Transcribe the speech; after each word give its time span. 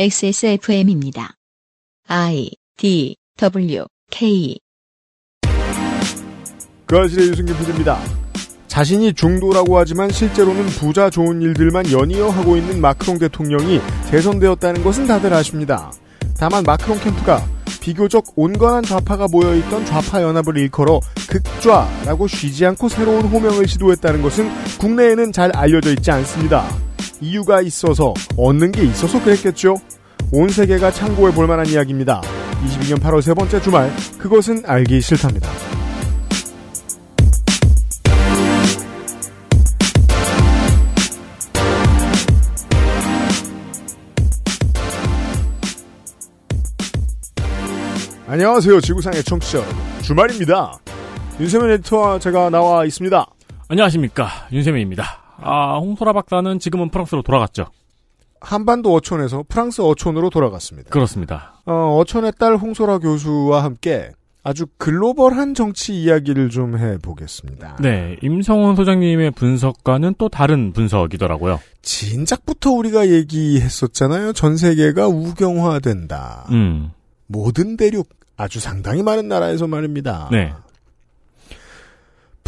XSFM입니다. 0.00 1.34
I 2.06 2.52
D 2.76 3.16
W 3.36 3.84
K 4.12 4.56
그 6.86 6.96
아실의 6.96 7.30
유승균 7.30 7.58
PD입니다. 7.58 7.98
자신이 8.68 9.12
중도라고 9.12 9.76
하지만 9.76 10.08
실제로는 10.08 10.66
부자 10.66 11.10
좋은 11.10 11.42
일들만 11.42 11.90
연이어 11.90 12.28
하고 12.28 12.56
있는 12.56 12.80
마크롱 12.80 13.18
대통령이 13.18 13.80
재선되었다는 14.08 14.84
것은 14.84 15.08
다들 15.08 15.34
아십니다. 15.34 15.90
다만 16.38 16.62
마크롱 16.62 17.00
캠프가 17.00 17.44
비교적 17.80 18.24
온건한 18.36 18.84
좌파가 18.84 19.26
모여있던 19.26 19.84
좌파 19.84 20.22
연합을 20.22 20.58
일컬어 20.58 21.00
극좌라고 21.28 22.28
쉬지 22.28 22.64
않고 22.66 22.88
새로운 22.88 23.24
호명을 23.24 23.66
시도했다는 23.66 24.22
것은 24.22 24.48
국내에는 24.78 25.32
잘 25.32 25.50
알려져 25.56 25.90
있지 25.90 26.12
않습니다. 26.12 26.87
이유가 27.20 27.60
있어서 27.60 28.14
얻는 28.36 28.72
게 28.72 28.84
있어서 28.84 29.22
그랬겠죠. 29.22 29.76
온 30.32 30.48
세계가 30.48 30.90
참고해 30.90 31.34
볼 31.34 31.46
만한 31.46 31.66
이야기입니다. 31.66 32.20
22년 32.64 33.00
8월 33.00 33.22
세 33.22 33.34
번째 33.34 33.60
주말 33.60 33.90
그것은 34.18 34.62
알기 34.66 35.00
싫답니다. 35.00 35.48
안녕하세요. 48.26 48.80
지구상의 48.82 49.24
청취자 49.24 49.58
여러분. 49.58 49.76
주말입니다. 50.02 50.78
윤세민 51.40 51.70
에디터와 51.70 52.18
제가 52.18 52.50
나와 52.50 52.84
있습니다. 52.84 53.26
안녕하십니까 53.68 54.28
윤세민입니다. 54.52 55.27
아 55.40 55.78
홍소라 55.78 56.12
박사는 56.12 56.58
지금은 56.58 56.90
프랑스로 56.90 57.22
돌아갔죠. 57.22 57.66
한반도 58.40 58.94
어촌에서 58.94 59.44
프랑스 59.48 59.82
어촌으로 59.82 60.30
돌아갔습니다. 60.30 60.90
그렇습니다. 60.90 61.60
어, 61.66 61.98
어촌의 61.98 62.32
딸 62.38 62.56
홍소라 62.56 62.98
교수와 62.98 63.64
함께 63.64 64.10
아주 64.44 64.66
글로벌한 64.78 65.54
정치 65.54 66.00
이야기를 66.00 66.48
좀 66.50 66.78
해보겠습니다. 66.78 67.76
네 67.80 68.16
임성원 68.22 68.76
소장님의 68.76 69.32
분석과는 69.32 70.14
또 70.18 70.28
다른 70.28 70.72
분석이더라고요. 70.72 71.60
진작부터 71.82 72.70
우리가 72.70 73.08
얘기했었잖아요. 73.08 74.32
전 74.32 74.56
세계가 74.56 75.08
우경화된다. 75.08 76.46
음, 76.50 76.92
모든 77.26 77.76
대륙, 77.76 78.08
아주 78.36 78.60
상당히 78.60 79.02
많은 79.02 79.28
나라에서 79.28 79.66
말입니다. 79.66 80.28
네. 80.30 80.52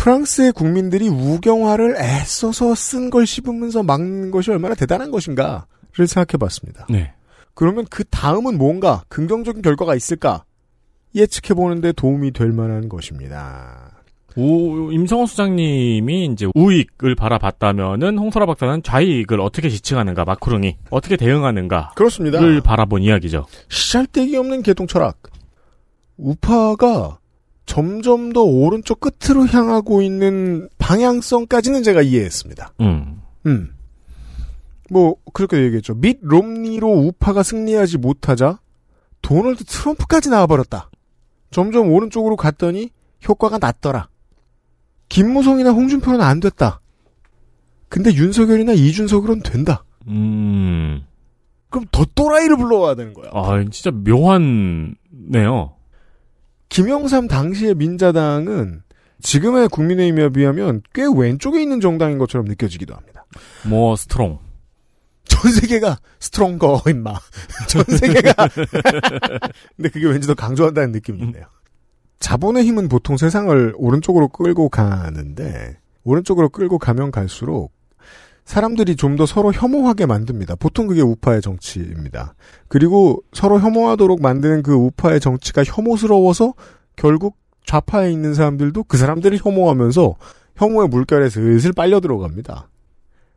프랑스의 0.01 0.53
국민들이 0.53 1.09
우경화를 1.09 1.97
애써서 1.99 2.75
쓴 2.75 3.11
걸 3.11 3.27
씹으면서 3.27 3.83
막는 3.83 4.31
것이 4.31 4.51
얼마나 4.51 4.75
대단한 4.75 5.11
것인가를 5.11 6.07
생각해 6.07 6.39
봤습니다. 6.39 6.87
네. 6.89 7.13
그러면 7.55 7.85
그 7.91 8.05
다음은 8.05 8.57
뭔가 8.57 9.03
긍정적인 9.09 9.61
결과가 9.61 9.95
있을까 9.95 10.45
예측해 11.15 11.55
보는데 11.55 11.93
도움이 11.93 12.31
될 12.33 12.51
만한 12.53 12.89
것입니다. 12.89 13.91
우, 14.37 14.91
임성원 14.93 15.27
소장님이 15.27 16.31
이제 16.33 16.47
우익을 16.55 17.15
바라봤다면은 17.17 18.17
홍소라 18.17 18.47
박사는 18.47 18.83
좌익을 18.83 19.41
어떻게 19.41 19.69
지칭하는가 19.69 20.25
마크롱이 20.25 20.77
어떻게 20.89 21.17
대응하는가를 21.17 21.89
그렇습니다. 21.95 22.41
바라본 22.63 23.03
이야기죠. 23.03 23.45
시잘데기 23.69 24.37
없는 24.37 24.63
개통 24.63 24.87
철학. 24.87 25.19
우파가 26.17 27.20
점점 27.71 28.33
더 28.33 28.43
오른쪽 28.43 28.99
끝으로 28.99 29.47
향하고 29.47 30.03
있는 30.03 30.69
방향성까지는 30.79 31.85
제가 31.85 32.03
이해했습니다. 32.03 32.75
음, 32.81 33.23
음. 33.47 33.73
뭐 34.91 35.15
그렇게 35.33 35.63
얘기했죠. 35.63 35.95
밋 35.95 36.19
롬니로 36.21 36.89
우파가 36.91 37.45
승리하지 37.45 37.99
못하자 37.99 38.59
도널드 39.23 39.63
트럼프까지 39.63 40.31
나와버렸다. 40.31 40.91
점점 41.53 41.93
오른쪽으로 41.93 42.35
갔더니 42.35 42.91
효과가 43.29 43.59
낮더라. 43.59 44.09
김무성이나 45.09 45.71
홍준표는 45.71 46.21
안 46.21 46.41
됐다. 46.41 46.81
근데 47.89 48.13
윤석열이나 48.13 48.73
이준석으로는 48.73 49.45
된다. 49.45 49.85
음, 50.09 51.05
그럼 51.69 51.87
더 51.93 52.05
또라이를 52.17 52.57
불러와야 52.57 52.97
되는 52.97 53.15
거야. 53.15 53.31
아 53.33 53.65
진짜 53.71 53.93
묘한네요. 53.93 55.77
김영삼 56.71 57.29
당시의 57.29 57.75
민자당은 57.75 58.83
지금의 59.21 59.69
국민의힘에 59.69 60.31
비하면 60.31 60.83
꽤 60.95 61.05
왼쪽에 61.05 61.61
있는 61.61 61.81
정당인 61.81 62.17
것처럼 62.17 62.47
느껴지기도 62.47 62.95
합니다. 62.95 63.27
뭐 63.69 63.95
strong. 63.97 64.39
전 65.25 65.53
세계가 65.53 65.99
stronger 66.21 66.83
임마. 66.89 67.15
전 67.69 67.85
세계가. 67.85 68.49
근데 69.77 69.89
그게 69.91 70.07
왠지 70.07 70.27
더 70.27 70.35
강조한다는 70.35 70.93
느낌이 70.93 71.21
있네요. 71.21 71.45
자본의 72.21 72.65
힘은 72.65 72.89
보통 72.89 73.17
세상을 73.17 73.75
오른쪽으로 73.77 74.29
끌고 74.29 74.69
가는데 74.69 75.79
오른쪽으로 76.05 76.49
끌고 76.51 76.79
가면 76.79 77.11
갈수록 77.11 77.73
사람들이 78.51 78.97
좀 78.97 79.17
더 79.17 79.27
서로 79.27 79.53
혐오하게 79.53 80.07
만듭니다. 80.07 80.57
보통 80.57 80.89
그게 80.89 81.03
우파의 81.03 81.41
정치입니다. 81.41 82.35
그리고 82.67 83.23
서로 83.33 83.61
혐오하도록 83.61 84.21
만드는 84.21 84.63
그 84.65 84.73
우파의 84.75 85.21
정치가 85.21 85.63
혐오스러워서 85.63 86.55
결국 86.97 87.37
좌파에 87.65 88.11
있는 88.11 88.35
사람들도 88.35 88.85
그 88.85 88.97
사람들을 88.97 89.39
혐오하면서 89.41 90.17
혐오의 90.57 90.89
물결에 90.89 91.29
슬슬 91.31 91.73
빨려 91.73 92.01
들어갑니다. 92.01 92.69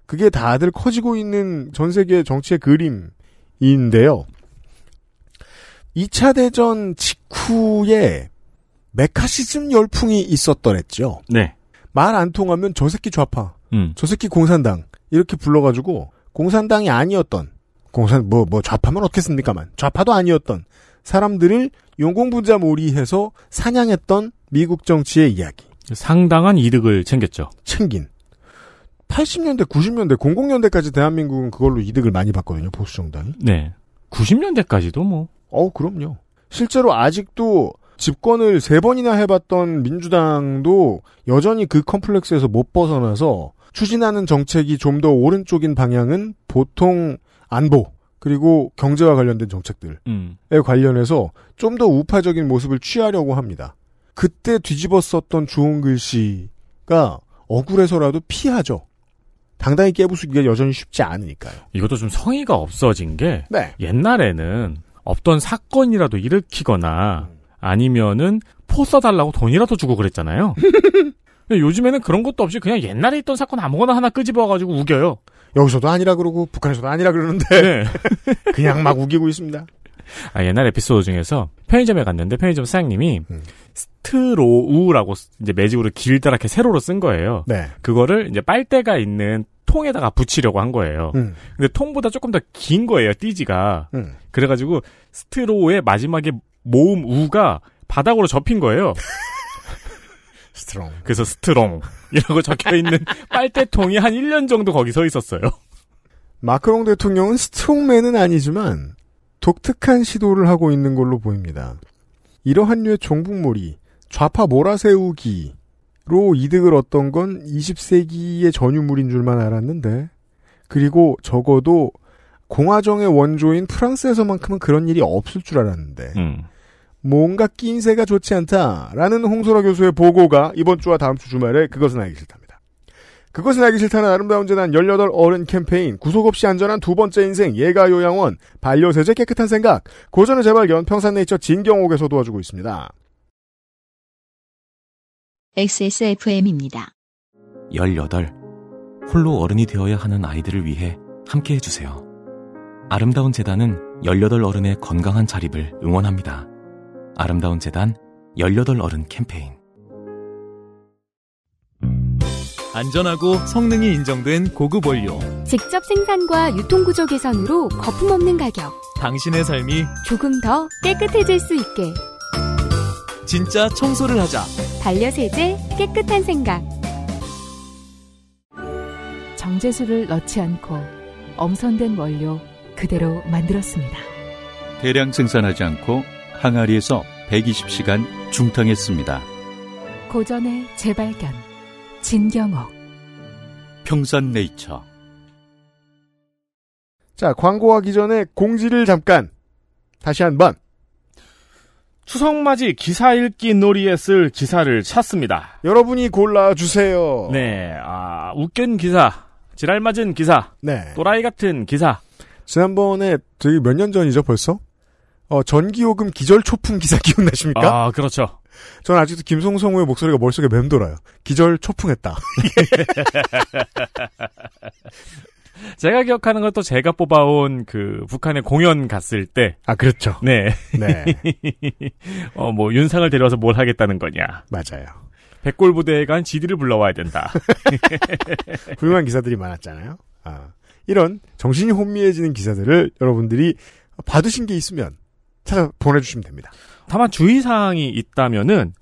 그게 0.07 0.31
다들 0.31 0.71
커지고 0.71 1.15
있는 1.15 1.69
전 1.73 1.91
세계 1.91 2.23
정치의 2.23 2.59
그림인데요. 2.59 4.25
2차 5.95 6.33
대전 6.35 6.95
직후에 6.95 8.29
메카시즘 8.91 9.71
열풍이 9.71 10.21
있었더랬죠. 10.21 11.21
네. 11.29 11.53
말 11.91 12.15
안 12.15 12.31
통하면 12.31 12.73
저 12.73 12.89
새끼 12.89 13.11
좌파, 13.11 13.53
음, 13.73 13.93
저 13.95 14.07
새끼 14.07 14.27
공산당 14.27 14.83
이렇게 15.13 15.37
불러가지고 15.37 16.11
공산당이 16.33 16.89
아니었던 16.89 17.51
공산 17.91 18.27
뭐뭐 18.29 18.63
좌파면 18.63 19.03
어떻겠습니까만 19.03 19.69
좌파도 19.77 20.11
아니었던 20.11 20.65
사람들을 21.03 21.69
용공분자 21.99 22.57
몰이해서 22.57 23.31
사냥했던 23.51 24.31
미국 24.49 24.87
정치의 24.87 25.31
이야기 25.31 25.65
상당한 25.93 26.57
이득을 26.57 27.03
챙겼죠. 27.03 27.51
챙긴 27.63 28.07
80년대 29.07 29.67
90년대 29.67 30.17
00년대까지 30.17 30.91
대한민국은 30.91 31.51
그걸로 31.51 31.79
이득을 31.79 32.09
많이 32.09 32.31
봤거든요 32.31 32.71
보수 32.71 32.95
정당이 32.95 33.33
네. 33.37 33.71
90년대까지도 34.09 35.03
뭐. 35.03 35.27
어 35.51 35.69
그럼요 35.69 36.17
실제로 36.49 36.95
아직도 36.95 37.73
집권을 37.97 38.61
세 38.61 38.79
번이나 38.79 39.13
해봤던 39.13 39.83
민주당도 39.83 41.03
여전히 41.27 41.67
그 41.67 41.83
컴플렉스에서 41.83 42.47
못 42.47 42.73
벗어나서 42.73 43.53
추진하는 43.73 44.25
정책이 44.25 44.77
좀 44.77 45.01
더 45.01 45.09
오른쪽인 45.11 45.75
방향은 45.75 46.35
보통 46.47 47.17
안보 47.49 47.91
그리고 48.19 48.71
경제와 48.77 49.15
관련된 49.15 49.49
정책들에 49.49 49.95
음. 50.07 50.37
관련해서 50.63 51.31
좀 51.57 51.77
더 51.77 51.85
우파적인 51.87 52.47
모습을 52.47 52.79
취하려고 52.79 53.33
합니다. 53.35 53.75
그때 54.13 54.59
뒤집었었던 54.59 55.47
좋은 55.47 55.81
글씨가 55.81 57.19
억울해서라도 57.47 58.21
피하죠. 58.27 58.85
당당히 59.57 59.91
깨부수기가 59.91 60.45
여전히 60.45 60.71
쉽지 60.71 61.03
않으니까요. 61.03 61.53
이것도 61.73 61.95
좀 61.97 62.09
성의가 62.09 62.55
없어진 62.55 63.17
게 63.17 63.45
네. 63.49 63.73
옛날에는 63.79 64.77
없던 65.03 65.39
사건이라도 65.39 66.17
일으키거나 66.17 67.29
아니면은 67.59 68.39
포 68.67 68.85
써달라고 68.85 69.31
돈이라도 69.31 69.75
주고 69.77 69.95
그랬잖아요. 69.95 70.55
요즘에는 71.51 72.01
그런 72.01 72.23
것도 72.23 72.43
없이 72.43 72.59
그냥 72.59 72.81
옛날에 72.81 73.19
있던 73.19 73.35
사건 73.35 73.59
아무거나 73.59 73.95
하나 73.95 74.09
끄집어가지고 74.09 74.73
우겨요. 74.79 75.17
여기서도 75.55 75.87
아니라 75.89 76.15
그러고 76.15 76.47
북한에서도 76.51 76.87
아니라 76.87 77.11
그러는데 77.11 77.45
네. 77.61 77.83
그냥 78.53 78.81
막 78.83 78.97
우기고 78.99 79.27
있습니다. 79.29 79.65
아, 80.33 80.43
옛날 80.43 80.67
에피소드 80.67 81.03
중에서 81.03 81.49
편의점에 81.67 82.03
갔는데 82.03 82.37
편의점 82.37 82.65
사장님이 82.65 83.21
음. 83.29 83.43
스트로우라고 83.73 85.13
이제 85.41 85.53
매직으로 85.53 85.89
길다랗게 85.93 86.47
세로로 86.47 86.79
쓴 86.79 86.99
거예요. 86.99 87.43
네. 87.47 87.67
그거를 87.81 88.27
이제 88.29 88.41
빨대가 88.41 88.97
있는 88.97 89.45
통에다가 89.65 90.09
붙이려고 90.11 90.59
한 90.59 90.71
거예요. 90.71 91.11
음, 91.15 91.35
근데 91.55 91.67
통보다 91.71 92.09
조금 92.09 92.31
더 92.31 92.39
긴 92.51 92.85
거예요, 92.85 93.13
띠지가. 93.13 93.89
음. 93.93 94.13
그래가지고 94.31 94.81
스트로우의 95.11 95.81
마지막에 95.81 96.31
모음 96.63 97.05
우가 97.05 97.59
바닥으로 97.87 98.27
접힌 98.27 98.59
거예요. 98.59 98.93
스트롱. 100.63 100.91
그래서 101.03 101.23
스트롱 101.23 101.81
이라고 102.11 102.41
적혀 102.41 102.75
있는 102.75 102.99
빨대통이 103.29 103.97
한 103.97 104.13
1년 104.13 104.47
정도 104.47 104.71
거기 104.71 104.91
서 104.91 105.05
있었어요. 105.05 105.41
마크롱 106.39 106.85
대통령은 106.85 107.37
스트롱맨은 107.37 108.15
아니지만 108.15 108.95
독특한 109.39 110.03
시도를 110.03 110.47
하고 110.47 110.71
있는 110.71 110.95
걸로 110.95 111.19
보입니다. 111.19 111.75
이러한 112.43 112.83
류의 112.83 112.97
종북몰이, 112.99 113.77
좌파 114.09 114.45
몰아세우기로 114.47 115.53
이득을 116.35 116.73
얻던 116.73 117.11
건 117.11 117.45
20세기의 117.45 118.53
전유물인 118.53 119.09
줄만 119.09 119.39
알았는데, 119.39 120.09
그리고 120.67 121.17
적어도 121.21 121.91
공화정의 122.47 123.07
원조인 123.07 123.65
프랑스에서만큼은 123.67 124.59
그런 124.59 124.87
일이 124.87 125.01
없을 125.01 125.41
줄 125.41 125.59
알았는데 125.59 126.13
음. 126.17 126.43
뭔가 127.03 127.47
낀새가 127.47 128.05
좋지 128.05 128.33
않다라는 128.33 129.25
홍소라 129.25 129.61
교수의 129.61 129.91
보고가 129.91 130.53
이번 130.55 130.79
주와 130.79 130.97
다음 130.97 131.17
주 131.17 131.29
주말에 131.29 131.67
그것은 131.67 131.99
알기 131.99 132.15
싫답니다. 132.15 132.61
그것은 133.33 133.63
알기 133.63 133.77
싫다는 133.79 134.09
아름다운 134.09 134.47
재단 134.47 134.73
18 134.73 135.09
어른 135.11 135.45
캠페인 135.45 135.97
구속 135.97 136.27
없이 136.27 136.47
안전한 136.47 136.79
두 136.79 136.95
번째 136.95 137.25
인생 137.25 137.55
예가 137.57 137.89
요양원 137.89 138.37
반려세제 138.61 139.15
깨끗한 139.15 139.47
생각 139.47 139.83
고전의 140.11 140.43
재발견 140.43 140.85
평산네이처 140.85 141.37
진경옥에서 141.39 142.07
도와주고 142.07 142.39
있습니다. 142.39 142.89
XSFM입니다. 145.57 146.93
18. 147.73 148.33
홀로 149.11 149.39
어른이 149.39 149.65
되어야 149.65 149.97
하는 149.97 150.23
아이들을 150.23 150.65
위해 150.65 150.97
함께 151.27 151.55
해주세요. 151.55 152.05
아름다운 152.89 153.31
재단은 153.31 153.77
18 154.05 154.43
어른의 154.43 154.77
건강한 154.79 155.27
자립을 155.27 155.73
응원합니다. 155.83 156.52
아름다운 157.15 157.59
재단 157.59 157.95
18 158.37 158.81
어른 158.81 159.05
캠페인. 159.07 159.53
안전하고 162.73 163.35
성능이 163.45 163.93
인정된 163.93 164.55
고급 164.55 164.87
원료. 164.87 165.19
직접 165.45 165.85
생산과 165.85 166.55
유통구조 166.57 167.05
개선으로 167.05 167.69
거품 167.69 168.09
없는 168.11 168.37
가격. 168.37 168.73
당신의 168.99 169.43
삶이 169.43 169.83
조금 170.07 170.41
더 170.41 170.67
깨끗해질 170.83 171.39
수 171.39 171.53
있게. 171.53 171.93
진짜 173.27 173.69
청소를 173.69 174.19
하자. 174.19 174.43
반려세제 174.81 175.57
깨끗한 175.77 176.23
생각. 176.23 176.63
정제수를 179.35 180.07
넣지 180.07 180.41
않고 180.41 180.75
엄선된 181.37 181.95
원료 181.95 182.39
그대로 182.75 183.21
만들었습니다. 183.29 183.97
대량 184.81 185.11
생산하지 185.11 185.63
않고 185.63 186.03
항아리에서 186.43 187.03
120시간 187.29 188.03
중탕했습니다. 188.31 189.21
고전의 190.11 190.65
재발견 190.75 191.31
진경옥 192.01 192.69
평산네이처 193.85 194.83
자 197.15 197.31
광고하기 197.31 197.93
전에 197.93 198.25
공지를 198.33 198.85
잠깐 198.85 199.31
다시 200.01 200.23
한번 200.23 200.55
추석맞이 202.03 202.73
기사 202.73 203.13
읽기 203.13 203.53
놀이에 203.53 203.95
쓸 203.95 204.29
기사를 204.29 204.83
찾습니다. 204.83 205.61
여러분이 205.63 206.09
골라주세요. 206.09 207.29
네, 207.31 207.73
아, 207.81 208.33
웃긴 208.35 208.75
기사, 208.75 209.27
지랄 209.55 209.79
맞은 209.79 210.13
기사, 210.13 210.51
네. 210.59 210.93
또라이 210.95 211.21
같은 211.21 211.65
기사. 211.65 212.01
지난번에 212.43 213.17
저희 213.39 213.61
몇년 213.61 213.93
전이죠 213.93 214.23
벌써? 214.23 214.59
어, 215.29 215.43
전기요금 215.43 216.11
기절 216.11 216.43
초풍 216.43 216.79
기사 216.79 216.97
기억나십니까? 217.03 217.85
아, 217.85 217.91
그렇죠. 217.91 218.39
저는 218.83 219.01
아직도 219.01 219.23
김송성우의 219.25 219.85
목소리가 219.85 220.17
머릿속에 220.17 220.47
맴돌아요. 220.47 220.95
기절 221.23 221.57
초풍했다. 221.57 222.15
제가 225.77 226.03
기억하는 226.03 226.41
것도 226.41 226.61
제가 226.61 226.91
뽑아온 226.91 227.65
그 227.65 228.05
북한에 228.09 228.41
공연 228.41 228.87
갔을 228.87 229.25
때, 229.25 229.55
아, 229.65 229.75
그렇죠. 229.75 230.17
네. 230.21 230.53
네. 230.77 231.05
어, 232.35 232.51
뭐, 232.51 232.73
윤상을 232.73 233.09
데려와서 233.09 233.37
뭘 233.37 233.57
하겠다는 233.57 233.97
거냐. 233.97 234.43
맞아요. 234.51 234.85
백골 235.43 235.73
부대에 235.73 236.05
간 236.05 236.23
지디를 236.23 236.57
불러와야 236.57 236.93
된다. 236.93 237.31
훌륭한 238.77 239.05
기사들이 239.05 239.35
많았잖아요. 239.35 239.97
아, 240.23 240.49
이런 240.87 241.19
정신이 241.37 241.71
혼미해지는 241.71 242.33
기사들을 242.33 242.91
여러분들이 243.01 243.55
받으신 244.05 244.45
게 244.45 244.55
있으면 244.55 244.95
찾아 245.43 245.69
보내주시면 245.79 246.23
됩니다. 246.23 246.51
다만 246.87 247.11
주의사항이 247.11 247.89
있다면은, 247.89 248.73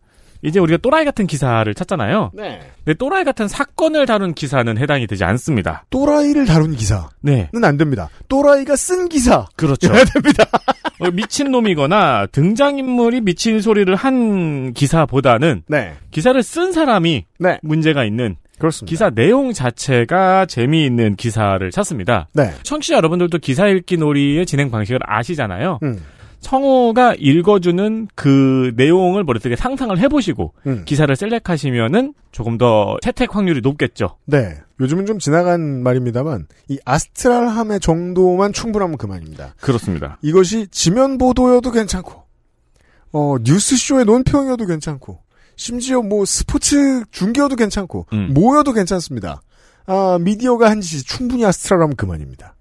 이제 0.44 0.60
우리가 0.60 0.78
또라이 0.82 1.06
같은 1.06 1.28
기사를 1.28 1.72
찾잖아요. 1.74 2.32
네. 2.34 2.60
근데 2.84 2.98
또라이 2.98 3.24
같은 3.24 3.48
사건을 3.48 4.06
다룬 4.06 4.34
기사는 4.34 4.76
해당이 4.78 5.08
되지 5.08 5.24
않습니다. 5.24 5.86
또라이를 5.90 6.46
다룬 6.46 6.76
기사는 6.76 7.04
네. 7.22 7.50
안 7.64 7.78
됩니다. 7.78 8.10
또라이가 8.28 8.76
쓴 8.76 9.08
기사. 9.08 9.46
그렇죠. 9.56 9.94
해야 9.94 10.04
됩니다. 10.04 10.46
어, 11.00 11.12
미친놈이거나 11.12 12.28
등장인물이 12.28 13.22
미친 13.22 13.62
소리를 13.62 13.94
한 13.96 14.74
기사보다는 14.74 15.64
네. 15.68 15.94
기사를 16.12 16.42
쓴 16.42 16.72
사람이 16.72 17.26
네. 17.40 17.60
문제가 17.62 18.04
있는 18.04 18.36
그렇습니다. 18.58 18.90
기사 18.90 19.10
내용 19.10 19.54
자체가 19.54 20.46
재미있는 20.46 21.16
기사를 21.16 21.70
찾습니다. 21.72 22.28
네. 22.34 22.52
청취자 22.64 22.96
여러분들도 22.96 23.40
기사 23.40 23.68
읽기 23.68 23.98
놀이의 23.98 24.46
진행 24.46 24.70
방식을 24.70 25.00
아시잖아요. 25.04 25.80
음. 25.84 26.00
청호가 26.42 27.16
읽어주는 27.18 28.08
그 28.16 28.74
내용을 28.76 29.24
머릿속에 29.24 29.56
상상을 29.56 29.98
해보시고 29.98 30.54
음. 30.68 30.84
기사를 30.86 31.16
셀렉하시면은 31.16 32.14
조금 32.32 32.58
더 32.58 32.98
채택 33.02 33.36
확률이 33.36 33.62
높겠죠. 33.62 34.18
네. 34.26 34.58
요즘은 34.80 35.06
좀 35.06 35.20
지나간 35.20 35.84
말입니다만 35.84 36.48
이 36.68 36.80
아스트랄함의 36.84 37.80
정도만 37.80 38.52
충분하면 38.52 38.98
그만입니다. 38.98 39.56
그렇습니다. 39.62 40.18
이것이 40.22 40.68
지면 40.72 41.18
보도여도 41.18 41.72
괜찮고 41.72 42.24
어 43.14 43.36
뉴스쇼의 43.44 44.06
논평이어도 44.06 44.66
괜찮고 44.66 45.20
심지어 45.56 46.02
뭐 46.02 46.26
스포츠 46.26 47.04
중계여도 47.12 47.56
괜찮고 47.56 48.08
음. 48.14 48.34
뭐여도 48.34 48.74
괜찮습니다. 48.74 49.42
아 49.86 50.18
미디어가 50.20 50.70
한 50.70 50.82
짓이 50.82 51.04
충분히 51.04 51.46
아스트랄하면 51.46 51.96
그만입니다. 51.96 52.56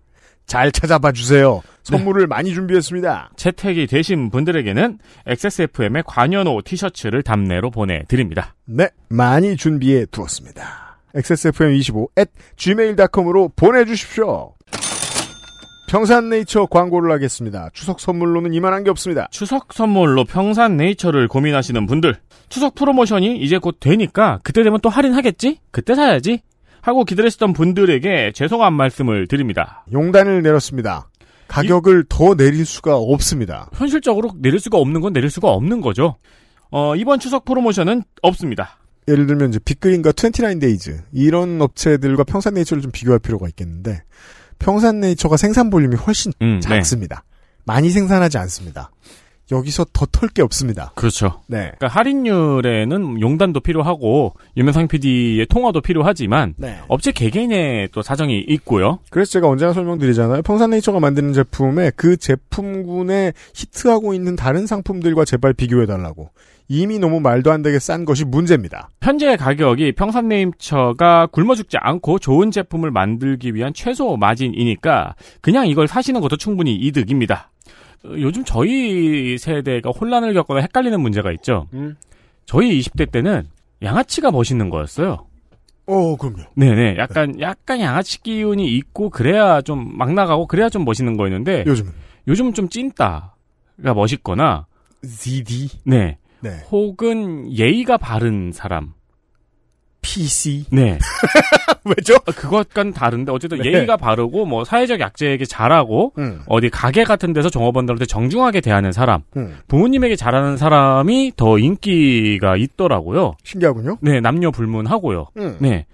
잘 0.50 0.72
찾아봐 0.72 1.12
주세요. 1.12 1.62
선물을 1.84 2.26
많이 2.26 2.52
준비했습니다. 2.52 3.30
채택이 3.36 3.86
되신 3.86 4.30
분들에게는 4.30 4.98
XSFM의 5.24 6.02
관여노 6.04 6.62
티셔츠를 6.64 7.22
답내로 7.22 7.70
보내드립니다. 7.70 8.56
네, 8.64 8.88
많이 9.08 9.56
준비해 9.56 10.06
두었습니다. 10.06 10.98
xsfm25 11.14 12.08
at 12.18 12.32
gmail.com으로 12.56 13.52
보내주십시오. 13.54 14.54
평산네이처 15.88 16.66
광고를 16.66 17.12
하겠습니다. 17.12 17.70
추석 17.72 18.00
선물로는 18.00 18.52
이만한 18.52 18.82
게 18.82 18.90
없습니다. 18.90 19.28
추석 19.30 19.72
선물로 19.72 20.24
평산 20.24 20.76
네이처를 20.76 21.28
고민하시는 21.28 21.86
분들 21.86 22.16
추석 22.48 22.74
프로모션이 22.74 23.38
이제 23.38 23.58
곧 23.58 23.78
되니까 23.78 24.40
그때 24.42 24.64
되면 24.64 24.80
또 24.82 24.88
할인하겠지? 24.88 25.60
그때 25.70 25.94
사야지? 25.94 26.42
하고 26.82 27.04
기다리셨던 27.04 27.52
분들에게 27.52 28.32
죄송한 28.34 28.72
말씀을 28.72 29.26
드립니다. 29.26 29.84
용단을 29.92 30.42
내렸습니다. 30.42 31.08
가격을 31.48 32.04
더 32.08 32.34
내릴 32.34 32.64
수가 32.64 32.96
없습니다. 32.96 33.68
현실적으로 33.74 34.30
내릴 34.36 34.60
수가 34.60 34.78
없는 34.78 35.00
건 35.00 35.12
내릴 35.12 35.30
수가 35.30 35.48
없는 35.48 35.80
거죠. 35.80 36.16
어, 36.70 36.94
이번 36.94 37.18
추석 37.18 37.44
프로모션은 37.44 38.04
없습니다. 38.22 38.78
예를 39.08 39.26
들면 39.26 39.48
이제 39.50 39.58
빅그린과 39.64 40.12
29데이즈 40.12 41.02
이런 41.12 41.60
업체들과 41.60 42.24
평산네이처를 42.24 42.82
좀 42.82 42.92
비교할 42.92 43.18
필요가 43.18 43.48
있겠는데 43.48 44.02
평산네이처가 44.60 45.36
생산 45.36 45.70
볼륨이 45.70 45.96
훨씬 45.96 46.32
음, 46.42 46.60
네. 46.62 46.68
작습니다. 46.68 47.24
많이 47.64 47.90
생산하지 47.90 48.38
않습니다. 48.38 48.90
여기서 49.50 49.86
더 49.92 50.06
털 50.06 50.28
게 50.28 50.42
없습니다. 50.42 50.92
그렇죠. 50.94 51.40
네. 51.46 51.72
그러니까 51.78 51.88
할인율에는 51.88 53.20
용단도 53.20 53.60
필요하고 53.60 54.34
유명상 54.56 54.88
PD의 54.88 55.46
통화도 55.46 55.80
필요하지만 55.80 56.54
네. 56.56 56.78
업체 56.88 57.10
개개인의 57.12 57.88
또 57.92 58.02
사정이 58.02 58.38
있고요. 58.48 58.98
그래서 59.10 59.30
제가 59.32 59.48
언제나 59.48 59.72
설명드리잖아요. 59.72 60.42
평산네이처가 60.42 61.00
만드는 61.00 61.32
제품에 61.32 61.92
그 61.96 62.16
제품군에 62.16 63.32
히트하고 63.54 64.14
있는 64.14 64.36
다른 64.36 64.66
상품들과 64.66 65.24
제발 65.24 65.52
비교해 65.54 65.86
달라고. 65.86 66.30
이미 66.68 67.00
너무 67.00 67.18
말도 67.18 67.50
안 67.50 67.62
되게 67.62 67.80
싼 67.80 68.04
것이 68.04 68.24
문제입니다. 68.24 68.90
현재 69.02 69.36
가격이 69.36 69.92
평산네이처가 69.92 71.26
굶어 71.32 71.56
죽지 71.56 71.78
않고 71.80 72.20
좋은 72.20 72.52
제품을 72.52 72.92
만들기 72.92 73.54
위한 73.56 73.72
최소 73.74 74.16
마진이니까 74.16 75.16
그냥 75.40 75.66
이걸 75.66 75.88
사시는 75.88 76.20
것도 76.20 76.36
충분히 76.36 76.76
이득입니다. 76.76 77.50
어, 78.04 78.08
요즘 78.18 78.44
저희 78.44 79.36
세대가 79.38 79.90
혼란을 79.90 80.34
겪거나 80.34 80.60
헷갈리는 80.60 81.00
문제가 81.00 81.32
있죠. 81.32 81.66
음. 81.74 81.96
저희 82.46 82.78
20대 82.80 83.10
때는 83.10 83.48
양아치가 83.82 84.30
멋있는 84.30 84.70
거였어요. 84.70 85.26
어, 85.86 86.16
그럼요. 86.16 86.42
네네. 86.54 86.96
약간, 86.98 87.40
약간 87.40 87.80
양아치 87.80 88.22
기운이 88.22 88.74
있고, 88.76 89.10
그래야 89.10 89.60
좀 89.60 89.92
막 89.96 90.12
나가고, 90.12 90.46
그래야 90.46 90.68
좀 90.68 90.84
멋있는 90.84 91.16
거였는데, 91.16 91.64
요즘은. 91.66 91.92
요즘은 92.28 92.54
좀 92.54 92.68
찐따가 92.68 93.32
멋있거나, 93.94 94.66
ZD. 95.04 95.68
네. 95.84 96.18
네. 96.40 96.50
혹은 96.70 97.50
예의가 97.52 97.96
바른 97.96 98.52
사람. 98.52 98.92
PC. 100.02 100.64
네. 100.70 100.98
왜죠? 101.84 102.18
그것과는 102.20 102.92
다른데 102.92 103.32
어쨌든 103.32 103.58
네. 103.58 103.72
예의가 103.72 103.96
바르고 103.96 104.44
뭐 104.46 104.64
사회적 104.64 105.00
약자에게 105.00 105.44
잘하고 105.44 106.12
음. 106.18 106.42
어디 106.46 106.68
가게 106.70 107.04
같은 107.04 107.32
데서 107.32 107.48
종업원들한테 107.48 108.06
정중하게 108.06 108.60
대하는 108.60 108.92
사람, 108.92 109.22
음. 109.36 109.56
부모님에게 109.68 110.16
잘하는 110.16 110.56
사람이 110.56 111.32
더 111.36 111.58
인기가 111.58 112.56
있더라고요. 112.56 113.34
신기하군요. 113.44 113.98
네, 114.00 114.20
남녀 114.20 114.50
불문하고요. 114.50 115.26
음. 115.38 115.56
네. 115.60 115.86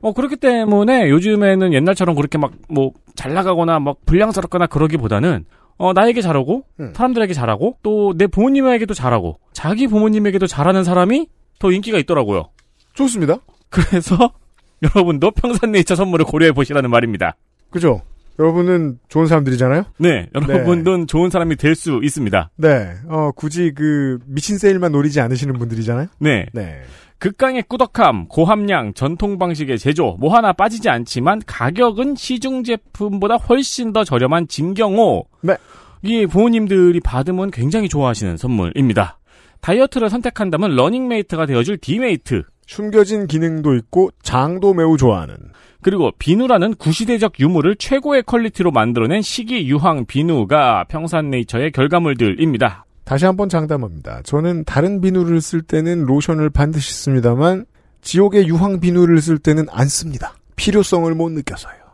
어 0.00 0.12
그렇기 0.12 0.36
때문에 0.36 1.08
요즘에는 1.08 1.72
옛날처럼 1.72 2.14
그렇게 2.14 2.36
막 2.38 2.52
뭐 2.68 2.92
잘 3.16 3.32
나가거나 3.32 3.78
막 3.78 3.96
불량스럽거나 4.06 4.66
그러기보다는 4.66 5.44
어, 5.78 5.92
나에게 5.92 6.20
잘하고 6.20 6.64
음. 6.80 6.92
사람들에게 6.94 7.32
잘하고 7.32 7.78
또 7.82 8.12
내 8.16 8.26
부모님에게도 8.26 8.92
잘하고 8.92 9.38
자기 9.52 9.86
부모님에게도 9.86 10.46
잘하는 10.48 10.82
사람이 10.84 11.28
더 11.60 11.70
인기가 11.70 11.96
있더라고요. 11.98 12.50
좋습니다. 12.94 13.36
그래서 13.74 14.32
여러분도 14.82 15.30
평산네이처 15.32 15.94
선물을 15.96 16.24
고려해 16.26 16.52
보시라는 16.52 16.90
말입니다. 16.90 17.36
그죠? 17.70 18.02
여러분은 18.38 18.98
좋은 19.08 19.26
사람들이잖아요? 19.26 19.84
네, 19.98 20.28
여러분은 20.34 21.06
좋은 21.06 21.30
사람이 21.30 21.54
될 21.56 21.76
수 21.76 22.00
있습니다. 22.02 22.50
네. 22.56 22.94
어, 23.08 23.30
굳이 23.34 23.72
그, 23.74 24.18
미친 24.26 24.58
세일만 24.58 24.90
노리지 24.92 25.20
않으시는 25.20 25.56
분들이잖아요? 25.58 26.08
네. 26.18 26.46
네. 26.52 26.82
극강의 27.18 27.62
꾸덕함, 27.68 28.26
고함량, 28.28 28.94
전통 28.94 29.38
방식의 29.38 29.78
제조, 29.78 30.16
뭐 30.18 30.34
하나 30.34 30.52
빠지지 30.52 30.88
않지만 30.88 31.42
가격은 31.46 32.16
시중 32.16 32.64
제품보다 32.64 33.36
훨씬 33.36 33.92
더 33.92 34.02
저렴한 34.04 34.48
진경옥고. 34.48 35.26
네. 35.42 35.56
이 36.02 36.26
부모님들이 36.26 37.00
받으면 37.00 37.50
굉장히 37.52 37.88
좋아하시는 37.88 38.36
선물입니다. 38.36 39.18
다이어트를 39.62 40.10
선택한다면 40.10 40.74
러닝메이트가 40.76 41.46
되어줄 41.46 41.78
디메이트. 41.78 42.42
숨겨진 42.66 43.26
기능도 43.26 43.74
있고, 43.76 44.10
장도 44.22 44.74
매우 44.74 44.96
좋아하는. 44.96 45.36
그리고 45.82 46.10
비누라는 46.18 46.76
구시대적 46.76 47.38
유물을 47.40 47.76
최고의 47.76 48.22
퀄리티로 48.22 48.70
만들어낸 48.70 49.20
식이유황 49.20 50.06
비누가 50.06 50.84
평산네이처의 50.88 51.72
결과물들입니다. 51.72 52.86
다시 53.04 53.26
한번 53.26 53.50
장담합니다. 53.50 54.22
저는 54.22 54.64
다른 54.64 55.00
비누를 55.02 55.42
쓸 55.42 55.60
때는 55.60 56.04
로션을 56.04 56.50
반드시 56.50 56.94
씁니다만, 56.94 57.66
지옥의 58.00 58.48
유황 58.48 58.80
비누를 58.80 59.20
쓸 59.20 59.38
때는 59.38 59.66
안 59.70 59.88
씁니다. 59.88 60.34
필요성을 60.56 61.14
못 61.14 61.30
느껴서요. 61.32 61.84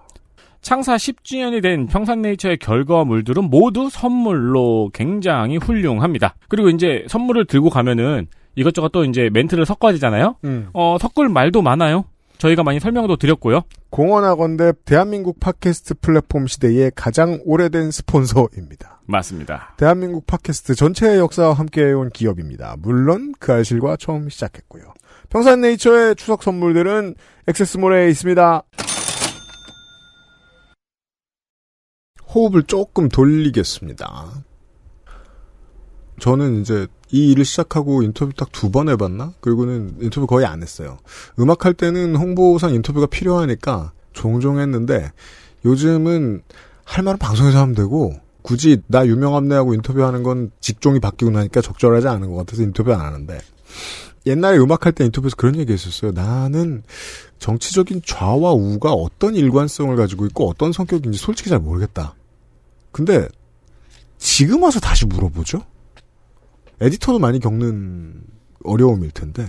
창사 0.60 0.96
10주년이 0.96 1.62
된 1.62 1.86
평산네이처의 1.86 2.58
결과물들은 2.58 3.44
모두 3.44 3.88
선물로 3.90 4.90
굉장히 4.92 5.56
훌륭합니다. 5.56 6.34
그리고 6.48 6.68
이제 6.68 7.04
선물을 7.08 7.46
들고 7.46 7.70
가면은 7.70 8.26
이것저것 8.54 8.90
또 8.92 9.04
이제 9.04 9.30
멘트를 9.32 9.66
섞어야 9.66 9.92
되잖아요. 9.92 10.36
음. 10.44 10.68
어, 10.72 10.96
섞을 11.00 11.28
말도 11.28 11.62
많아요. 11.62 12.04
저희가 12.38 12.62
많이 12.62 12.80
설명도 12.80 13.16
드렸고요. 13.16 13.62
공언하건대 13.90 14.72
대한민국 14.84 15.38
팟캐스트 15.40 15.94
플랫폼 16.00 16.46
시대의 16.46 16.90
가장 16.94 17.40
오래된 17.44 17.90
스폰서입니다. 17.90 19.02
맞습니다. 19.04 19.74
대한민국 19.76 20.26
팟캐스트 20.26 20.74
전체의 20.74 21.18
역사와 21.18 21.52
함께해온 21.54 22.10
기업입니다. 22.10 22.76
물론 22.78 23.34
그 23.38 23.52
알실과 23.52 23.96
처음 23.96 24.28
시작했고요. 24.30 24.84
평산네이처의 25.28 26.16
추석 26.16 26.42
선물들은 26.42 27.14
액세스몰에 27.46 28.08
있습니다. 28.08 28.62
호흡을 32.34 32.62
조금 32.62 33.08
돌리겠습니다. 33.08 34.44
저는 36.20 36.60
이제 36.60 36.86
이 37.10 37.30
일을 37.32 37.44
시작하고 37.44 38.02
인터뷰 38.02 38.32
딱 38.34 38.50
두 38.52 38.70
번 38.70 38.88
해봤나? 38.88 39.32
그리고는 39.40 39.96
인터뷰 40.00 40.26
거의 40.26 40.46
안 40.46 40.62
했어요. 40.62 40.98
음악 41.38 41.64
할 41.64 41.74
때는 41.74 42.14
홍보상 42.16 42.74
인터뷰가 42.74 43.06
필요하니까 43.06 43.92
종종 44.12 44.60
했는데 44.60 45.10
요즘은 45.64 46.42
할 46.84 47.04
말은 47.04 47.18
방송에서 47.18 47.58
하면 47.60 47.74
되고 47.74 48.14
굳이 48.42 48.82
나 48.86 49.06
유명합네하고 49.06 49.74
인터뷰하는 49.74 50.22
건 50.22 50.50
직종이 50.60 51.00
바뀌고 51.00 51.30
나니까 51.30 51.60
적절하지 51.60 52.08
않은 52.08 52.30
것 52.30 52.36
같아서 52.36 52.62
인터뷰 52.62 52.92
안 52.92 53.00
하는데 53.00 53.40
옛날에 54.26 54.58
음악할 54.58 54.92
때 54.92 55.04
인터뷰에서 55.04 55.36
그런 55.36 55.56
얘기 55.56 55.72
했었어요. 55.72 56.12
나는 56.12 56.82
정치적인 57.38 58.02
좌와 58.04 58.52
우가 58.52 58.92
어떤 58.92 59.34
일관성을 59.34 59.94
가지고 59.96 60.26
있고 60.26 60.48
어떤 60.48 60.72
성격인지 60.72 61.18
솔직히 61.18 61.48
잘 61.50 61.58
모르겠다. 61.58 62.14
근데 62.92 63.26
지금 64.18 64.62
와서 64.62 64.80
다시 64.80 65.06
물어보죠? 65.06 65.62
에디터도 66.80 67.18
많이 67.18 67.38
겪는 67.40 68.22
어려움일 68.64 69.10
텐데 69.12 69.46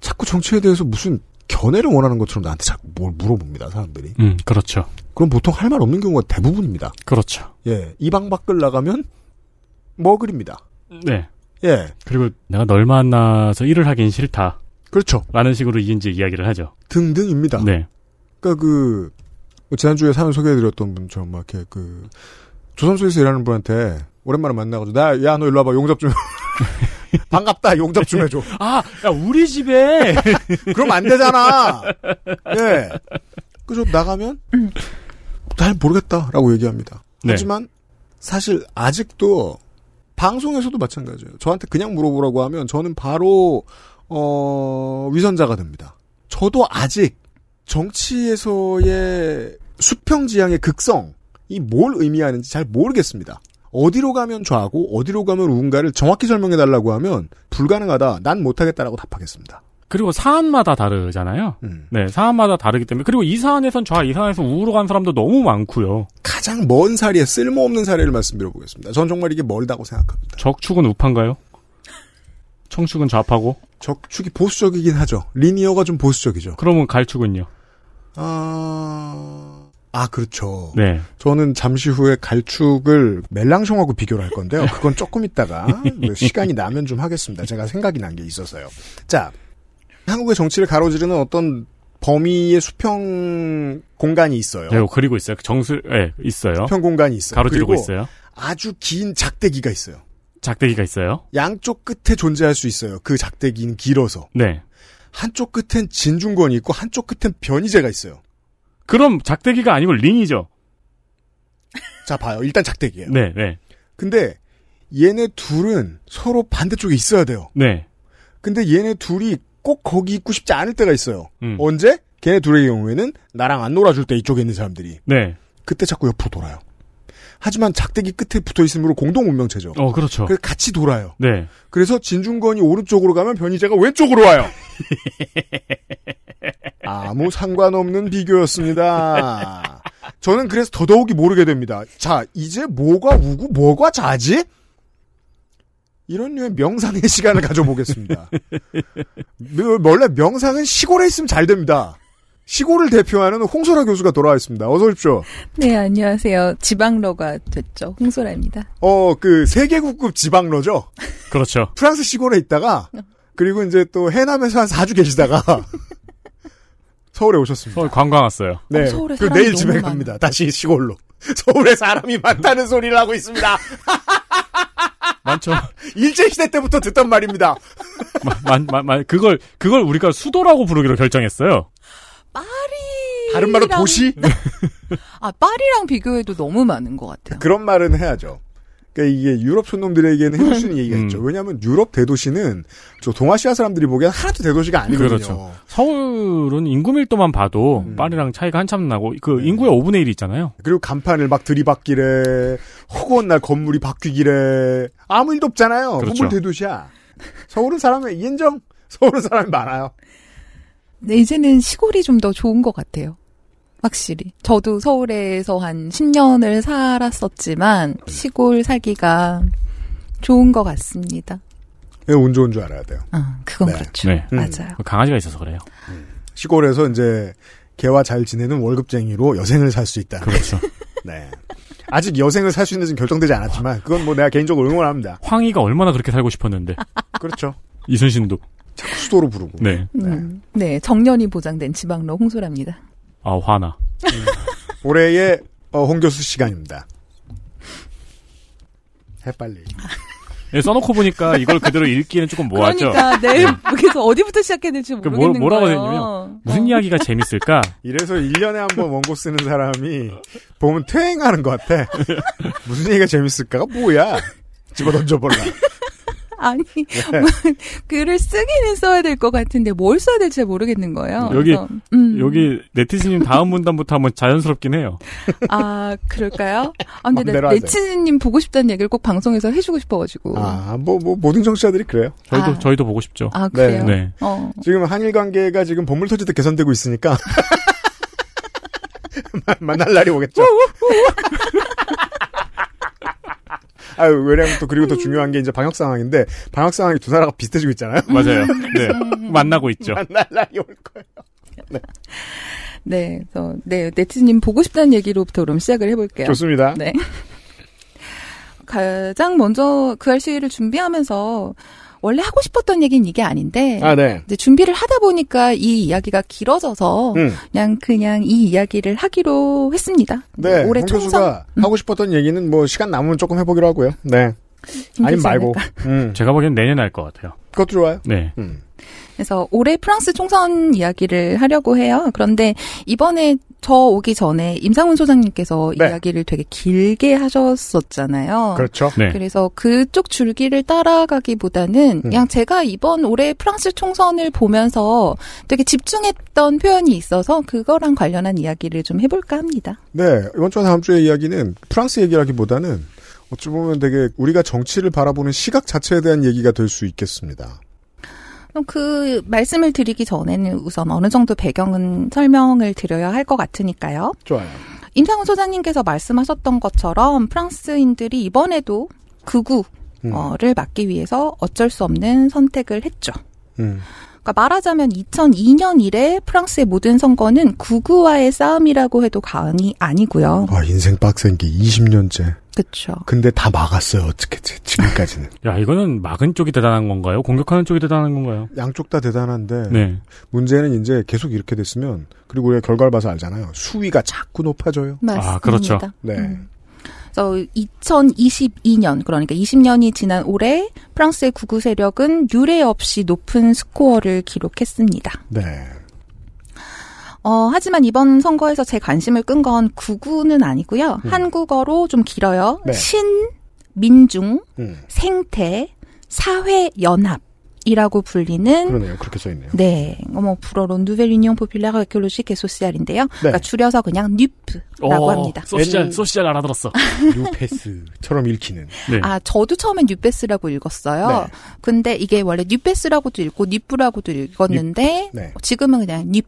자꾸 0.00 0.26
정치에 0.26 0.60
대해서 0.60 0.84
무슨 0.84 1.20
견해를 1.48 1.90
원하는 1.90 2.18
것처럼 2.18 2.42
나한테 2.42 2.64
자꾸 2.64 2.88
뭘 2.94 3.12
물어봅니다, 3.16 3.70
사람들이. 3.70 4.14
음, 4.20 4.36
그렇죠. 4.44 4.84
그럼 5.14 5.30
보통 5.30 5.52
할 5.54 5.70
말 5.70 5.80
없는 5.82 6.00
경우가 6.00 6.22
대부분입니다. 6.28 6.92
그렇죠. 7.04 7.54
예, 7.66 7.94
이 7.98 8.10
방 8.10 8.28
밖을 8.30 8.58
나가면 8.58 9.04
머글입니다. 9.96 10.58
네. 11.04 11.28
예, 11.64 11.88
그리고 12.04 12.28
내가 12.48 12.64
널 12.64 12.84
만나서 12.84 13.64
일을 13.64 13.86
하긴 13.86 14.10
싫다. 14.10 14.60
그렇죠. 14.90 15.24
라는 15.32 15.54
식으로 15.54 15.78
이제 15.80 16.10
이야기를 16.10 16.46
하죠. 16.48 16.74
등등입니다. 16.88 17.62
네. 17.64 17.86
그러니까 18.40 18.60
그 18.62 19.10
지난주에 19.76 20.12
사연 20.12 20.32
소개해드렸던 20.32 20.94
분처럼 20.94 21.30
막 21.30 21.38
이렇게 21.48 21.64
그 21.70 22.08
조선소에서 22.76 23.20
일하는 23.20 23.44
분한테 23.44 23.98
오랜만에 24.24 24.54
만나가지고 24.54 24.92
나 24.98 25.12
야 25.24 25.36
너 25.38 25.46
일로 25.46 25.58
와봐 25.58 25.72
용접 25.72 25.98
좀 25.98 26.10
반갑다 27.30 27.76
용접 27.78 28.06
좀 28.08 28.22
해줘. 28.22 28.42
아, 28.58 28.82
야, 29.04 29.08
우리 29.10 29.46
집에! 29.48 30.14
그럼 30.74 30.90
안 30.90 31.04
되잖아. 31.04 31.82
예. 32.56 32.88
그래서 33.66 33.88
나가면 33.92 34.40
잘 35.56 35.74
모르겠다라고 35.80 36.52
얘기합니다. 36.54 37.02
네. 37.22 37.32
하지만 37.32 37.68
사실 38.18 38.64
아직도 38.74 39.58
방송에서도 40.16 40.76
마찬가지예요. 40.76 41.38
저한테 41.38 41.66
그냥 41.70 41.94
물어보라고 41.94 42.42
하면 42.44 42.66
저는 42.66 42.94
바로 42.94 43.62
어 44.08 45.08
위선자가 45.12 45.54
됩니다. 45.56 45.94
저도 46.28 46.66
아직 46.70 47.16
정치에서의 47.66 49.56
수평지향의 49.78 50.58
극성 50.58 51.14
이 51.48 51.60
뭘 51.60 51.94
의미하는지 51.96 52.50
잘 52.50 52.64
모르겠습니다. 52.64 53.40
어디로 53.74 54.12
가면 54.12 54.44
좌고 54.44 54.96
어디로 54.98 55.24
가면 55.24 55.50
우인가를 55.50 55.92
정확히 55.92 56.26
설명해 56.26 56.56
달라고 56.56 56.92
하면 56.94 57.28
불가능하다. 57.50 58.20
난 58.22 58.42
못하겠다라고 58.42 58.96
답하겠습니다. 58.96 59.62
그리고 59.88 60.12
사안마다 60.12 60.74
다르잖아요. 60.74 61.56
음. 61.62 61.86
네, 61.90 62.08
사안마다 62.08 62.56
다르기 62.56 62.84
때문에. 62.84 63.04
그리고 63.04 63.22
이 63.22 63.36
사안에선 63.36 63.84
좌, 63.84 64.02
이 64.02 64.12
사안에서 64.12 64.42
우로 64.42 64.72
간 64.72 64.86
사람도 64.86 65.12
너무 65.12 65.42
많고요. 65.42 66.08
가장 66.22 66.66
먼 66.66 66.96
사례, 66.96 67.24
쓸모없는 67.24 67.84
사례를 67.84 68.10
말씀드려보겠습니다. 68.10 68.92
전 68.92 69.08
정말 69.08 69.32
이게 69.32 69.42
멀다고 69.42 69.84
생각합니다. 69.84 70.36
적축은 70.36 70.84
우파인가요? 70.86 71.36
청축은 72.70 73.08
좌파고? 73.08 73.56
적축이 73.78 74.30
보수적이긴 74.30 74.94
하죠. 74.94 75.24
리니어가 75.34 75.84
좀 75.84 75.98
보수적이죠. 75.98 76.56
그러면 76.56 76.86
갈축은요? 76.86 77.46
아, 78.16 79.53
아 79.96 80.08
그렇죠. 80.08 80.72
네. 80.74 81.00
저는 81.18 81.54
잠시 81.54 81.88
후에 81.88 82.16
갈축을 82.20 83.22
멜랑숑하고 83.30 83.96
비교를 83.96 84.24
할 84.24 84.30
건데요. 84.30 84.66
그건 84.72 84.96
조금 84.96 85.24
있다가 85.24 85.68
시간이 86.16 86.52
나면 86.52 86.84
좀 86.86 86.98
하겠습니다. 86.98 87.44
제가 87.46 87.68
생각이 87.68 88.00
난 88.00 88.16
게 88.16 88.24
있어서요. 88.24 88.68
자, 89.06 89.30
한국의 90.06 90.34
정치를 90.34 90.66
가로지르는 90.66 91.16
어떤 91.16 91.66
범위의 92.00 92.60
수평 92.60 93.82
공간이 93.96 94.36
있어요. 94.36 94.68
네, 94.70 94.84
그리고 94.92 95.16
있어요. 95.16 95.36
정수, 95.42 95.80
예, 95.90 96.12
있어요. 96.22 96.54
수평 96.66 96.80
공간이 96.80 97.16
있어요. 97.16 97.36
가로지르고 97.36 97.74
있어요. 97.74 98.08
아주 98.34 98.72
긴 98.80 99.14
작대기가 99.14 99.70
있어요. 99.70 100.02
작대기가 100.40 100.82
있어요. 100.82 101.22
양쪽 101.34 101.84
끝에 101.84 102.16
존재할 102.16 102.54
수 102.56 102.66
있어요. 102.66 102.98
그 103.04 103.16
작대기는 103.16 103.76
길어서. 103.76 104.28
네. 104.34 104.60
한쪽 105.12 105.52
끝엔 105.52 105.88
진중권이 105.88 106.54
있고 106.56 106.72
한쪽 106.72 107.06
끝엔 107.06 107.34
변희재가 107.40 107.88
있어요. 107.88 108.20
그럼 108.86 109.20
작대기가 109.20 109.72
아니고 109.74 109.92
링이죠. 109.92 110.48
자 112.06 112.16
봐요. 112.16 112.42
일단 112.42 112.62
작대기예요. 112.62 113.10
네, 113.10 113.32
네, 113.34 113.58
근데 113.96 114.38
얘네 114.96 115.28
둘은 115.34 115.98
서로 116.06 116.42
반대쪽에 116.44 116.94
있어야 116.94 117.24
돼요. 117.24 117.50
네. 117.54 117.86
근데 118.40 118.66
얘네 118.68 118.94
둘이 118.94 119.36
꼭 119.62 119.82
거기 119.82 120.14
있고 120.14 120.32
싶지 120.32 120.52
않을 120.52 120.74
때가 120.74 120.92
있어요. 120.92 121.30
음. 121.42 121.56
언제? 121.58 121.98
걔네 122.20 122.40
둘의 122.40 122.66
경우에는 122.66 123.12
나랑 123.32 123.64
안 123.64 123.74
놀아줄 123.74 124.04
때 124.04 124.16
이쪽에 124.16 124.42
있는 124.42 124.54
사람들이 124.54 124.98
네. 125.04 125.36
그때 125.64 125.86
자꾸 125.86 126.06
옆으로 126.08 126.30
돌아요. 126.30 126.58
하지만 127.44 127.74
작대기 127.74 128.12
끝에 128.12 128.40
붙어 128.40 128.64
있으므로 128.64 128.94
공동 128.94 129.28
운명체죠. 129.28 129.74
어, 129.76 129.92
그렇죠. 129.92 130.24
그래서 130.24 130.40
같이 130.40 130.72
돌아요. 130.72 131.14
네. 131.18 131.46
그래서 131.68 131.98
진중권이 131.98 132.62
오른쪽으로 132.62 133.12
가면 133.12 133.34
변희재가 133.34 133.76
왼쪽으로 133.76 134.22
와요. 134.22 134.46
아무 136.86 137.30
상관없는 137.30 138.08
비교였습니다. 138.08 139.82
저는 140.20 140.48
그래서 140.48 140.70
더더욱이 140.72 141.12
모르게 141.12 141.44
됩니다. 141.44 141.82
자, 141.98 142.24
이제 142.32 142.64
뭐가 142.64 143.16
우고 143.16 143.48
뭐가 143.48 143.90
자지? 143.90 144.42
이런 146.06 146.36
류의 146.36 146.52
명상의 146.54 147.02
시간을 147.06 147.42
가져보겠습니다. 147.42 148.30
뭐, 149.36 149.78
원래 149.84 150.08
명상은 150.08 150.64
시골에 150.64 151.08
있으면 151.08 151.26
잘 151.26 151.46
됩니다. 151.46 151.98
시골을 152.46 152.90
대표하는 152.90 153.42
홍소라 153.42 153.84
교수가 153.84 154.10
돌아와 154.10 154.36
있습니다. 154.36 154.68
어서 154.70 154.84
오십시오. 154.86 155.22
네, 155.56 155.76
안녕하세요. 155.76 156.54
지방러가 156.60 157.38
됐죠. 157.50 157.96
홍소라입니다. 157.98 158.64
어, 158.80 159.14
그 159.14 159.46
세계국급 159.46 160.14
지방러죠. 160.14 160.88
그렇죠. 161.30 161.68
프랑스 161.74 162.02
시골에 162.02 162.36
있다가 162.38 162.88
그리고 163.34 163.62
이제 163.62 163.84
또 163.92 164.12
해남에서 164.12 164.60
한 164.60 164.66
4주 164.66 164.94
계시다가 164.94 165.42
서울에 167.12 167.38
오셨습니다. 167.38 167.80
서울 167.80 167.90
관광 167.90 168.22
왔어요. 168.24 168.60
네. 168.68 168.82
어, 168.82 168.86
사람이 169.16 169.30
내일 169.32 169.54
집에 169.54 169.74
많아. 169.74 169.88
갑니다. 169.88 170.18
다시 170.18 170.50
시골로. 170.50 170.96
서울에 171.36 171.74
사람이 171.74 172.18
많다는 172.18 172.66
소리를 172.66 172.96
하고 172.96 173.14
있습니다. 173.14 173.56
많죠. 175.22 175.52
일제시대 175.94 176.48
때부터 176.50 176.80
듣던 176.80 177.08
말입니다. 177.08 177.54
만, 178.44 178.66
만, 178.70 178.84
만, 178.84 179.04
그걸, 179.06 179.38
그걸 179.58 179.80
우리가 179.80 180.12
수도라고 180.12 180.66
부르기로 180.66 180.96
결정했어요. 180.96 181.70
파리. 182.34 183.32
다른 183.32 183.50
말로 183.50 183.66
도시? 183.68 184.12
아 185.20 185.32
파리랑 185.32 185.86
비교해도 185.86 186.34
너무 186.34 186.64
많은 186.64 186.96
것 186.96 187.06
같아요. 187.06 187.38
그런 187.38 187.64
말은 187.64 187.96
해야죠. 187.98 188.40
그러니까 188.92 189.18
이게 189.18 189.40
유럽 189.40 189.66
촌놈들에게는 189.66 190.38
해줄 190.38 190.54
수 190.54 190.66
있는 190.66 190.78
얘기가 190.84 190.96
음. 190.96 191.02
있죠. 191.04 191.18
왜냐하면 191.18 191.60
유럽 191.62 191.90
대도시는 191.90 192.64
저 193.02 193.12
동아시아 193.12 193.52
사람들이 193.54 193.86
보기엔 193.86 194.12
하나도 194.12 194.42
대도시가 194.44 194.82
아니거든요. 194.82 195.08
그렇죠. 195.08 195.52
서울은 195.66 196.66
인구 196.68 196.92
밀도만 196.92 197.32
봐도 197.32 197.84
음. 197.86 197.96
파리랑 197.96 198.32
차이가 198.32 198.58
한참 198.60 198.86
나고 198.88 199.14
그 199.20 199.40
네. 199.40 199.48
인구의 199.48 199.70
5분의 199.72 200.04
1이 200.04 200.08
있잖아요. 200.10 200.52
그리고 200.62 200.78
간판을 200.78 201.26
막 201.28 201.42
들이받기래 201.44 202.56
허구한 202.94 203.26
날 203.28 203.40
건물이 203.40 203.80
바뀌기래 203.80 204.88
아무 205.08 205.34
일도 205.34 205.46
없잖아요. 205.48 205.98
그렇죠. 205.98 206.14
건물 206.22 206.28
대도시야. 206.28 206.88
서울은 207.48 207.78
사람이 207.78 208.14
인정. 208.14 208.60
서울은 208.88 209.22
사람이 209.22 209.50
많아요. 209.50 209.90
네, 211.06 211.16
이제는 211.16 211.60
시골이 211.60 212.02
좀 212.02 212.18
더 212.20 212.32
좋은 212.32 212.62
것 212.62 212.72
같아요. 212.74 213.16
확실히. 213.82 214.32
저도 214.42 214.80
서울에서 214.80 215.58
한 215.58 215.90
10년을 215.90 216.62
살았었지만 216.62 217.96
시골 218.06 218.64
살기가 218.64 219.42
좋은 220.22 220.52
것 220.52 220.62
같습니다. 220.64 221.38
예, 222.08 222.12
운 222.14 222.32
좋은 222.32 222.50
줄 222.50 222.62
알아야 222.62 222.82
돼요. 222.82 223.00
아, 223.10 223.38
그건 223.44 223.68
네. 223.68 223.74
그렇죠. 223.74 224.08
네. 224.08 224.26
음. 224.32 224.36
맞아요. 224.36 224.74
강아지가 224.84 225.16
있어서 225.18 225.38
그래요. 225.38 225.58
시골에서 226.34 226.88
이제 226.88 227.32
개와 227.76 228.02
잘 228.02 228.24
지내는 228.24 228.60
월급쟁이로 228.60 229.36
여생을 229.36 229.70
살 229.70 229.84
수 229.86 230.00
있다. 230.00 230.20
그렇죠. 230.20 230.58
네. 231.04 231.30
아직 231.90 232.18
여생을 232.18 232.52
살 232.52 232.64
수 232.66 232.74
있는지는 232.74 232.96
결정되지 232.98 233.32
않았지만 233.34 233.82
그건 233.82 234.04
뭐 234.06 234.14
내가 234.14 234.30
개인적으로 234.30 234.70
응원합니다. 234.70 235.18
황희가 235.22 235.60
얼마나 235.60 235.92
그렇게 235.92 236.10
살고 236.10 236.30
싶었는데. 236.30 236.74
그렇죠. 237.20 237.54
이순신도. 237.88 238.38
자꾸 238.74 238.94
수도로 238.96 239.28
부르고. 239.30 239.52
네. 239.60 239.86
음, 239.96 240.42
네, 240.52 240.78
정년이 240.80 241.28
보장된 241.28 241.72
지방로 241.72 242.16
홍소랍니다. 242.16 242.78
아, 243.22 243.38
화나. 243.42 243.76
올해의 244.82 245.38
어, 245.72 245.84
홍 245.84 246.00
교수 246.00 246.22
시간입니다. 246.22 246.86
해 249.26 249.32
빨리. 249.38 249.56
예, 250.52 250.60
써놓고 250.60 250.92
보니까 250.92 251.36
이걸 251.38 251.58
그대로 251.58 251.84
읽기는 251.86 252.28
조금 252.28 252.46
뭐하죠. 252.48 252.90
그러니까 252.92 253.18
네, 253.20 253.44
그래서 253.76 254.04
어디부터 254.04 254.40
시작해야 254.42 254.70
될지 254.70 254.94
그 254.94 255.08
모르겠는 255.08 255.40
뭐- 255.40 255.48
뭐라고 255.48 255.64
거예요. 255.66 255.80
되냐면 255.80 256.40
무슨 256.44 256.62
어. 256.62 256.66
이야기가 256.66 256.98
재밌을까? 256.98 257.60
이래서 257.82 258.14
1년에 258.14 258.54
한 258.54 258.68
번 258.68 258.90
원고 258.90 259.14
쓰는 259.16 259.36
사람이 259.42 260.10
보면 260.60 260.84
퇴행하는 260.86 261.42
것 261.42 261.58
같아. 261.66 261.90
무슨 262.66 262.90
얘기가 262.90 263.06
재밌을까가 263.06 263.66
뭐야? 263.66 264.16
집어 264.74 264.92
던져볼라. 264.92 265.34
아니 266.44 266.62
네. 267.10 267.20
뭐, 267.20 267.28
글을 267.88 268.18
쓰기는 268.18 268.76
써야 268.76 269.02
될 269.02 269.16
것 269.16 269.30
같은데 269.30 269.72
뭘 269.72 269.98
써야 270.00 270.18
될지 270.18 270.36
잘 270.36 270.44
모르겠는 270.46 270.92
거예요. 270.94 271.30
여기- 271.32 271.52
그래서, 271.54 271.68
음. 271.92 272.18
여기 272.20 272.60
네티즌님 272.72 273.22
다음 273.22 273.48
문단부터 273.48 273.94
한번 273.94 274.10
자연스럽긴 274.14 274.74
해요. 274.74 274.98
아 275.48 275.96
그럴까요? 276.08 276.72
아 277.02 277.10
근데 277.12 277.32
나. 277.40 277.48
네치즈님 277.50 278.18
보고 278.18 278.40
싶다는 278.40 278.70
얘기를 278.70 278.88
꼭 278.88 279.02
방송에서 279.02 279.50
해주고 279.50 279.78
싶어가지고. 279.78 280.34
아, 280.38 280.76
뭐, 280.78 280.98
뭐, 280.98 281.16
모든 281.16 281.42
정치자들이 281.42 281.84
그래요. 281.84 282.10
저희도 282.28 282.46
아. 282.46 282.58
저희도 282.58 282.84
보고 282.84 283.00
싶죠. 283.00 283.30
아, 283.32 283.48
그래요. 283.48 283.84
네. 283.84 284.12
어. 284.20 284.50
지금 284.62 284.84
한일 284.84 285.12
관계가 285.12 285.64
지금 285.64 285.86
본물 285.86 286.08
터지듯 286.08 286.34
개선되고 286.34 286.70
있으니까. 286.72 287.16
만- 289.46 289.56
만날 289.60 289.92
날이 289.94 290.10
오겠죠. 290.10 290.42
아유, 293.96 294.24
왜냐면 294.24 294.58
또 294.60 294.66
그리고 294.66 294.86
더 294.86 294.96
중요한 294.96 295.32
게 295.32 295.38
이제 295.38 295.50
방역 295.50 295.74
상황인데, 295.74 296.26
방역 296.52 296.74
상황이 296.74 296.98
두 296.98 297.10
나라가 297.10 297.32
비슷해지고 297.32 297.70
있잖아요. 297.70 298.00
맞아요. 298.08 298.46
네. 298.74 298.88
만나고 299.30 299.70
있죠. 299.70 299.94
만날 299.94 300.26
날이 300.30 300.58
올 300.58 300.66
거예요. 300.84 301.04
네, 302.84 303.22
그래서 303.32 303.54
네 303.64 303.90
네티즌님 303.94 304.40
보고 304.40 304.62
싶다는 304.62 304.92
얘기로부터 304.92 305.42
그럼 305.42 305.58
시작을 305.58 305.88
해볼게요. 305.90 306.26
좋습니다. 306.26 306.74
네. 306.76 306.92
가장 308.66 309.36
먼저 309.36 309.96
그 309.98 310.10
알씨를 310.10 310.48
준비하면서 310.48 311.54
원래 312.04 312.20
하고 312.22 312.42
싶었던 312.42 312.82
얘기는 312.82 313.02
이게 313.06 313.22
아닌데 313.22 313.80
아, 313.82 313.94
네. 313.94 314.20
이제 314.26 314.36
준비를 314.36 314.74
하다 314.74 314.98
보니까 314.98 315.52
이 315.52 315.84
이야기가 315.84 316.22
길어져서 316.28 317.14
음. 317.14 317.32
그냥 317.50 317.78
그냥 317.80 318.22
이 318.22 318.44
이야기를 318.44 318.94
하기로 318.96 319.70
했습니다. 319.72 320.22
네. 320.36 320.64
올해 320.64 320.80
홍 320.80 320.86
총선 320.86 321.10
교수가 321.22 321.44
하고 321.62 321.76
싶었던 321.78 322.12
얘기는 322.12 322.50
뭐 322.50 322.66
시간 322.66 322.90
남으면 322.90 323.16
조금 323.16 323.38
해보기로 323.38 323.66
하고요. 323.68 323.92
네. 324.02 324.34
아니 325.02 325.16
말고. 325.16 325.54
음. 325.86 326.12
제가 326.14 326.32
보기엔 326.32 326.54
내년에 326.54 326.82
할 326.82 326.90
것 326.90 327.04
같아요. 327.04 327.32
그것도 327.52 327.72
좋아요. 327.72 328.00
네. 328.04 328.32
음. 328.36 328.60
그래서 329.16 329.48
올해 329.50 329.76
프랑스 329.76 330.12
총선 330.12 330.74
이야기를 330.74 331.40
하려고 331.40 331.76
해요. 331.76 332.10
그런데 332.12 332.54
이번에 332.86 333.36
저 333.60 333.72
오기 333.74 334.14
전에 334.14 334.56
임상훈 334.60 334.94
소장님께서 334.96 335.72
네. 335.78 335.88
이야기를 335.88 336.24
되게 336.24 336.44
길게 336.50 337.14
하셨었잖아요. 337.14 338.54
그렇죠. 338.58 338.90
네. 338.98 339.08
그래서 339.10 339.50
그쪽 339.54 340.10
줄기를 340.10 340.62
따라가기보다는 340.64 341.90
음. 341.96 342.02
그냥 342.02 342.28
제가 342.28 342.62
이번 342.62 343.04
올해 343.06 343.32
프랑스 343.32 343.72
총선을 343.72 344.30
보면서 344.32 345.16
되게 345.48 345.64
집중했던 345.64 346.58
표현이 346.58 346.94
있어서 346.94 347.42
그거랑 347.46 347.94
관련한 347.94 348.36
이야기를 348.36 348.82
좀 348.82 349.00
해볼까 349.00 349.38
합니다. 349.38 349.80
네, 349.92 350.24
이번 350.36 350.50
주와 350.50 350.64
다음 350.64 350.82
주의 350.82 351.04
이야기는 351.06 351.54
프랑스 351.70 352.00
얘기라기보다는 352.00 352.84
어찌 353.30 353.48
보면 353.48 353.78
되게 353.78 354.08
우리가 354.18 354.42
정치를 354.42 354.90
바라보는 354.90 355.32
시각 355.32 355.66
자체에 355.66 356.02
대한 356.02 356.24
얘기가 356.24 356.52
될 356.52 356.68
수 356.68 356.84
있겠습니다. 356.84 357.60
그럼 358.54 358.64
그 358.66 359.20
말씀을 359.26 359.72
드리기 359.72 360.04
전에는 360.04 360.60
우선 360.60 360.88
어느 360.92 361.08
정도 361.08 361.34
배경은 361.34 362.10
설명을 362.12 362.74
드려야 362.74 363.12
할 363.12 363.24
것 363.24 363.36
같으니까요. 363.36 364.12
좋아요. 364.24 364.46
임상훈 364.94 365.24
소장님께서 365.24 365.82
말씀하셨던 365.82 366.60
것처럼 366.60 367.26
프랑스인들이 367.26 368.22
이번에도 368.22 368.88
극우를 369.24 369.64
음. 370.04 370.12
막기 370.54 370.88
위해서 370.88 371.34
어쩔 371.40 371.68
수 371.68 371.84
없는 371.84 372.28
선택을 372.28 372.84
했죠. 372.84 373.12
음. 373.58 373.80
그러니까 374.22 374.40
말하자면 374.40 374.90
2002년 374.90 375.82
이래 375.82 376.20
프랑스의 376.24 376.66
모든 376.66 376.98
선거는 376.98 377.56
극우와의 377.56 378.30
싸움이라고 378.30 379.04
해도 379.04 379.20
과언이 379.20 379.74
아니고요. 379.78 380.46
아, 380.50 380.62
인생 380.64 380.96
빡센 380.98 381.36
게 381.38 381.48
20년째. 381.50 382.36
그렇죠. 382.54 382.94
근데 383.06 383.30
다 383.30 383.50
막았어요, 383.50 384.04
어떻게, 384.04 384.38
지금까지는. 384.40 385.30
야, 385.46 385.58
이거는 385.58 386.02
막은 386.02 386.34
쪽이 386.34 386.52
대단한 386.52 386.88
건가요? 386.88 387.22
공격하는 387.22 387.64
쪽이 387.64 387.80
대단한 387.80 388.14
건가요? 388.14 388.48
양쪽 388.56 388.90
다 388.90 389.00
대단한데, 389.00 389.70
네. 389.70 390.00
문제는 390.30 390.80
이제 390.80 391.02
계속 391.06 391.32
이렇게 391.32 391.56
됐으면, 391.56 392.06
그리고 392.26 392.48
우리가 392.48 392.66
결과를 392.66 392.90
봐서 392.90 393.10
알잖아요. 393.10 393.50
수위가 393.54 394.02
자꾸 394.02 394.42
높아져요. 394.42 394.98
맞습니다. 395.00 395.34
아, 395.34 395.38
그렇죠. 395.38 395.78
네. 396.00 396.14
음. 396.16 396.48
그래서 397.14 397.46
2022년 397.54 399.04
그러니까 399.04 399.34
20년이 399.36 399.94
지난 399.94 400.24
올해 400.24 400.68
프랑스의 400.94 401.30
극우 401.30 401.60
세력은 401.60 402.28
유례 402.34 402.60
없이 402.60 403.04
높은 403.04 403.54
스코어를 403.54 404.22
기록했습니다. 404.22 405.22
네. 405.28 405.42
어, 407.24 407.48
하지만 407.52 407.84
이번 407.84 408.20
선거에서 408.20 408.64
제 408.64 408.78
관심을 408.78 409.22
끈건 409.22 409.70
극우는 409.74 410.42
아니고요. 410.42 411.00
음. 411.04 411.10
한국어로 411.10 411.88
좀 411.88 412.02
길어요. 412.04 412.60
네. 412.66 412.72
신, 412.72 413.28
민중, 413.72 414.40
음. 414.58 414.78
생태, 414.88 415.74
사회 416.08 416.70
연합 416.80 417.20
이라고 417.66 418.02
불리는 418.02 418.66
그러네요. 418.66 418.96
그렇게 418.98 419.18
써 419.18 419.30
있네요. 419.30 419.48
네, 419.52 419.98
어머 420.14 420.36
불어로 420.38 420.78
Nouvelle 420.78 421.10
Union 421.10 421.34
populaire 421.34 421.80
écologique 421.80 422.32
et 422.32 422.36
sociale인데요. 422.36 423.04
네. 423.04 423.08
그러니까 423.20 423.38
줄여서 423.38 423.80
그냥 423.80 424.16
뉴프라고 424.16 425.04
어, 425.06 425.10
합니다. 425.10 425.42
sociale, 425.46 425.90
sociale 425.90 426.26
알아들었어. 426.26 426.70
뉴페스처럼 427.16 428.26
읽히는. 428.26 428.68
네. 428.90 429.00
아, 429.02 429.18
저도 429.20 429.56
처음엔 429.56 429.86
뉴베스라고 429.88 430.50
읽었어요. 430.50 431.08
네. 431.08 431.32
근데 431.62 431.94
이게 431.96 432.20
원래 432.20 432.44
뉴베스라고도 432.46 433.22
읽고 433.22 433.46
뉴프라고도 433.46 434.12
읽었는데 434.12 435.10
네. 435.14 435.32
지금은 435.40 435.78
그냥 435.80 436.04
뉴, 436.08 436.20
뉴, 436.20 436.22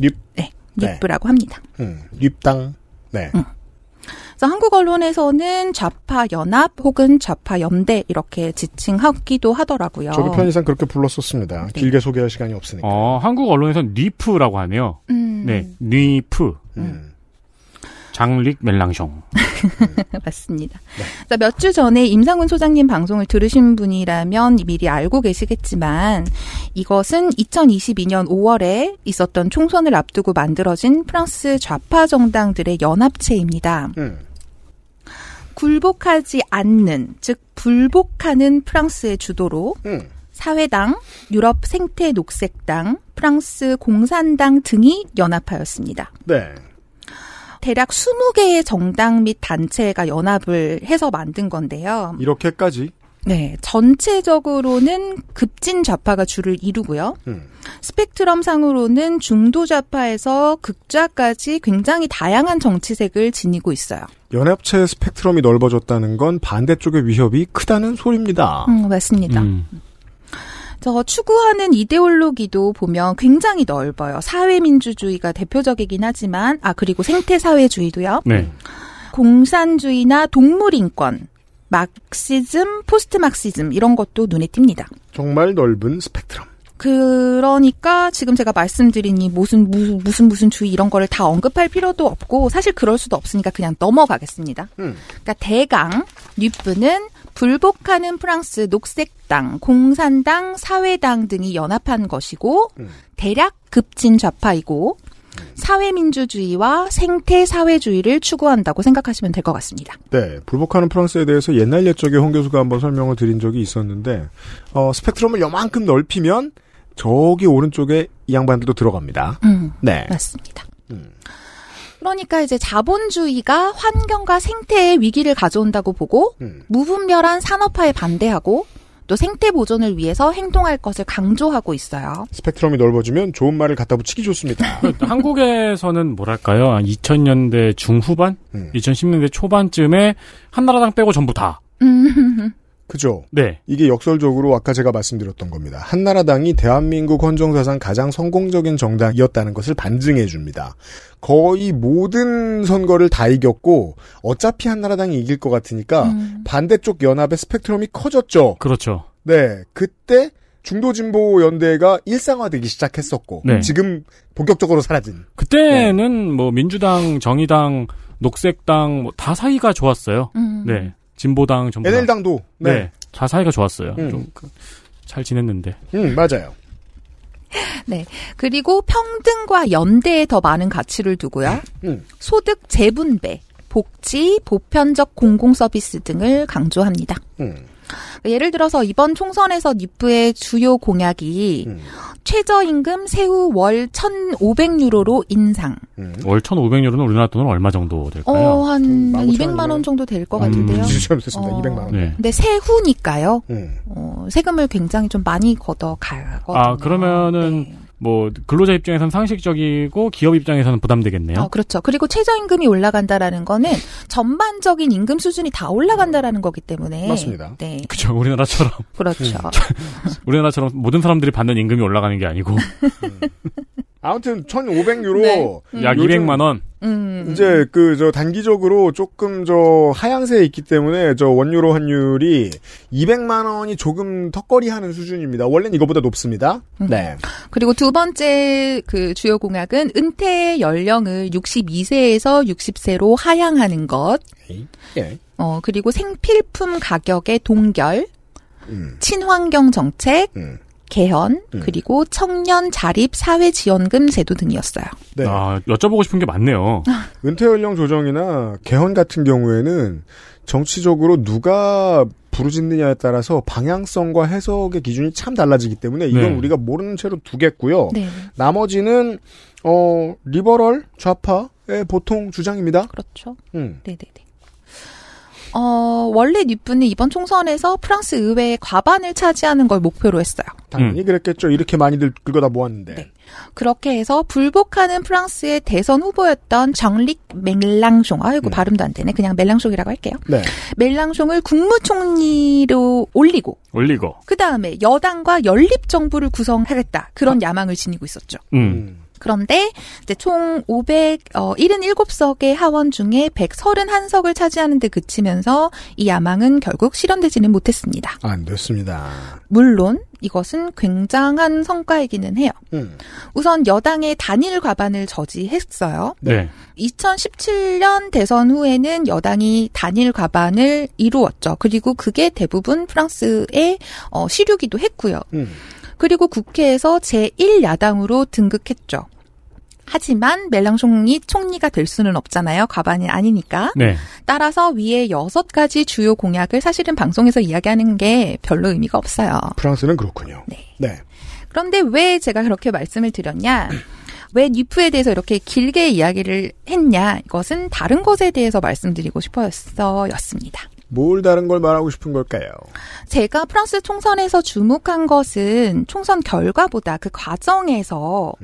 네, 0.00 0.50
네. 0.74 0.92
뉴프라고 0.94 1.28
합니다. 1.28 1.60
음, 1.80 2.00
뉴땅. 2.12 2.74
네. 3.12 3.30
음. 3.34 3.44
그래서 4.40 4.52
한국 4.52 4.72
언론에서는 4.72 5.74
좌파 5.74 6.24
연합 6.32 6.72
혹은 6.82 7.18
좌파 7.18 7.60
연대 7.60 8.04
이렇게 8.08 8.52
지칭하기도 8.52 9.52
하더라고요. 9.52 10.12
저도 10.12 10.32
편의상 10.32 10.64
그렇게 10.64 10.86
불렀었습니다. 10.86 11.66
네. 11.66 11.72
길게 11.74 12.00
소개할 12.00 12.30
시간이 12.30 12.54
없으니까. 12.54 12.88
어, 12.88 13.18
한국 13.18 13.50
언론에서는 13.50 13.92
니프라고 13.94 14.58
하네요. 14.60 15.00
음, 15.10 15.44
네. 15.44 15.68
니프. 15.82 16.54
음. 16.78 17.09
장릭 18.20 18.58
멜랑숑. 18.60 19.10
맞습니다. 20.24 20.78
몇주 21.38 21.72
전에 21.72 22.04
임상훈 22.04 22.48
소장님 22.48 22.86
방송을 22.86 23.24
들으신 23.24 23.76
분이라면 23.76 24.58
미리 24.66 24.90
알고 24.90 25.22
계시겠지만 25.22 26.26
이것은 26.74 27.30
2022년 27.30 28.28
5월에 28.28 28.98
있었던 29.06 29.48
총선을 29.48 29.94
앞두고 29.94 30.34
만들어진 30.34 31.04
프랑스 31.04 31.58
좌파 31.58 32.06
정당들의 32.06 32.78
연합체입니다. 32.82 33.92
음. 33.96 34.18
굴복하지 35.54 36.42
않는, 36.50 37.14
즉 37.22 37.40
불복하는 37.54 38.60
프랑스의 38.62 39.16
주도로 39.16 39.76
음. 39.86 40.10
사회당, 40.32 40.98
유럽 41.32 41.64
생태 41.64 42.12
녹색당, 42.12 42.98
프랑스 43.14 43.78
공산당 43.78 44.60
등이 44.60 45.06
연합하였습니다. 45.16 46.12
네. 46.24 46.54
대략 47.60 47.88
20개의 47.88 48.64
정당 48.64 49.24
및 49.24 49.38
단체가 49.40 50.08
연합을 50.08 50.80
해서 50.84 51.10
만든 51.10 51.48
건데요. 51.48 52.16
이렇게까지. 52.18 52.90
네, 53.26 53.56
전체적으로는 53.60 55.18
급진 55.34 55.82
좌파가 55.82 56.24
주를 56.24 56.56
이루고요. 56.62 57.16
음. 57.28 57.42
스펙트럼 57.82 58.42
상으로는 58.42 59.20
중도 59.20 59.66
좌파에서 59.66 60.56
극좌까지 60.62 61.60
굉장히 61.60 62.08
다양한 62.08 62.60
정치색을 62.60 63.32
지니고 63.32 63.72
있어요. 63.72 64.06
연합체 64.32 64.86
스펙트럼이 64.86 65.42
넓어졌다는 65.42 66.16
건 66.16 66.38
반대쪽의 66.38 67.06
위협이 67.06 67.46
크다는 67.52 67.96
소리입니다. 67.96 68.64
음, 68.68 68.88
맞습니다. 68.88 69.42
음. 69.42 69.66
저 70.80 71.02
추구하는 71.02 71.74
이데올로기도 71.74 72.72
보면 72.72 73.16
굉장히 73.16 73.64
넓어요. 73.66 74.20
사회민주주의가 74.20 75.32
대표적이긴 75.32 76.04
하지만, 76.04 76.58
아, 76.62 76.72
그리고 76.72 77.02
생태사회주의도요. 77.02 78.22
네. 78.24 78.50
공산주의나 79.12 80.26
동물인권, 80.26 81.28
막시즘, 81.68 82.82
포스트 82.82 83.18
막시즘, 83.18 83.72
이런 83.72 83.94
것도 83.94 84.26
눈에 84.28 84.46
띕니다. 84.46 84.86
정말 85.12 85.54
넓은 85.54 86.00
스펙트럼. 86.00 86.50
그러니까 86.80 88.10
지금 88.10 88.34
제가 88.34 88.52
말씀드린 88.54 89.20
이 89.20 89.28
무슨 89.28 89.70
무, 89.70 90.00
무슨 90.02 90.28
무슨 90.28 90.48
주의 90.48 90.72
이런 90.72 90.88
거를 90.88 91.06
다 91.06 91.26
언급할 91.26 91.68
필요도 91.68 92.06
없고 92.06 92.48
사실 92.48 92.72
그럴 92.72 92.96
수도 92.96 93.16
없으니까 93.16 93.50
그냥 93.50 93.76
넘어가겠습니다. 93.78 94.68
음. 94.78 94.96
그러니까 95.06 95.34
대강 95.34 96.06
뉴프는 96.38 97.08
불복하는 97.40 98.18
프랑스 98.18 98.66
녹색당, 98.68 99.60
공산당, 99.60 100.58
사회당 100.58 101.26
등이 101.26 101.54
연합한 101.54 102.06
것이고 102.06 102.68
음. 102.78 102.90
대략 103.16 103.54
급진 103.70 104.18
좌파이고 104.18 104.98
사회민주주의와 105.54 106.90
생태사회주의를 106.90 108.20
추구한다고 108.20 108.82
생각하시면 108.82 109.32
될 109.32 109.42
것 109.42 109.54
같습니다. 109.54 109.94
네, 110.10 110.38
불복하는 110.44 110.90
프랑스에 110.90 111.24
대해서 111.24 111.54
옛날 111.54 111.86
옛적에 111.86 112.18
홍 112.18 112.32
교수가 112.32 112.58
한번 112.58 112.78
설명을 112.78 113.16
드린 113.16 113.40
적이 113.40 113.62
있었는데 113.62 114.28
어, 114.74 114.92
스펙트럼을 114.92 115.40
요만큼 115.40 115.86
넓히면 115.86 116.52
저기 116.94 117.46
오른쪽에 117.46 118.08
이 118.26 118.34
양반들도 118.34 118.74
들어갑니다. 118.74 119.40
음, 119.44 119.72
네. 119.80 120.06
맞습니다. 120.10 120.64
음. 120.90 121.10
그러니까 122.00 122.40
이제 122.40 122.58
자본주의가 122.58 123.72
환경과 123.72 124.40
생태에 124.40 124.96
위기를 124.98 125.34
가져온다고 125.34 125.92
보고 125.92 126.34
음. 126.40 126.62
무분별한 126.66 127.40
산업화에 127.40 127.92
반대하고 127.92 128.66
또 129.06 129.16
생태 129.16 129.50
보존을 129.50 129.98
위해서 129.98 130.30
행동할 130.30 130.78
것을 130.78 131.04
강조하고 131.04 131.74
있어요. 131.74 132.26
스펙트럼이 132.30 132.76
넓어지면 132.76 133.32
좋은 133.32 133.54
말을 133.54 133.74
갖다 133.74 133.96
붙이기 133.96 134.22
좋습니다. 134.22 134.64
한국에서는 135.00 136.14
뭐랄까요? 136.14 136.66
2000년대 136.78 137.76
중후반, 137.76 138.36
음. 138.54 138.70
2010년대 138.72 139.32
초반쯤에 139.32 140.14
한나라당 140.52 140.92
빼고 140.92 141.10
전부 141.12 141.34
다. 141.34 141.60
음, 142.90 142.92
그죠? 142.92 143.24
네. 143.30 143.60
이게 143.66 143.88
역설적으로 143.88 144.54
아까 144.54 144.72
제가 144.72 144.90
말씀드렸던 144.90 145.48
겁니다. 145.50 145.78
한나라당이 145.80 146.54
대한민국 146.54 147.22
헌정사상 147.22 147.78
가장 147.78 148.10
성공적인 148.10 148.76
정당이었다는 148.76 149.54
것을 149.54 149.74
반증해 149.74 150.26
줍니다. 150.26 150.74
거의 151.20 151.72
모든 151.72 152.64
선거를 152.64 153.08
다 153.08 153.28
이겼고 153.28 153.94
어차피 154.22 154.68
한나라당이 154.68 155.18
이길 155.18 155.38
것 155.38 155.50
같으니까 155.50 156.04
음. 156.04 156.42
반대쪽 156.44 157.02
연합의 157.02 157.38
스펙트럼이 157.38 157.88
커졌죠. 157.92 158.56
그렇죠. 158.58 159.04
네, 159.22 159.62
그때 159.72 160.30
중도진보 160.62 161.42
연대가 161.42 161.98
일상화되기 162.04 162.66
시작했었고 162.68 163.42
네. 163.44 163.60
지금 163.60 164.04
본격적으로 164.34 164.80
사라진. 164.80 165.24
그때는 165.36 166.32
뭐 166.32 166.50
민주당, 166.50 167.20
정의당, 167.20 167.86
녹색당 168.18 169.02
뭐 169.02 169.12
다 169.16 169.34
사이가 169.34 169.72
좋았어요. 169.72 170.30
음. 170.36 170.64
네. 170.66 170.92
진보당 171.20 171.70
전부 171.70 171.90
다. 171.90 171.94
NL당도 171.94 172.40
네. 172.56 172.72
네, 172.72 172.90
다 173.12 173.28
사이가 173.28 173.50
좋았어요. 173.50 173.94
음. 173.98 174.26
좀잘 175.04 175.22
지냈는데. 175.22 175.76
음 175.92 176.14
맞아요. 176.14 176.54
그리고 178.36 178.80
평등과 178.80 179.70
연대에 179.70 180.24
더 180.24 180.40
많은 180.40 180.70
가치를 180.70 181.16
두고요. 181.16 181.60
음. 181.84 182.06
소득 182.18 182.66
재분배, 182.68 183.42
복지, 183.68 184.40
보편적 184.46 185.14
공공 185.14 185.52
서비스 185.52 186.00
등을 186.00 186.46
강조합니다. 186.46 187.16
음, 187.40 187.66
예를 188.24 188.50
들어서 188.50 188.84
이번 188.84 189.14
총선에서 189.14 189.74
니프의 189.74 190.34
주요 190.34 190.76
공약이 190.78 191.64
음, 191.68 191.78
최저임금 192.24 193.06
세후 193.06 193.50
월 193.54 193.86
1,500유로로 193.88 195.24
인상. 195.28 195.76
음. 195.98 196.14
월 196.24 196.40
1,500유로는 196.40 197.04
우리나라 197.04 197.26
돈으로 197.28 197.48
얼마 197.50 197.70
정도 197.70 198.10
될까요? 198.10 198.36
어, 198.36 198.64
한 198.64 198.84
음, 198.84 199.12
200만 199.12 199.70
원 199.70 199.82
정도 199.82 200.04
될 200.06 200.26
것 200.26 200.38
같은데요. 200.38 200.78
음. 200.78 200.82
어. 200.82 201.62
200만 201.62 201.76
원. 201.78 201.92
네. 201.92 202.12
근데 202.16 202.30
세후니까요. 202.30 203.42
음. 203.50 203.74
어, 203.86 204.26
세금을 204.30 204.68
굉장히 204.68 205.08
좀 205.08 205.22
많이 205.24 205.54
걷어가거든요. 205.54 206.56
아, 206.56 206.76
그러면은 206.76 207.64
네. 207.64 207.78
뭐 208.02 208.30
근로자 208.46 208.72
입장에서는 208.72 209.10
상식적이고 209.10 210.08
기업 210.10 210.34
입장에서는 210.34 210.80
부담되겠네요. 210.80 211.38
어, 211.38 211.48
그렇죠. 211.48 211.82
그리고 211.82 212.08
최저임금이 212.08 212.66
올라간다라는 212.66 213.44
거는 213.44 213.70
전반적인 214.08 214.90
임금 214.90 215.18
수준이 215.18 215.50
다 215.52 215.68
올라간다라는 215.68 216.40
거기 216.40 216.62
때문에. 216.62 217.08
맞습니다. 217.08 217.56
네. 217.58 217.82
그죠. 217.88 218.16
우리나라처럼 218.16 218.72
그렇죠. 218.96 219.38
우리나라처럼 220.26 220.70
모든 220.74 221.02
사람들이 221.02 221.30
받는 221.30 221.58
임금이 221.58 221.82
올라가는 221.82 222.16
게 222.18 222.24
아니고 222.26 222.56
아무튼 224.02 224.44
1,500유로 224.44 225.20
네. 225.20 225.60
음. 225.74 225.84
약 225.84 225.98
요즘 225.98 226.26
200만 226.26 226.40
원. 226.40 226.62
음. 226.82 227.28
이제 227.30 227.66
그 227.70 227.96
저 227.98 228.10
단기적으로 228.10 228.92
조금 228.92 229.44
저 229.44 229.92
하향세에 229.94 230.42
있기 230.46 230.62
때문에 230.62 231.14
저 231.16 231.28
원유로 231.28 231.74
환율이 231.74 232.50
200만 232.92 233.44
원이 233.44 233.76
조금 233.76 234.30
턱걸이하는 234.30 234.94
수준입니다. 234.94 235.46
원래는 235.46 235.74
이거보다 235.74 236.00
높습니다. 236.00 236.62
음. 236.80 236.86
네. 236.88 237.16
그리고 237.50 237.74
두 237.74 237.92
번째 237.92 238.80
그 238.86 239.12
주요 239.12 239.38
공약은 239.38 239.90
은퇴 239.94 240.60
연령을 240.60 241.28
62세에서 241.30 242.48
60세로 242.48 243.14
하향하는 243.18 243.86
것. 243.86 244.18
예. 244.96 245.18
어, 245.36 245.60
그리고 245.62 245.90
생필품 245.90 246.78
가격의 246.80 247.40
동결, 247.44 248.06
음. 248.68 248.96
친환경 249.00 249.70
정책, 249.70 250.30
음. 250.36 250.58
개헌, 250.90 251.40
음. 251.54 251.60
그리고 251.62 252.04
청년 252.04 252.70
자립 252.70 253.16
사회 253.16 253.50
지원금 253.50 254.08
제도 254.08 254.34
등이었어요. 254.34 254.84
네. 255.16 255.24
아, 255.26 255.60
여쭤보고 255.66 256.04
싶은 256.04 256.18
게 256.18 256.26
많네요. 256.26 256.82
은퇴 257.24 257.46
연령 257.46 257.76
조정이나 257.76 258.58
개헌 258.64 258.92
같은 258.92 259.24
경우에는 259.24 260.02
정치적으로 260.44 261.22
누가 261.22 262.04
부르짖느냐에 262.30 262.94
따라서 262.94 263.42
방향성과 263.46 264.24
해석의 264.26 264.82
기준이 264.82 265.12
참 265.12 265.34
달라지기 265.34 265.76
때문에 265.76 266.06
이건 266.08 266.22
네. 266.22 266.28
우리가 266.30 266.56
모르는 266.56 266.96
채로 266.96 267.18
두겠고요. 267.22 267.90
네. 267.92 268.08
나머지는 268.36 269.18
어 269.62 270.14
리버럴 270.24 270.84
좌파의 270.98 271.84
보통 271.88 272.30
주장입니다. 272.30 272.86
그렇죠. 272.86 273.36
음. 273.54 273.80
네네네. 273.84 274.29
어, 275.52 276.10
원래 276.14 276.44
뉴프는 276.44 276.86
이번 276.86 277.10
총선에서 277.10 277.78
프랑스 277.80 278.14
의회의 278.14 278.58
과반을 278.60 279.14
차지하는 279.14 279.68
걸 279.68 279.80
목표로 279.80 280.20
했어요. 280.20 280.46
당연히 280.68 281.04
그랬겠죠. 281.04 281.50
이렇게 281.50 281.76
많이들 281.76 282.12
긁어다 282.22 282.48
모았는데. 282.48 282.94
네. 282.94 283.10
그렇게 283.54 283.98
해서 283.98 284.22
불복하는 284.22 285.02
프랑스의 285.02 285.60
대선 285.60 286.02
후보였던 286.02 286.72
정릭 286.72 287.20
멜랑숑, 287.34 288.24
아이고 288.24 288.48
음. 288.48 288.50
발음도 288.50 288.84
안 288.84 288.92
되네. 288.92 289.12
그냥 289.12 289.36
멜랑숑이라고 289.36 289.86
할게요. 289.86 290.14
네. 290.28 290.42
멜랑숑을 290.76 291.42
국무총리로 291.42 293.08
올리고 293.12 293.58
올리고. 293.72 294.16
그 294.26 294.36
다음에 294.36 294.76
여당과 294.80 295.44
연립 295.44 295.88
정부를 295.88 296.30
구성하겠다 296.30 297.10
그런 297.14 297.42
야망을 297.42 297.74
지니고 297.76 298.04
있었죠. 298.04 298.38
음. 298.54 298.99
음. 299.20 299.22
그런데 299.30 299.70
이제 300.02 300.14
총 300.14 300.62
500, 300.66 301.20
어, 301.34 301.54
77석의 301.54 302.54
하원 302.54 302.90
중에 302.90 303.28
131석을 303.34 304.34
차지하는 304.34 304.80
데 304.80 304.88
그치면서 304.88 305.70
이 305.96 306.08
야망은 306.08 306.60
결국 306.60 306.94
실현되지는 306.94 307.52
못했습니다. 307.52 308.18
안 308.22 308.44
됐습니다. 308.44 309.10
물론 309.48 310.00
이것은 310.20 310.72
굉장한 310.76 311.62
성과이기는 311.64 312.36
해요. 312.36 312.50
음. 312.72 312.96
우선 313.34 313.66
여당의 313.66 314.16
단일 314.18 314.60
과반을 314.60 315.06
저지했어요. 315.06 316.14
네. 316.20 316.48
2017년 316.78 318.10
대선 318.10 318.50
후에는 318.50 319.06
여당이 319.06 319.70
단일 319.72 320.12
과반을 320.12 320.88
이루었죠. 320.96 321.56
그리고 321.58 321.94
그게 321.94 322.28
대부분 322.30 322.86
프랑스의 322.86 323.78
어, 324.10 324.28
시류기도 324.28 324.78
했고요. 324.78 325.20
음. 325.34 325.50
그리고 326.00 326.28
국회에서 326.28 326.98
제1야당으로 326.98 328.30
등극했죠. 328.30 329.04
하지만 329.84 330.48
멜랑숑이 330.50 331.24
총리가 331.26 331.68
될 331.68 331.86
수는 331.86 332.16
없잖아요. 332.16 332.68
과반이 332.68 333.10
아니니까. 333.10 333.70
네. 333.76 333.96
따라서 334.24 334.70
위에 334.70 335.10
여섯 335.10 335.48
가지 335.48 335.84
주요 335.84 336.14
공약을 336.14 336.62
사실은 336.62 336.94
방송에서 336.94 337.40
이야기하는 337.40 337.98
게 337.98 338.38
별로 338.40 338.70
의미가 338.70 338.96
없어요. 338.96 339.38
프랑스는 339.56 339.98
그렇군요. 339.98 340.42
네. 340.46 340.56
네. 340.78 341.00
그런데 341.50 341.82
왜 341.84 342.18
제가 342.18 342.44
그렇게 342.44 342.70
말씀을 342.70 343.10
드렸냐? 343.10 343.68
왜 344.32 344.48
니프에 344.48 344.88
대해서 344.88 345.10
이렇게 345.10 345.36
길게 345.36 345.90
이야기를 345.90 346.52
했냐? 346.66 347.18
이것은 347.26 347.68
다른 347.68 348.02
것에 348.02 348.30
대해서 348.30 348.60
말씀드리고 348.60 349.20
싶어서였습니다. 349.20 350.70
뭘 350.90 351.22
다른 351.22 351.48
걸 351.48 351.60
말하고 351.60 351.88
싶은 351.88 352.12
걸까요? 352.12 352.50
제가 353.06 353.44
프랑스 353.46 353.80
총선에서 353.80 354.42
주목한 354.42 355.06
것은 355.06 355.86
총선 355.86 356.20
결과보다 356.20 356.98
그 356.98 357.08
과정에서 357.12 358.34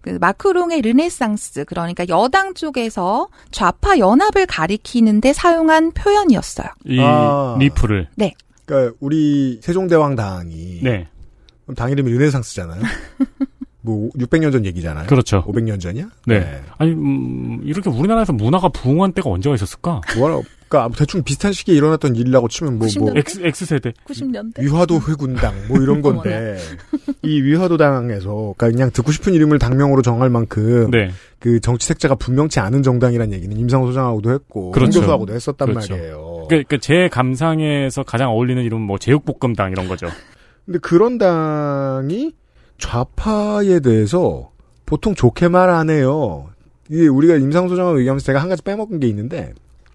그 0.00 0.16
마크롱의 0.18 0.80
르네상스 0.80 1.66
그러니까 1.66 2.06
여당 2.08 2.54
쪽에서 2.54 3.28
좌파 3.50 3.98
연합을 3.98 4.46
가리키는데 4.46 5.32
사용한 5.34 5.92
표현이었어요. 5.92 6.68
이 6.86 6.98
아. 7.00 7.56
니프를. 7.58 8.08
네. 8.16 8.34
그러니까 8.64 8.96
우리 9.00 9.60
세종대왕당이 9.62 10.80
네. 10.82 11.06
그럼 11.64 11.74
당 11.76 11.90
이름이 11.90 12.10
르네상스잖아요. 12.12 12.80
뭐 13.82 14.10
600년 14.10 14.52
전 14.52 14.64
얘기잖아요. 14.64 15.06
그렇죠. 15.06 15.42
500년 15.44 15.80
전이야? 15.80 16.08
네. 16.26 16.62
아니 16.78 16.92
음, 16.92 17.60
이렇게 17.64 17.90
우리나라에서 17.90 18.32
문화가 18.32 18.68
부흥한 18.68 19.12
때가 19.12 19.28
언제가 19.30 19.54
있었을까? 19.54 20.00
뭐라 20.16 20.40
그러니까 20.70 20.96
대충 20.96 21.24
비슷한 21.24 21.52
시기에 21.52 21.74
일어났던 21.74 22.14
일이라고 22.14 22.46
치면 22.46 22.78
뭐뭐 22.78 22.88
90년대? 22.88 23.16
X 23.18 23.40
X 23.42 23.66
세대. 23.66 23.92
90년대. 24.06 24.60
위화도 24.62 25.00
회군당 25.08 25.52
뭐 25.68 25.78
이런 25.78 26.00
건데 26.02 26.56
이 27.22 27.42
위화도당에서 27.42 28.54
그러니까 28.56 28.70
그냥 28.70 28.90
듣고 28.92 29.10
싶은 29.10 29.34
이름을 29.34 29.58
당명으로 29.58 30.00
정할 30.02 30.30
만큼 30.30 30.90
네. 30.92 31.10
그 31.40 31.58
정치 31.60 31.88
색채가 31.88 32.14
분명치 32.14 32.60
않은 32.60 32.84
정당이라는 32.84 33.32
얘기는 33.34 33.54
임상호 33.56 33.88
소장하고도 33.88 34.30
했고 34.32 34.70
그렇죠. 34.70 34.98
홍 34.98 35.02
교수하고도 35.02 35.34
했었단 35.34 35.68
그렇죠. 35.68 35.94
말이에요. 35.94 36.46
그, 36.48 36.62
그, 36.68 36.78
제 36.78 37.08
감상에서 37.08 38.04
가장 38.04 38.30
어울리는 38.30 38.62
이름은 38.62 38.86
뭐 38.86 38.96
제육볶음당 38.98 39.72
이런 39.72 39.88
거죠. 39.88 40.06
근데 40.66 40.78
그런 40.78 41.18
당이 41.18 42.32
좌파에 42.78 43.80
대해서 43.80 44.50
보통 44.86 45.14
좋게 45.14 45.48
말 45.48 45.68
안 45.70 45.90
해요. 45.90 46.48
이게 46.88 47.08
우리가 47.08 47.36
임상호 47.36 47.68
소장하고 47.68 47.98
얘기하면서 48.00 48.24
제가 48.24 48.40
한 48.40 48.48
가지 48.48 48.62
빼먹은 48.62 49.00
게 49.00 49.06
있는데 49.08 49.52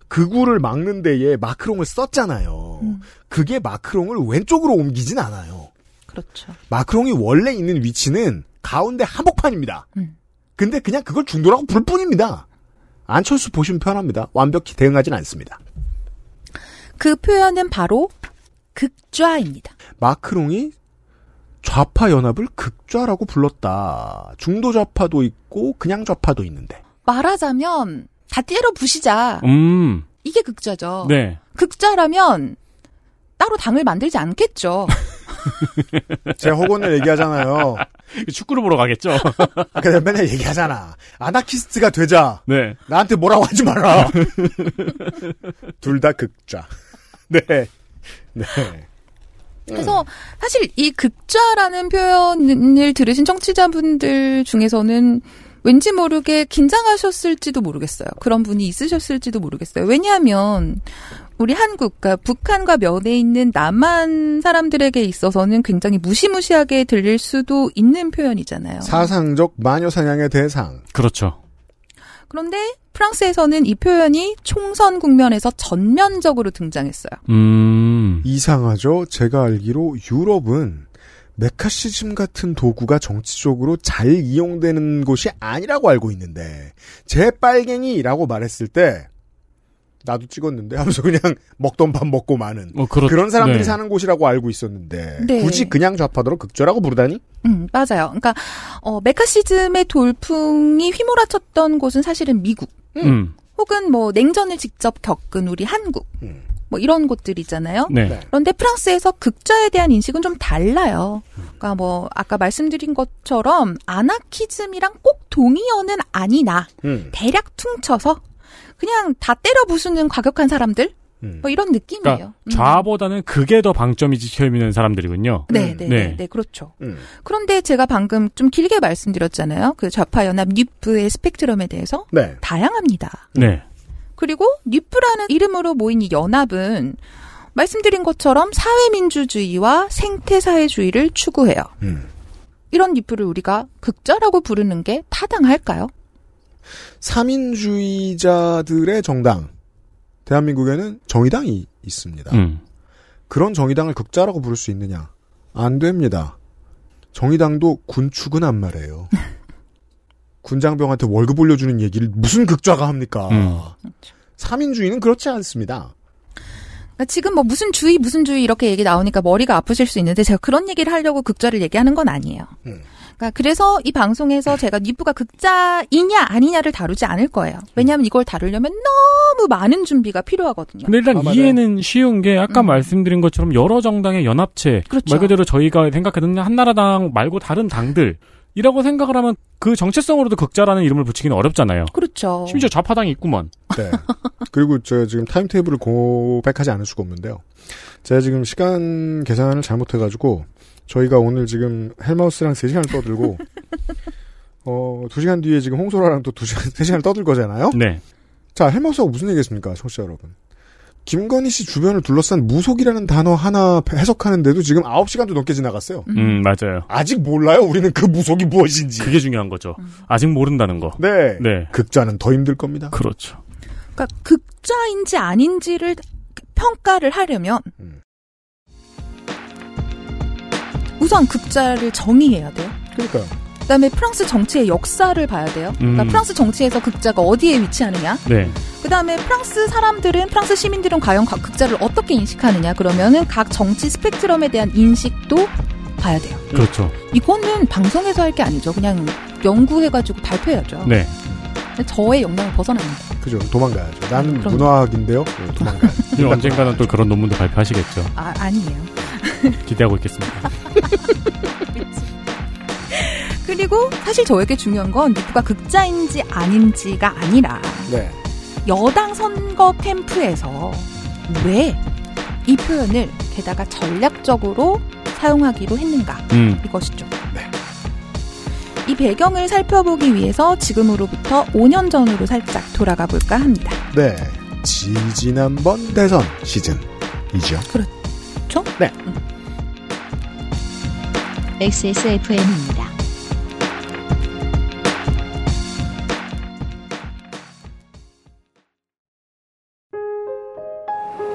극우를 0.08 0.60
막는 0.60 1.02
데에 1.02 1.38
마크롱을 1.38 1.86
썼잖아요. 1.86 2.80
음. 2.84 3.02
그게 3.28 3.60
마크롱을 3.60 4.18
왼쪽으로 4.28 4.74
옮기진 4.74 5.20
않아요. 5.20 5.72
그렇죠. 6.06 6.54
마크롱이 6.70 7.12
원래 7.14 7.54
있는 7.54 7.84
위치는 7.84 8.44
가운데 8.62 9.04
한복판입니다. 9.04 9.88
음. 9.98 10.18
근데 10.56 10.80
그냥 10.80 11.04
그걸 11.04 11.26
중도라고 11.26 11.66
부를 11.66 11.84
뿐입니다. 11.84 12.48
안철수 13.08 13.52
보시면 13.52 13.80
편합니다. 13.80 14.28
완벽히 14.34 14.76
대응하진 14.76 15.14
않습니다. 15.14 15.60
그 16.98 17.16
표현은 17.18 17.70
바로 17.70 18.10
극좌입니다. 18.74 19.76
마크롱이 20.00 20.72
좌파 21.62 22.12
연합을 22.12 22.48
극좌라고 22.56 23.26
불렀다. 23.26 24.34
중도 24.38 24.72
좌파도 24.72 25.24
있고 25.24 25.74
그냥 25.74 26.06
좌파도 26.06 26.44
있는데. 26.46 26.82
말하자면 27.06 28.08
다 28.36 28.42
때려 28.42 28.70
부시자. 28.72 29.40
음. 29.46 30.04
이게 30.26 30.42
극좌죠. 30.42 31.06
네. 31.08 31.40
극좌라면 31.56 32.58
따로 33.38 33.56
당을 33.56 33.86
만들지 33.86 34.18
않겠죠. 34.18 34.88
제가 36.36 36.58
혹언을 36.58 36.96
얘기하잖아요. 36.96 37.78
축구를 38.34 38.62
보러 38.62 38.76
가겠죠. 38.76 39.12
아까 39.72 39.82
내가 39.90 40.02
맨날 40.02 40.28
얘기하잖아. 40.28 40.98
아나키스트가 41.18 41.92
되자. 41.92 42.42
네. 42.46 42.76
나한테 42.88 43.16
뭐라고 43.16 43.46
하지 43.46 43.64
마라. 43.64 44.12
둘 45.80 46.02
다 46.02 46.12
극좌. 46.12 46.68
네. 47.30 47.40
네. 48.34 48.46
그래서 49.66 50.04
사실 50.42 50.70
이 50.76 50.92
극좌라는 50.92 51.88
표현을 51.88 52.94
들으신 52.94 53.24
청취자분들 53.24 54.44
중에서는 54.44 55.22
왠지 55.66 55.92
모르게 55.92 56.46
긴장하셨을지도 56.46 57.60
모르겠어요. 57.60 58.08
그런 58.20 58.44
분이 58.44 58.68
있으셨을지도 58.68 59.40
모르겠어요. 59.40 59.86
왜냐하면 59.86 60.80
우리 61.40 61.54
한국, 61.54 62.00
그러니까 62.00 62.22
북한과 62.24 62.78
면에 62.78 63.18
있는 63.18 63.52
남한 63.52 64.42
사람들에게 64.42 65.02
있어서는 65.04 65.64
굉장히 65.64 65.98
무시무시하게 65.98 66.84
들릴 66.84 67.18
수도 67.18 67.72
있는 67.74 68.12
표현이잖아요. 68.12 68.82
사상적 68.82 69.56
마녀 69.58 69.90
사냥의 69.90 70.30
대상. 70.30 70.84
그렇죠. 70.94 71.42
그런데 72.28 72.58
프랑스에서는 72.94 73.66
이 73.66 73.74
표현이 73.74 74.36
총선 74.44 75.00
국면에서 75.00 75.52
전면적으로 75.58 76.52
등장했어요. 76.52 77.12
음. 77.30 78.22
이상하죠? 78.24 79.06
제가 79.10 79.44
알기로 79.44 79.98
유럽은 80.12 80.85
메카시즘 81.36 82.16
같은 82.16 82.56
도구가 82.56 83.00
정치적으로 83.00 83.78
잘 83.78 84.12
이용되는 84.12 85.04
곳이 85.04 85.30
아니라고 85.40 85.90
알고 85.90 86.12
있는데 86.12 86.72
제 87.06 87.32
빨갱이라고 87.32 88.26
말했을 88.26 88.68
때 88.68 89.08
나도 90.06 90.28
찍었는데 90.28 90.78
하면서 90.78 91.02
그냥 91.02 91.20
먹던 91.58 91.92
밥 91.92 92.08
먹고 92.08 92.38
마는 92.38 92.72
뭐 92.76 92.86
그렇, 92.88 93.08
그런 93.08 93.30
사람들이 93.30 93.60
네. 93.60 93.64
사는 93.64 93.90
곳이라고 93.90 94.28
알고 94.28 94.50
있었는데 94.50 95.22
네. 95.26 95.42
굳이 95.42 95.66
그냥 95.66 95.98
좌파더러 95.98 96.38
극좌라고 96.38 96.80
부르다니? 96.80 97.20
음, 97.46 97.68
맞아요. 97.74 98.08
그러니까 98.08 98.34
어, 98.82 99.02
메카시즘의 99.02 99.86
돌풍이 99.86 100.92
휘몰아쳤던 100.92 101.80
곳은 101.80 102.02
사실은 102.02 102.42
미국. 102.44 102.70
음. 102.98 103.34
혹은 103.58 103.92
뭐 103.92 104.12
냉전을 104.12 104.58
직접 104.58 105.02
겪은 105.02 105.48
우리 105.48 105.64
한국. 105.64 106.06
음. 106.22 106.44
뭐 106.76 106.80
이런 106.80 107.08
곳들이잖아요. 107.08 107.88
네. 107.90 108.10
네. 108.10 108.20
그런데 108.28 108.52
프랑스에서 108.52 109.14
극좌에 109.14 109.70
대한 109.70 109.92
인식은 109.92 110.22
좀 110.22 110.36
달라요. 110.36 111.24
그러니까 111.34 111.76
뭐 111.76 112.10
아까 112.14 112.38
말씀드린 112.38 112.94
것처럼 112.94 113.78
아나키즘이랑 113.86 114.96
꼭 115.02 115.22
동의어는 115.30 115.96
아니나 116.12 116.68
음. 116.84 117.10
대략 117.14 117.56
퉁쳐서 117.56 118.20
그냥 118.76 119.16
다 119.20 119.36
때려 119.36 119.64
부수는 119.66 120.10
과격한 120.10 120.50
사람들 120.50 120.92
음. 121.24 121.40
뭐 121.42 121.50
이런 121.50 121.72
느낌이에요. 121.72 122.18
그러니까 122.18 122.34
음. 122.44 122.50
좌보다는 122.50 123.24
그게 123.24 123.62
더 123.62 123.72
방점이 123.72 124.20
찍혀 124.20 124.46
있는 124.48 124.74
사람들이군요. 124.74 125.48
네, 125.52 125.72
음. 125.72 125.78
네, 125.78 125.88
네. 125.88 125.88
네, 125.88 126.16
네, 126.18 126.28
그렇죠. 126.28 126.74
음. 126.82 126.98
그런데 127.24 127.62
제가 127.62 127.86
방금 127.86 128.28
좀 128.36 128.50
길게 128.50 128.82
말씀드렸잖아요. 128.82 129.76
그 129.78 129.90
좌파 129.90 130.26
연합 130.26 130.50
뉴프의 130.50 131.10
스펙트럼에 131.10 131.68
대해서 131.68 132.06
네. 132.12 132.36
다양합니다. 132.42 133.30
네. 133.36 133.64
그리고 134.26 134.48
뉴프라는 134.66 135.28
이름으로 135.30 135.76
모인 135.76 136.02
이 136.02 136.10
연합은 136.12 136.96
말씀드린 137.54 138.02
것처럼 138.02 138.50
사회민주주의와 138.52 139.90
생태사회주의를 139.92 141.12
추구해요. 141.14 141.62
음. 141.84 142.08
이런 142.72 142.94
뉴프를 142.94 143.24
우리가 143.24 143.68
극좌라고 143.82 144.42
부르는 144.42 144.82
게 144.82 145.04
타당할까요? 145.10 145.90
삼인주의자들의 147.02 148.24
정당. 149.04 149.50
대한민국에는 150.26 151.02
정의당이 151.06 151.68
있습니다. 151.84 152.36
음. 152.36 152.62
그런 153.28 153.54
정의당을 153.54 153.94
극자라고 153.94 154.42
부를 154.42 154.58
수 154.58 154.72
있느냐? 154.72 155.12
안 155.54 155.78
됩니다. 155.78 156.40
정의당도 157.12 157.82
군축은 157.86 158.44
안 158.44 158.56
말해요. 158.56 159.08
군장병한테 160.42 161.06
월급 161.08 161.40
올려주는 161.40 161.80
얘기를 161.80 162.10
무슨 162.12 162.48
극좌가 162.48 162.88
합니까? 162.88 163.30
음. 163.30 163.60
삼인주의는 164.38 165.00
그렇지 165.00 165.30
않습니다. 165.30 165.96
그러니까 166.96 167.06
지금 167.06 167.36
뭐 167.36 167.44
무슨 167.44 167.72
주의 167.72 167.98
무슨 167.98 168.24
주의 168.26 168.44
이렇게 168.44 168.70
얘기 168.70 168.84
나오니까 168.84 169.22
머리가 169.22 169.56
아프실 169.58 169.86
수 169.86 170.00
있는데 170.00 170.24
제가 170.24 170.38
그런 170.38 170.70
얘기를 170.70 170.92
하려고 170.92 171.22
극좌를 171.22 171.62
얘기하는 171.62 171.94
건 171.94 172.08
아니에요. 172.08 172.44
음. 172.66 172.82
그러니까 173.18 173.32
그래서 173.34 173.80
이 173.84 173.92
방송에서 173.92 174.58
제가 174.58 174.80
뉴프가 174.80 175.14
극좌이냐 175.14 176.26
아니냐를 176.28 176.72
다루지 176.72 177.06
않을 177.06 177.30
거예요. 177.30 177.60
왜냐하면 177.76 178.06
이걸 178.06 178.26
다루려면 178.26 178.72
너무 178.72 179.48
많은 179.48 179.86
준비가 179.86 180.22
필요하거든요. 180.22 180.86
근데 180.86 180.98
일단 180.98 181.18
아. 181.18 181.32
이해는 181.32 181.82
쉬운 181.82 182.22
게 182.22 182.38
아까 182.38 182.62
음. 182.62 182.68
말씀드린 182.68 183.22
것처럼 183.22 183.54
여러 183.54 183.82
정당의 183.82 184.26
연합체 184.26 184.84
그렇죠. 184.90 185.14
말 185.14 185.20
그대로 185.20 185.44
저희가 185.44 185.90
생각하는 185.92 186.38
한나라당 186.38 187.12
말고 187.14 187.40
다른 187.40 187.68
당들 187.68 188.18
이라고 188.56 188.84
생각을 188.84 189.16
하면 189.18 189.36
그 189.60 189.76
정체성으로도 189.76 190.36
극자라는 190.38 190.84
이름을 190.84 191.04
붙이기는 191.04 191.36
어렵잖아요. 191.36 191.86
그렇죠. 191.94 192.46
심지어 192.48 192.70
좌파당이 192.70 193.12
있구먼. 193.12 193.52
네. 193.78 193.92
그리고 194.52 194.80
제가 194.80 195.06
지금 195.06 195.26
타임테이블을 195.26 195.78
고백하지 195.78 196.72
않을 196.72 196.86
수가 196.86 197.04
없는데요. 197.04 197.40
제가 198.04 198.22
지금 198.22 198.44
시간 198.44 199.24
계산을 199.24 199.62
잘못해가지고 199.62 200.46
저희가 200.88 201.20
오늘 201.20 201.46
지금 201.46 201.92
헬마우스랑 202.02 202.54
3시간을 202.54 202.92
떠들고 202.92 203.38
어 204.66 205.04
2시간 205.10 205.44
뒤에 205.44 205.60
지금 205.60 205.80
홍소라랑 205.80 206.24
또 206.24 206.32
2시간, 206.32 206.72
3시간을 206.74 207.04
떠들 207.04 207.24
거잖아요. 207.24 207.72
네. 207.76 208.00
자, 208.54 208.68
헬마우스하고 208.68 209.10
무슨 209.10 209.30
얘기 209.30 209.40
했습니까, 209.40 209.74
청취자 209.74 210.04
여러분? 210.04 210.34
김건희 211.06 211.50
씨 211.52 211.66
주변을 211.66 212.02
둘러싼 212.02 212.48
무속이라는 212.48 213.06
단어 213.06 213.36
하나 213.36 213.82
해석하는데도 213.94 214.62
지금 214.64 214.84
9시간도 214.84 215.34
넘게 215.34 215.54
지나갔어요. 215.54 216.04
음, 216.10 216.42
맞아요. 216.42 216.82
아직 216.88 217.22
몰라요, 217.22 217.62
우리는 217.62 217.92
그 217.92 218.06
무속이 218.06 218.46
무엇인지. 218.46 219.02
그게 219.04 219.20
중요한 219.20 219.50
거죠. 219.50 219.76
아직 220.08 220.28
모른다는 220.28 220.80
거. 220.80 220.92
네. 221.00 221.38
네. 221.40 221.68
극자는 221.72 222.18
더 222.18 222.34
힘들 222.34 222.56
겁니다. 222.56 222.90
그렇죠. 222.90 223.38
그러니까 223.94 224.08
극자인지 224.24 225.18
아닌지를 225.18 225.96
평가를 226.56 227.12
하려면 227.12 227.60
음. 227.80 228.02
우선 231.00 231.28
극자를 231.28 231.92
정의해야 231.92 232.52
돼요. 232.52 232.70
그러니까요. 232.94 233.45
그다음에 233.66 233.90
프랑스 233.90 234.28
정치의 234.28 234.68
역사를 234.68 235.26
봐야 235.26 235.46
돼요. 235.46 235.74
그러니까 235.80 236.04
음. 236.04 236.08
프랑스 236.08 236.36
정치에서 236.36 236.82
극자가 236.84 237.20
어디에 237.22 237.60
위치하느냐. 237.62 238.16
네. 238.30 238.48
그다음에 238.84 239.16
프랑스 239.18 239.68
사람들은 239.68 240.28
프랑스 240.28 240.56
시민들은 240.56 241.00
과연 241.00 241.26
각 241.26 241.42
극자를 241.42 241.78
어떻게 241.80 242.14
인식하느냐. 242.14 242.74
그러면은 242.74 243.28
각 243.28 243.50
정치 243.52 243.90
스펙트럼에 243.90 244.50
대한 244.50 244.72
인식도 244.76 245.48
봐야 245.98 246.20
돼요. 246.20 246.38
그렇죠. 246.52 246.92
이거는 247.14 247.66
방송에서 247.66 248.22
할 248.22 248.32
게 248.36 248.44
아니죠. 248.44 248.72
그냥 248.72 249.04
연구해가지고 249.44 250.22
발표해야죠. 250.22 250.84
네. 250.88 251.08
저의 251.88 252.22
역량을 252.22 252.54
벗어납니다. 252.54 252.96
그죠. 253.22 253.40
도망가야죠. 253.50 254.10
나는 254.12 254.40
그럼- 254.40 254.54
문화학인데요. 254.58 255.24
네, 255.24 255.54
도망가야죠. 255.56 256.04
그리고 256.16 256.32
언젠가는 256.32 256.78
또 256.78 256.86
그런 256.86 257.10
논문도 257.10 257.36
발표하시겠죠. 257.36 258.06
아 258.16 258.32
아니에요. 258.38 258.78
기대하고 259.66 259.96
있겠습니다. 259.96 260.50
그리고 263.56 263.90
사실 264.04 264.26
저에게 264.26 264.56
중요한 264.56 264.92
건 264.92 265.14
누가 265.14 265.42
극자인지 265.42 266.24
아닌지가 266.30 267.14
아니라 267.18 267.62
네. 267.92 268.12
여당 268.68 269.14
선거 269.14 269.72
캠프에서 269.74 270.72
왜 271.46 271.76
이 272.48 272.56
표현을 272.56 273.10
게다가 273.36 273.66
전략적으로 273.66 274.80
사용하기로 275.20 275.78
했는가 275.78 276.18
음. 276.34 276.62
이것이죠. 276.66 277.06
이 278.88 278.96
배경을 278.96 279.48
살펴보기 279.48 280.14
위해서 280.14 280.56
지금으로부터 280.58 281.44
5년 281.46 281.90
전으로 281.90 282.28
살짝 282.28 282.62
돌아가 282.74 283.08
볼까 283.08 283.40
합니다. 283.40 283.72
네. 283.96 284.16
지지난번 284.62 285.94
대선 285.96 286.22
시즌이죠. 286.44 287.60
그렇죠? 287.72 288.64
네. 288.80 288.92
XSFM입니다. 291.60 292.75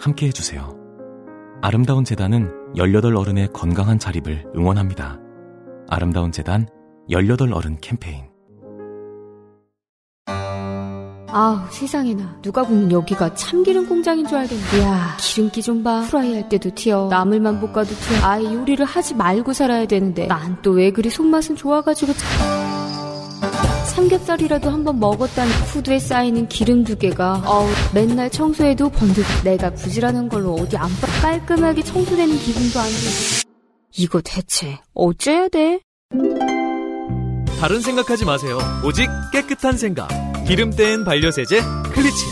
함께 0.00 0.26
해주세요. 0.26 0.76
아름다운 1.62 2.04
재단은 2.04 2.50
18 2.76 3.16
어른의 3.16 3.48
건강한 3.52 3.98
자립을 3.98 4.44
응원합니다. 4.56 5.18
아름다운 5.88 6.30
재단 6.32 6.66
18 7.08 7.52
어른 7.52 7.78
캠페인. 7.80 8.24
아우 11.36 11.58
세상에나. 11.70 12.38
누가 12.42 12.62
보면 12.64 12.92
여기가 12.92 13.34
참기름 13.34 13.88
공장인 13.88 14.26
줄 14.26 14.38
알겠네. 14.38 14.62
이야 14.78 15.16
기름기 15.18 15.62
좀봐. 15.62 16.02
프라이 16.02 16.34
할 16.34 16.48
때도 16.48 16.70
튀어. 16.74 17.08
나물만 17.10 17.58
볶아도 17.60 17.86
튀어. 17.86 18.18
아예 18.28 18.44
요리를 18.54 18.84
하지 18.84 19.14
말고 19.16 19.52
살아야 19.52 19.84
되는데. 19.86 20.26
난 20.28 20.60
또 20.62 20.72
왜 20.72 20.90
그리 20.92 21.10
손맛은 21.10 21.56
좋아가지고 21.56 22.12
참- 22.12 22.73
삼겹살이라도 23.94 24.70
한번 24.70 24.98
먹었다는 24.98 25.52
후드에 25.72 25.98
쌓이는 25.98 26.48
기름 26.48 26.82
두 26.84 26.96
개가 26.98 27.42
어우 27.46 27.68
맨날 27.94 28.28
청소해도 28.30 28.90
번득 28.90 29.24
내가 29.44 29.70
부지런한 29.74 30.28
걸로 30.28 30.54
어디 30.54 30.76
안 30.76 30.88
빠- 31.00 31.06
깔끔하게 31.22 31.82
청소되는 31.82 32.36
기분도 32.38 32.80
안 32.80 32.86
들고 32.86 33.50
이거 33.96 34.20
대체 34.24 34.80
어째야 34.94 35.48
돼? 35.48 35.80
다른 37.60 37.80
생각하지 37.80 38.24
마세요. 38.24 38.58
오직 38.84 39.08
깨끗한 39.32 39.76
생각. 39.78 40.08
기름 40.44 40.70
뗀 40.70 41.04
반려세제 41.04 41.60
클리치. 41.94 42.24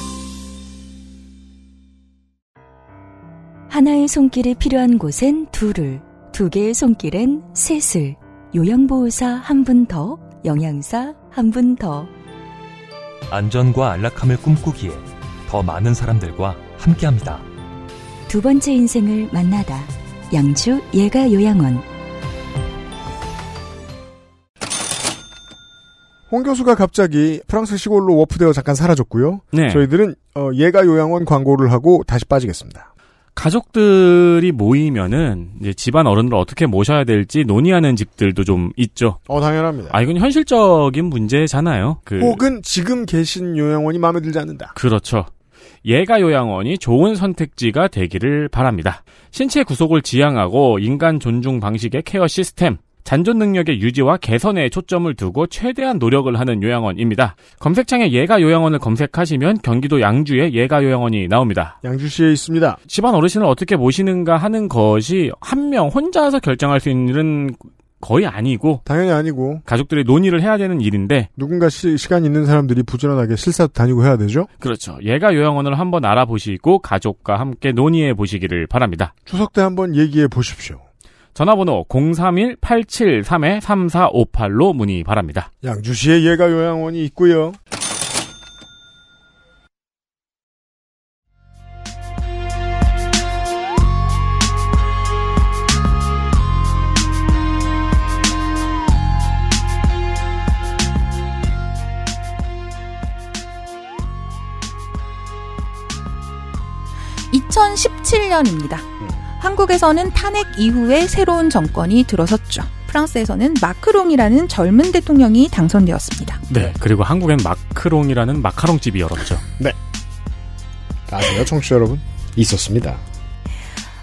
하나의 3.70 4.08
손길이 4.08 4.54
필요한 4.54 4.98
곳엔 4.98 5.46
둘을, 5.52 6.02
두 6.32 6.50
개의 6.50 6.74
손길엔 6.74 7.42
셋을, 7.54 8.16
요양보호사 8.54 9.26
한 9.26 9.64
분 9.64 9.86
더, 9.86 10.18
영양사 10.44 11.14
한 11.34 11.50
분 11.50 11.76
더. 11.76 12.06
안전과 13.30 13.92
안락함을 13.92 14.36
꿈꾸기에 14.38 14.90
더 15.48 15.62
많은 15.62 15.94
사람들과 15.94 16.54
함께합니다. 16.78 17.40
두 18.28 18.40
번째 18.40 18.72
인생을 18.72 19.28
만나다. 19.32 19.78
양주 20.32 20.80
예가 20.94 21.30
요양원. 21.32 21.80
홍 26.30 26.42
교수가 26.42 26.74
갑자기 26.76 27.42
프랑스 27.46 27.76
시골로 27.76 28.16
워프되어 28.16 28.52
잠깐 28.54 28.74
사라졌고요. 28.74 29.40
네. 29.52 29.68
저희들은 29.70 30.14
어, 30.34 30.48
예가 30.54 30.86
요양원 30.86 31.26
광고를 31.26 31.70
하고 31.70 32.02
다시 32.06 32.24
빠지겠습니다. 32.24 32.91
가족들이 33.34 34.52
모이면은 34.52 35.50
이제 35.60 35.72
집안 35.72 36.06
어른을 36.06 36.34
어떻게 36.34 36.66
모셔야 36.66 37.04
될지 37.04 37.44
논의하는 37.44 37.96
집들도 37.96 38.44
좀 38.44 38.70
있죠. 38.76 39.18
어 39.28 39.40
당연합니다. 39.40 39.90
아 39.92 40.02
이건 40.02 40.18
현실적인 40.18 41.06
문제잖아요. 41.06 42.00
그 42.04 42.20
혹은 42.20 42.60
지금 42.62 43.06
계신 43.06 43.56
요양원이 43.56 43.98
마음에 43.98 44.20
들지 44.20 44.38
않는다. 44.38 44.72
그렇죠. 44.74 45.24
예가 45.84 46.20
요양원이 46.20 46.78
좋은 46.78 47.14
선택지가 47.14 47.88
되기를 47.88 48.48
바랍니다. 48.48 49.02
신체 49.30 49.62
구속을 49.64 50.02
지향하고 50.02 50.78
인간 50.78 51.18
존중 51.18 51.58
방식의 51.60 52.02
케어 52.02 52.26
시스템, 52.28 52.76
잔존 53.04 53.38
능력의 53.38 53.80
유지와 53.80 54.18
개선에 54.18 54.68
초점을 54.68 55.12
두고 55.14 55.46
최대한 55.48 55.98
노력을 55.98 56.38
하는 56.38 56.62
요양원입니다. 56.62 57.34
검색창에 57.60 58.12
예가 58.12 58.40
요양원을 58.42 58.78
검색하시면 58.78 59.58
경기도 59.62 60.00
양주에 60.00 60.52
예가 60.52 60.84
요양원이 60.84 61.28
나옵니다. 61.28 61.80
양주시에 61.84 62.30
있습니다. 62.32 62.76
집안 62.86 63.14
어르신을 63.14 63.46
어떻게 63.46 63.74
모시는가 63.76 64.36
하는 64.36 64.68
것이 64.68 65.32
한 65.40 65.62
명 65.72 65.88
혼자서 65.88 66.40
결정할 66.40 66.80
수 66.80 66.90
있는 66.90 67.08
일은 67.08 67.50
거의 68.02 68.26
아니고 68.26 68.82
당연히 68.84 69.10
아니고 69.12 69.60
가족들이 69.64 70.04
논의를 70.04 70.42
해야 70.42 70.58
되는 70.58 70.80
일인데 70.82 71.28
누군가 71.36 71.68
시, 71.70 71.96
간 72.10 72.24
있는 72.26 72.44
사람들이 72.44 72.82
부지런하게 72.82 73.36
실사도 73.36 73.72
다니고 73.72 74.04
해야 74.04 74.16
되죠. 74.18 74.48
그렇죠. 74.60 74.98
예가 75.02 75.34
요양원을 75.34 75.78
한번 75.78 76.04
알아보시고 76.04 76.80
가족과 76.80 77.38
함께 77.40 77.72
논의해 77.72 78.12
보시기를 78.12 78.66
바랍니다. 78.66 79.14
추석 79.24 79.52
때 79.54 79.62
한번 79.62 79.94
얘기해 79.96 80.26
보십시오. 80.28 80.80
전화번호 81.34 81.86
031-873-3458로 81.88 84.74
문의 84.74 85.02
바랍니다. 85.02 85.50
양주시에 85.64 86.24
예가 86.24 86.50
요양원이 86.50 87.02
있고요. 87.06 87.52
(2017년입니다) 107.32 108.91
한국에서는 109.42 110.10
탄핵 110.10 110.46
이후에 110.56 111.08
새로운 111.08 111.50
정권이 111.50 112.04
들어섰죠. 112.04 112.62
프랑스에서는 112.86 113.54
마크롱이라는 113.60 114.46
젊은 114.46 114.92
대통령이 114.92 115.48
당선되었습니다. 115.50 116.40
네. 116.50 116.72
그리고 116.78 117.02
한국엔 117.02 117.38
마크롱이라는 117.42 118.40
마카롱집이 118.40 119.00
열었죠. 119.00 119.36
네. 119.58 119.72
아세요, 121.10 121.44
청취자 121.44 121.74
여러분? 121.74 122.00
있었습니다. 122.36 122.96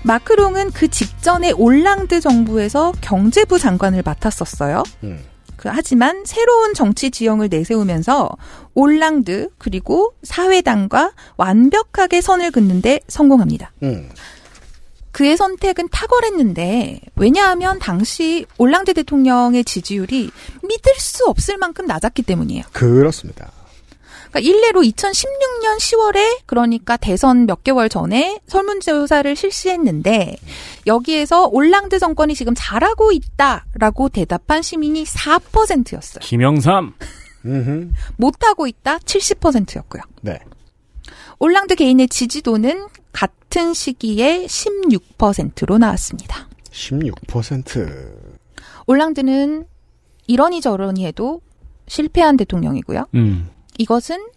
마크롱은 0.04 0.72
그 0.72 0.90
직전에 0.90 1.52
올랑드 1.52 2.20
정부에서 2.20 2.92
경제부 3.00 3.60
장관을 3.60 4.02
맡았었어요. 4.04 4.84
음. 5.04 5.24
그 5.56 5.70
하지만 5.72 6.24
새로운 6.26 6.74
정치 6.74 7.12
지형을 7.12 7.48
내세우면서 7.50 8.30
올랑드 8.74 9.52
그리고 9.58 10.14
사회당과 10.24 11.14
완벽하게 11.38 12.20
선을 12.20 12.52
긋는데 12.52 13.00
성공합니다. 13.08 13.72
음. 13.84 14.10
그의 15.12 15.38
선택은 15.38 15.90
탁월했는데 15.90 17.02
왜냐하면 17.16 17.80
당시 17.80 18.46
올랑드 18.58 18.94
대통령의 18.94 19.66
지지율이 19.66 20.32
믿을 20.64 20.94
수 20.98 21.26
없을 21.26 21.58
만큼 21.58 21.86
낮았기 21.86 22.24
때문이에요. 22.24 22.64
그렇습니다. 22.72 23.52
그러니까 24.30 24.40
일례로 24.42 24.82
2016년 24.82 25.80
10월에 25.80 26.40
그러니까 26.46 26.98
대선 26.98 27.48
몇 27.48 27.64
개월 27.64 27.90
전에 27.90 28.40
설문조사를 28.48 29.36
실시했는데 29.36 30.38
여기에서 30.86 31.48
올랑드 31.48 31.98
정권이 31.98 32.36
지금 32.36 32.54
잘하고 32.56 33.12
있다라고 33.12 34.10
대답한 34.10 34.62
시민이 34.62 35.04
4%였어요. 35.06 36.20
김영삼. 36.22 36.94
못하고 38.18 38.68
있다 38.68 39.00
70%였고요. 39.00 40.04
네. 40.22 40.40
올랑드 41.40 41.76
개인의 41.76 42.10
지지도는 42.10 42.88
같은 43.50 43.74
시기에 43.74 44.46
16%로 44.46 45.80
나왔습니다. 45.80 46.48
16%. 46.72 48.14
올랑드는 48.86 49.66
이러니 50.28 50.62
저러니 50.62 51.06
해도 51.06 51.42
실패한 51.88 52.38
대통령이고요. 52.38 53.06
음. 53.16 53.50
이것은 53.80 54.28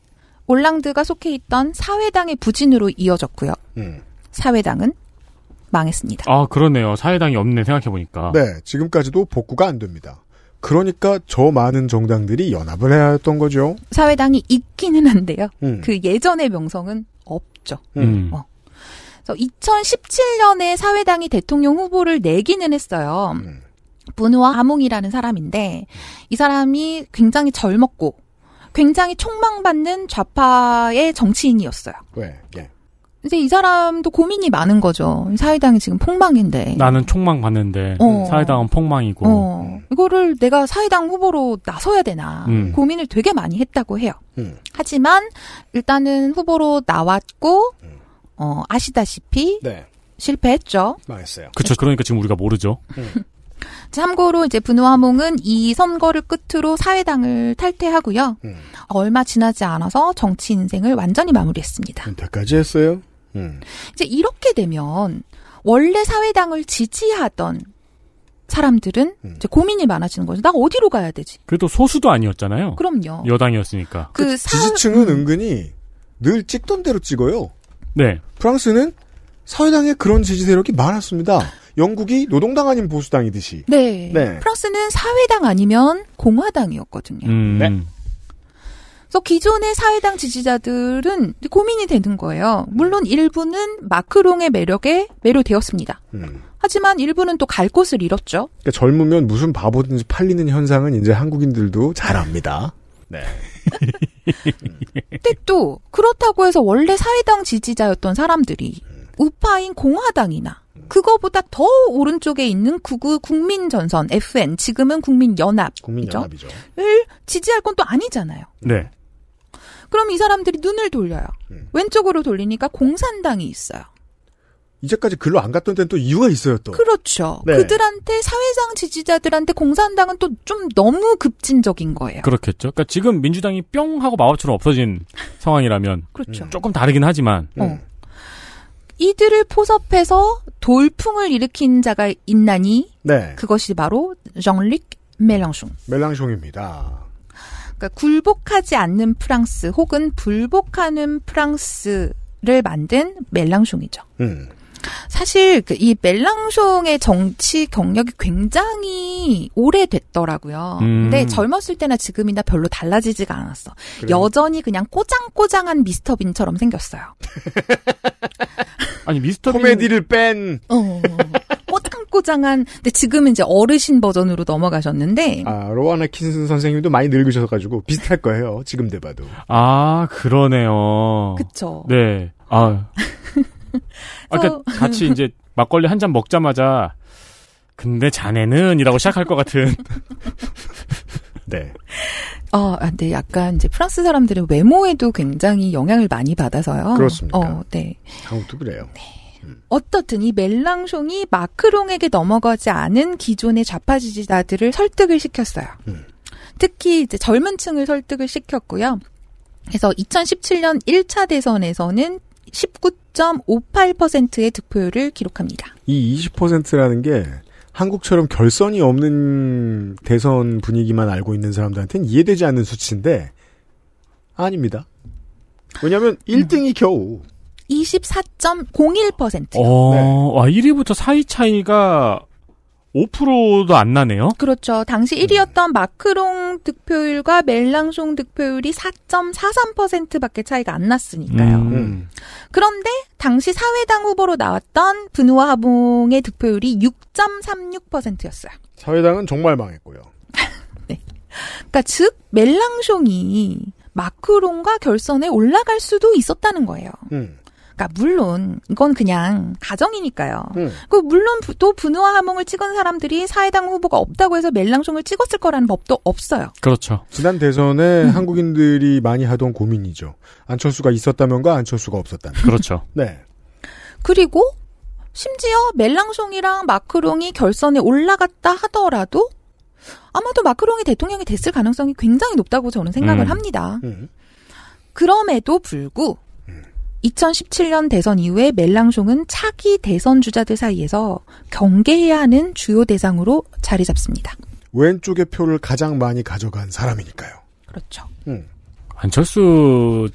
올랑드가 0.46 1.04
속해 1.04 1.30
있던 1.34 1.72
사회당의 1.74 2.36
부진으로 2.36 2.90
이어졌고요. 2.96 3.52
음. 3.76 4.00
사회당은 4.30 4.94
망했습니다. 5.70 6.24
아, 6.26 6.46
그러네요. 6.46 6.96
사회당이 6.96 7.36
없네, 7.36 7.64
생각해보니까. 7.64 8.32
네, 8.32 8.60
지금까지도 8.64 9.26
복구가 9.26 9.66
안 9.66 9.78
됩니다. 9.78 10.22
그러니까 10.60 11.18
저 11.26 11.50
많은 11.50 11.88
정당들이 11.88 12.52
연합을 12.52 12.92
해야 12.92 13.10
했던 13.10 13.38
거죠. 13.38 13.76
사회당이 13.90 14.44
있기는 14.48 15.06
한데요. 15.06 15.48
음. 15.62 15.82
그 15.84 15.98
예전의 16.02 16.48
명성은 16.48 17.04
없죠. 17.26 17.78
음. 17.98 18.30
어. 18.32 18.44
그래서 19.24 19.34
2017년에 19.34 20.76
사회당이 20.76 21.28
대통령 21.28 21.76
후보를 21.76 22.20
내기는 22.20 22.72
했어요. 22.72 23.32
음. 23.36 23.62
분우와 24.16 24.58
아몽이라는 24.58 25.10
사람인데 25.10 25.86
이 26.28 26.36
사람이 26.36 27.06
굉장히 27.12 27.52
젊었고 27.52 28.16
굉장히 28.74 29.14
촉망받는 29.16 30.08
좌파의 30.08 31.14
정치인이었어요. 31.14 31.94
왜? 32.14 32.40
예. 32.56 32.68
근데 33.20 33.38
이 33.38 33.48
사람도 33.48 34.10
고민이 34.10 34.50
많은 34.50 34.80
거죠. 34.80 35.30
사회당이 35.36 35.78
지금 35.78 35.96
폭망인데. 35.98 36.74
나는 36.76 37.06
총망 37.06 37.40
받는데 37.40 37.96
어. 38.00 38.26
사회당은 38.28 38.66
폭망이고. 38.66 39.24
어, 39.24 39.80
이거를 39.92 40.36
내가 40.40 40.66
사회당 40.66 41.08
후보로 41.08 41.58
나서야 41.64 42.02
되나 42.02 42.46
음. 42.48 42.72
고민을 42.72 43.06
되게 43.06 43.32
많이 43.32 43.60
했다고 43.60 44.00
해요. 44.00 44.12
음. 44.38 44.56
하지만 44.74 45.28
일단은 45.72 46.32
후보로 46.32 46.82
나왔고 46.84 47.74
어, 48.42 48.64
아시다시피 48.68 49.60
네. 49.62 49.86
실패했죠. 50.18 50.96
망했어요. 51.06 51.50
그쵸. 51.54 51.74
그러니까 51.78 52.02
지금 52.02 52.18
우리가 52.18 52.34
모르죠. 52.34 52.78
참고로 53.92 54.44
이제 54.44 54.58
분우하몽은 54.58 55.36
이 55.42 55.72
선거를 55.74 56.22
끝으로 56.22 56.76
사회당을 56.76 57.54
탈퇴하고요. 57.54 58.38
음. 58.44 58.56
얼마 58.88 59.22
지나지 59.22 59.62
않아서 59.64 60.12
정치 60.14 60.54
인생을 60.54 60.94
완전히 60.94 61.30
마무리했습니다. 61.32 62.10
은퇴까지 62.10 62.56
했어요. 62.56 63.00
음. 63.36 63.60
이제 63.92 64.04
이렇게 64.04 64.52
되면 64.52 65.22
원래 65.62 66.02
사회당을 66.02 66.64
지지하던 66.64 67.60
사람들은 68.48 69.14
음. 69.24 69.34
이제 69.36 69.46
고민이 69.48 69.86
많아지는 69.86 70.26
거죠. 70.26 70.42
나 70.42 70.50
어디로 70.50 70.90
가야 70.90 71.12
되지? 71.12 71.38
그래도 71.46 71.68
소수도 71.68 72.10
아니었잖아요. 72.10 72.74
그럼요. 72.74 73.24
여당이었으니까. 73.26 74.10
그 74.12 74.36
사... 74.36 74.50
지지층은 74.50 75.08
은근히 75.08 75.72
늘 76.18 76.44
찍던 76.44 76.82
대로 76.82 76.98
찍어요. 76.98 77.50
네. 77.94 78.20
프랑스는 78.38 78.92
사회당에 79.44 79.94
그런 79.94 80.22
지지 80.22 80.44
세력이 80.44 80.72
많았습니다. 80.72 81.40
영국이 81.78 82.26
노동당 82.28 82.68
아닌 82.68 82.88
보수당이듯이. 82.88 83.64
네. 83.66 84.10
네. 84.12 84.38
프랑스는 84.40 84.90
사회당 84.90 85.44
아니면 85.44 86.04
공화당이었거든요. 86.16 87.26
음. 87.28 87.58
네. 87.58 87.68
그래서 89.08 89.20
기존의 89.20 89.74
사회당 89.74 90.16
지지자들은 90.16 91.34
고민이 91.50 91.86
되는 91.86 92.16
거예요. 92.16 92.66
물론 92.70 93.04
일부는 93.04 93.78
마크롱의 93.82 94.50
매력에 94.50 95.08
매료되었습니다. 95.22 96.00
음. 96.14 96.42
하지만 96.58 96.98
일부는 97.00 97.36
또 97.38 97.44
갈 97.46 97.68
곳을 97.68 98.02
잃었죠. 98.02 98.48
그러니까 98.62 98.70
젊으면 98.70 99.26
무슨 99.26 99.52
바보든지 99.52 100.04
팔리는 100.04 100.48
현상은 100.48 100.94
이제 100.94 101.12
한국인들도 101.12 101.92
잘 101.94 102.16
압니다. 102.16 102.72
네. 103.08 103.20
근데 104.24 105.34
또 105.46 105.80
그렇다고 105.90 106.46
해서 106.46 106.60
원래 106.60 106.96
사회당 106.96 107.44
지지자였던 107.44 108.14
사람들이 108.14 108.80
우파인 109.18 109.74
공화당이나 109.74 110.62
그거보다 110.88 111.42
더 111.50 111.64
오른쪽에 111.88 112.46
있는 112.46 112.78
구구 112.80 113.18
국민전선 113.20 114.08
FN 114.10 114.56
지금은 114.56 115.00
국민연합 115.00 115.74
국민연합이죠. 115.82 116.48
을 116.78 117.04
지지할 117.26 117.60
건 117.62 117.74
또 117.76 117.84
아니잖아요. 117.86 118.44
네. 118.60 118.90
그럼 119.88 120.10
이 120.10 120.18
사람들이 120.18 120.58
눈을 120.60 120.90
돌려요. 120.90 121.26
음. 121.50 121.68
왼쪽으로 121.72 122.22
돌리니까 122.22 122.68
공산당이 122.68 123.44
있어요. 123.46 123.82
이제까지 124.82 125.16
글로 125.16 125.40
안 125.40 125.52
갔던 125.52 125.74
데는 125.76 125.88
또 125.88 125.96
이유가 125.96 126.28
있어요, 126.28 126.58
또. 126.58 126.72
그렇죠. 126.72 127.40
네. 127.46 127.56
그들한테 127.56 128.20
사회당 128.20 128.74
지지자들한테 128.74 129.52
공산당은 129.52 130.18
또 130.18 130.28
좀 130.44 130.68
너무 130.74 131.16
급진적인 131.16 131.94
거예요. 131.94 132.22
그렇겠죠. 132.22 132.72
그러니까 132.72 132.84
지금 132.88 133.20
민주당이 133.20 133.62
뿅 133.62 134.02
하고 134.02 134.16
마법처럼 134.16 134.54
없어진 134.54 135.00
상황이라면 135.38 136.06
그렇죠. 136.12 136.50
조금 136.50 136.72
다르긴 136.72 137.04
하지만 137.04 137.48
어. 137.58 137.78
이들을 138.98 139.44
포섭해서 139.44 140.40
돌풍을 140.60 141.30
일으킨 141.30 141.80
자가 141.82 142.12
있나니 142.26 142.90
네. 143.02 143.34
그것이 143.36 143.74
바로 143.74 144.14
정릭 144.42 144.88
멜랑숑. 145.18 145.68
멜랑숑입니다. 145.88 146.52
그러니까 147.76 147.88
굴복하지 147.94 148.76
않는 148.76 149.14
프랑스 149.14 149.68
혹은 149.68 150.12
불복하는 150.16 151.20
프랑스를 151.20 152.62
만든 152.64 153.14
멜랑숑이죠. 153.30 154.02
음. 154.20 154.48
사실 155.08 155.60
그 155.60 155.74
이 155.82 155.96
멜랑숑의 156.00 157.00
정치 157.00 157.66
경력이 157.66 158.12
굉장히 158.18 159.50
오래됐더라고요. 159.56 160.78
음. 160.82 161.02
근데 161.10 161.26
젊었을 161.26 161.76
때나 161.76 161.96
지금이나 161.96 162.42
별로 162.42 162.68
달라지지가 162.68 163.34
않았어. 163.34 163.72
그래요? 164.00 164.22
여전히 164.22 164.62
그냥 164.62 164.86
꼬장꼬장한 164.90 165.82
미스터 165.82 166.14
빈처럼 166.14 166.56
생겼어요. 166.56 167.02
아니 169.06 169.18
미스터 169.18 169.50
코미디를 169.52 170.06
뺀 170.06 170.60
어. 170.68 171.02
꼬장꼬장한. 171.68 172.64
근데 172.64 172.90
지금은 172.90 173.32
이제 173.32 173.42
어르신 173.44 174.00
버전으로 174.00 174.44
넘어가셨는데 174.46 175.42
아, 175.46 175.68
로아나 175.72 176.06
킨슨 176.06 176.46
선생님도 176.46 176.90
많이 176.90 177.08
늙으셔 177.08 177.46
가지고 177.46 177.82
비슷할 177.82 178.18
거예요. 178.18 178.62
지금 178.64 178.88
돼 178.88 179.00
봐도. 179.00 179.24
아 179.48 180.06
그러네요. 180.10 181.34
그쵸. 181.38 181.84
네. 181.88 182.30
아. 182.48 182.86
아까 184.30 184.38
그래서- 184.40 184.62
같이 184.78 185.06
이제 185.08 185.30
막걸리 185.54 185.86
한 185.86 185.98
잔 185.98 186.12
먹자마자 186.12 186.94
근데 187.76 188.10
자네는이라고 188.10 188.98
시작할 188.98 189.24
것 189.24 189.34
같은. 189.36 189.74
네. 191.46 191.72
어, 192.52 192.76
아, 192.80 192.90
네, 192.96 193.10
약간 193.12 193.56
이제 193.56 193.68
프랑스 193.68 194.02
사람들은 194.02 194.46
외모에도 194.48 195.10
굉장히 195.10 195.72
영향을 195.72 196.06
많이 196.08 196.34
받아서요. 196.34 196.94
그렇습니까? 196.96 197.38
어, 197.38 197.62
네. 197.70 197.96
한국도 198.24 198.58
그래요. 198.58 198.88
어떻든 199.68 200.22
이 200.22 200.32
멜랑숑이 200.32 201.26
마크롱에게 201.30 202.08
넘어가지 202.12 202.70
않은 202.70 203.16
기존의 203.16 203.64
좌파 203.64 203.98
지지자들을 203.98 204.72
설득을 204.72 205.18
시켰어요. 205.18 205.66
음. 205.88 206.04
특히 206.58 207.00
이제 207.02 207.18
젊은 207.18 207.58
층을 207.58 207.86
설득을 207.86 208.28
시켰고요. 208.28 209.00
그래서 209.66 209.90
2017년 209.90 210.80
1차 210.86 211.26
대선에서는 211.28 212.20
19.58%의 212.50 214.50
득표율을 214.50 215.10
기록합니다. 215.10 215.74
이 215.86 216.16
20%라는 216.16 217.02
게 217.02 217.24
한국처럼 217.72 218.28
결선이 218.28 218.80
없는 218.80 219.96
대선 220.04 220.60
분위기만 220.60 221.08
알고 221.08 221.34
있는 221.34 221.52
사람들한테는 221.52 222.06
이해되지 222.06 222.44
않는 222.44 222.64
수치인데 222.64 223.30
아닙니다. 224.34 224.86
왜냐하면 225.82 226.16
1등이 226.28 226.74
겨우 226.76 227.20
24.01%요. 227.70 229.62
어, 229.62 230.32
와 230.34 230.46
1위부터 230.46 230.94
4위 230.94 231.26
차이가 231.26 232.20
5%도 232.94 233.74
안 233.74 233.94
나네요. 233.94 234.30
그렇죠. 234.36 234.84
당시 234.84 235.16
1위였던 235.16 235.72
마크롱 235.72 236.60
득표율과 236.62 237.42
멜랑숑 237.42 238.16
득표율이 238.16 238.72
4.43%밖에 238.72 240.42
차이가 240.42 240.74
안 240.74 240.88
났으니까요. 240.88 241.56
음. 241.56 242.08
그런데 242.50 242.90
당시 243.16 243.52
사회당 243.52 244.04
후보로 244.04 244.36
나왔던 244.36 245.08
분우와 245.12 245.48
하봉의 245.50 246.20
득표율이 246.20 246.78
6.36%였어요. 246.80 248.52
사회당은 248.76 249.26
정말 249.26 249.56
망했고요. 249.56 250.02
그러니까 250.86 251.82
즉 251.82 252.18
멜랑숑이 252.32 253.72
마크롱과 253.94 254.78
결선에 254.78 255.28
올라갈 255.28 255.80
수도 255.80 256.14
있었다는 256.14 256.66
거예요. 256.66 256.90
음. 257.12 257.38
그러니까 257.74 257.88
물론 257.94 258.60
이건 258.70 258.94
그냥 258.94 259.54
가정이니까요. 259.60 260.44
음. 260.56 260.70
그 260.88 260.96
물론 260.96 261.40
부- 261.40 261.54
또 261.54 261.72
분우와 261.72 262.14
하몽을 262.16 262.44
찍은 262.44 262.74
사람들이 262.74 263.26
사회당 263.26 263.66
후보가 263.68 263.96
없다고 263.98 264.36
해서 264.36 264.50
멜랑숑을 264.50 265.04
찍었을 265.04 265.38
거라는 265.38 265.66
법도 265.66 266.00
없어요. 266.04 266.52
그렇죠. 266.60 267.04
지난 267.10 267.38
대선에 267.38 268.04
한국인들이 268.10 269.00
많이 269.00 269.24
하던 269.24 269.52
고민이죠. 269.52 270.14
안철수가 270.46 270.90
있었다면과 270.90 271.54
안철수가 271.54 271.96
없었다면. 271.98 272.42
그렇죠. 272.42 272.86
네. 272.92 273.20
그리고 274.02 274.42
심지어 275.12 275.56
멜랑숑이랑 275.76 276.64
마크롱이 276.66 277.32
결선에 277.32 277.80
올라갔다 277.80 278.50
하더라도 278.52 279.28
아마도 280.12 280.42
마크롱이 280.42 280.84
대통령이 280.84 281.24
됐을 281.24 281.52
가능성이 281.52 281.94
굉장히 281.98 282.36
높다고 282.36 282.70
저는 282.70 282.92
생각을 282.92 283.26
음. 283.26 283.30
합니다. 283.30 283.80
음. 283.84 284.08
그럼에도 284.92 285.58
불구 285.58 286.16
2017년 287.04 287.90
대선 287.90 288.18
이후에 288.18 288.52
멜랑숑은 288.52 289.24
차기 289.28 289.78
대선 289.78 290.20
주자들 290.20 290.56
사이에서 290.56 291.18
경계해야 291.50 292.20
하는 292.20 292.54
주요 292.54 292.84
대상으로 292.84 293.44
자리 293.60 293.84
잡습니다. 293.84 294.34
왼쪽의 294.72 295.26
표를 295.26 295.58
가장 295.58 295.98
많이 295.98 296.22
가져간 296.22 296.70
사람이니까요. 296.70 297.30
그렇죠. 297.66 298.06
음. 298.28 298.46
안철수 298.94 300.08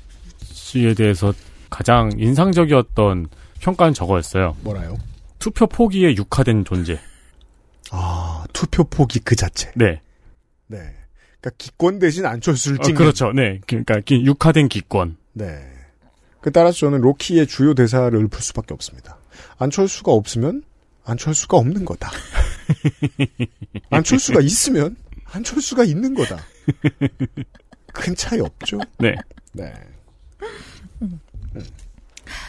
씨에 0.45 0.93
대해서 0.93 1.33
가장 1.69 2.09
인상적이었던 2.17 3.27
평가는 3.59 3.93
저거였어요. 3.93 4.55
뭐라요? 4.61 4.97
투표 5.39 5.67
포기에 5.67 6.15
육화된 6.15 6.63
존재. 6.65 6.99
아, 7.91 8.45
투표 8.53 8.83
포기 8.85 9.19
그 9.19 9.35
자체. 9.35 9.71
네. 9.75 10.01
네. 10.67 10.77
그러니까 11.39 11.51
기권 11.57 11.99
대신 11.99 12.25
안철수를 12.25 12.79
어, 12.79 12.83
찍는. 12.83 12.97
그렇죠. 12.97 13.31
네. 13.33 13.59
그러니까 13.67 13.99
기- 13.99 14.23
육화된 14.25 14.69
기권. 14.69 15.17
네. 15.33 15.45
그 16.48 16.52
따라서 16.54 16.78
저는 16.78 17.02
로키의 17.02 17.45
주요 17.48 17.74
대사를 17.74 18.18
읊을 18.18 18.39
수밖에 18.39 18.74
없습니다. 18.74 19.18
안철수가 19.58 20.14
없으면 20.14 20.64
안철수가 21.04 21.58
없는 21.58 21.84
거다. 21.84 22.10
안철수가 23.91 24.39
있으면 24.39 24.95
안철수가 25.26 25.84
있는 25.84 26.14
거다. 26.14 26.39
큰 27.93 28.16
차이 28.16 28.39
없죠? 28.39 28.80
네. 28.98 29.14
네. 29.52 29.74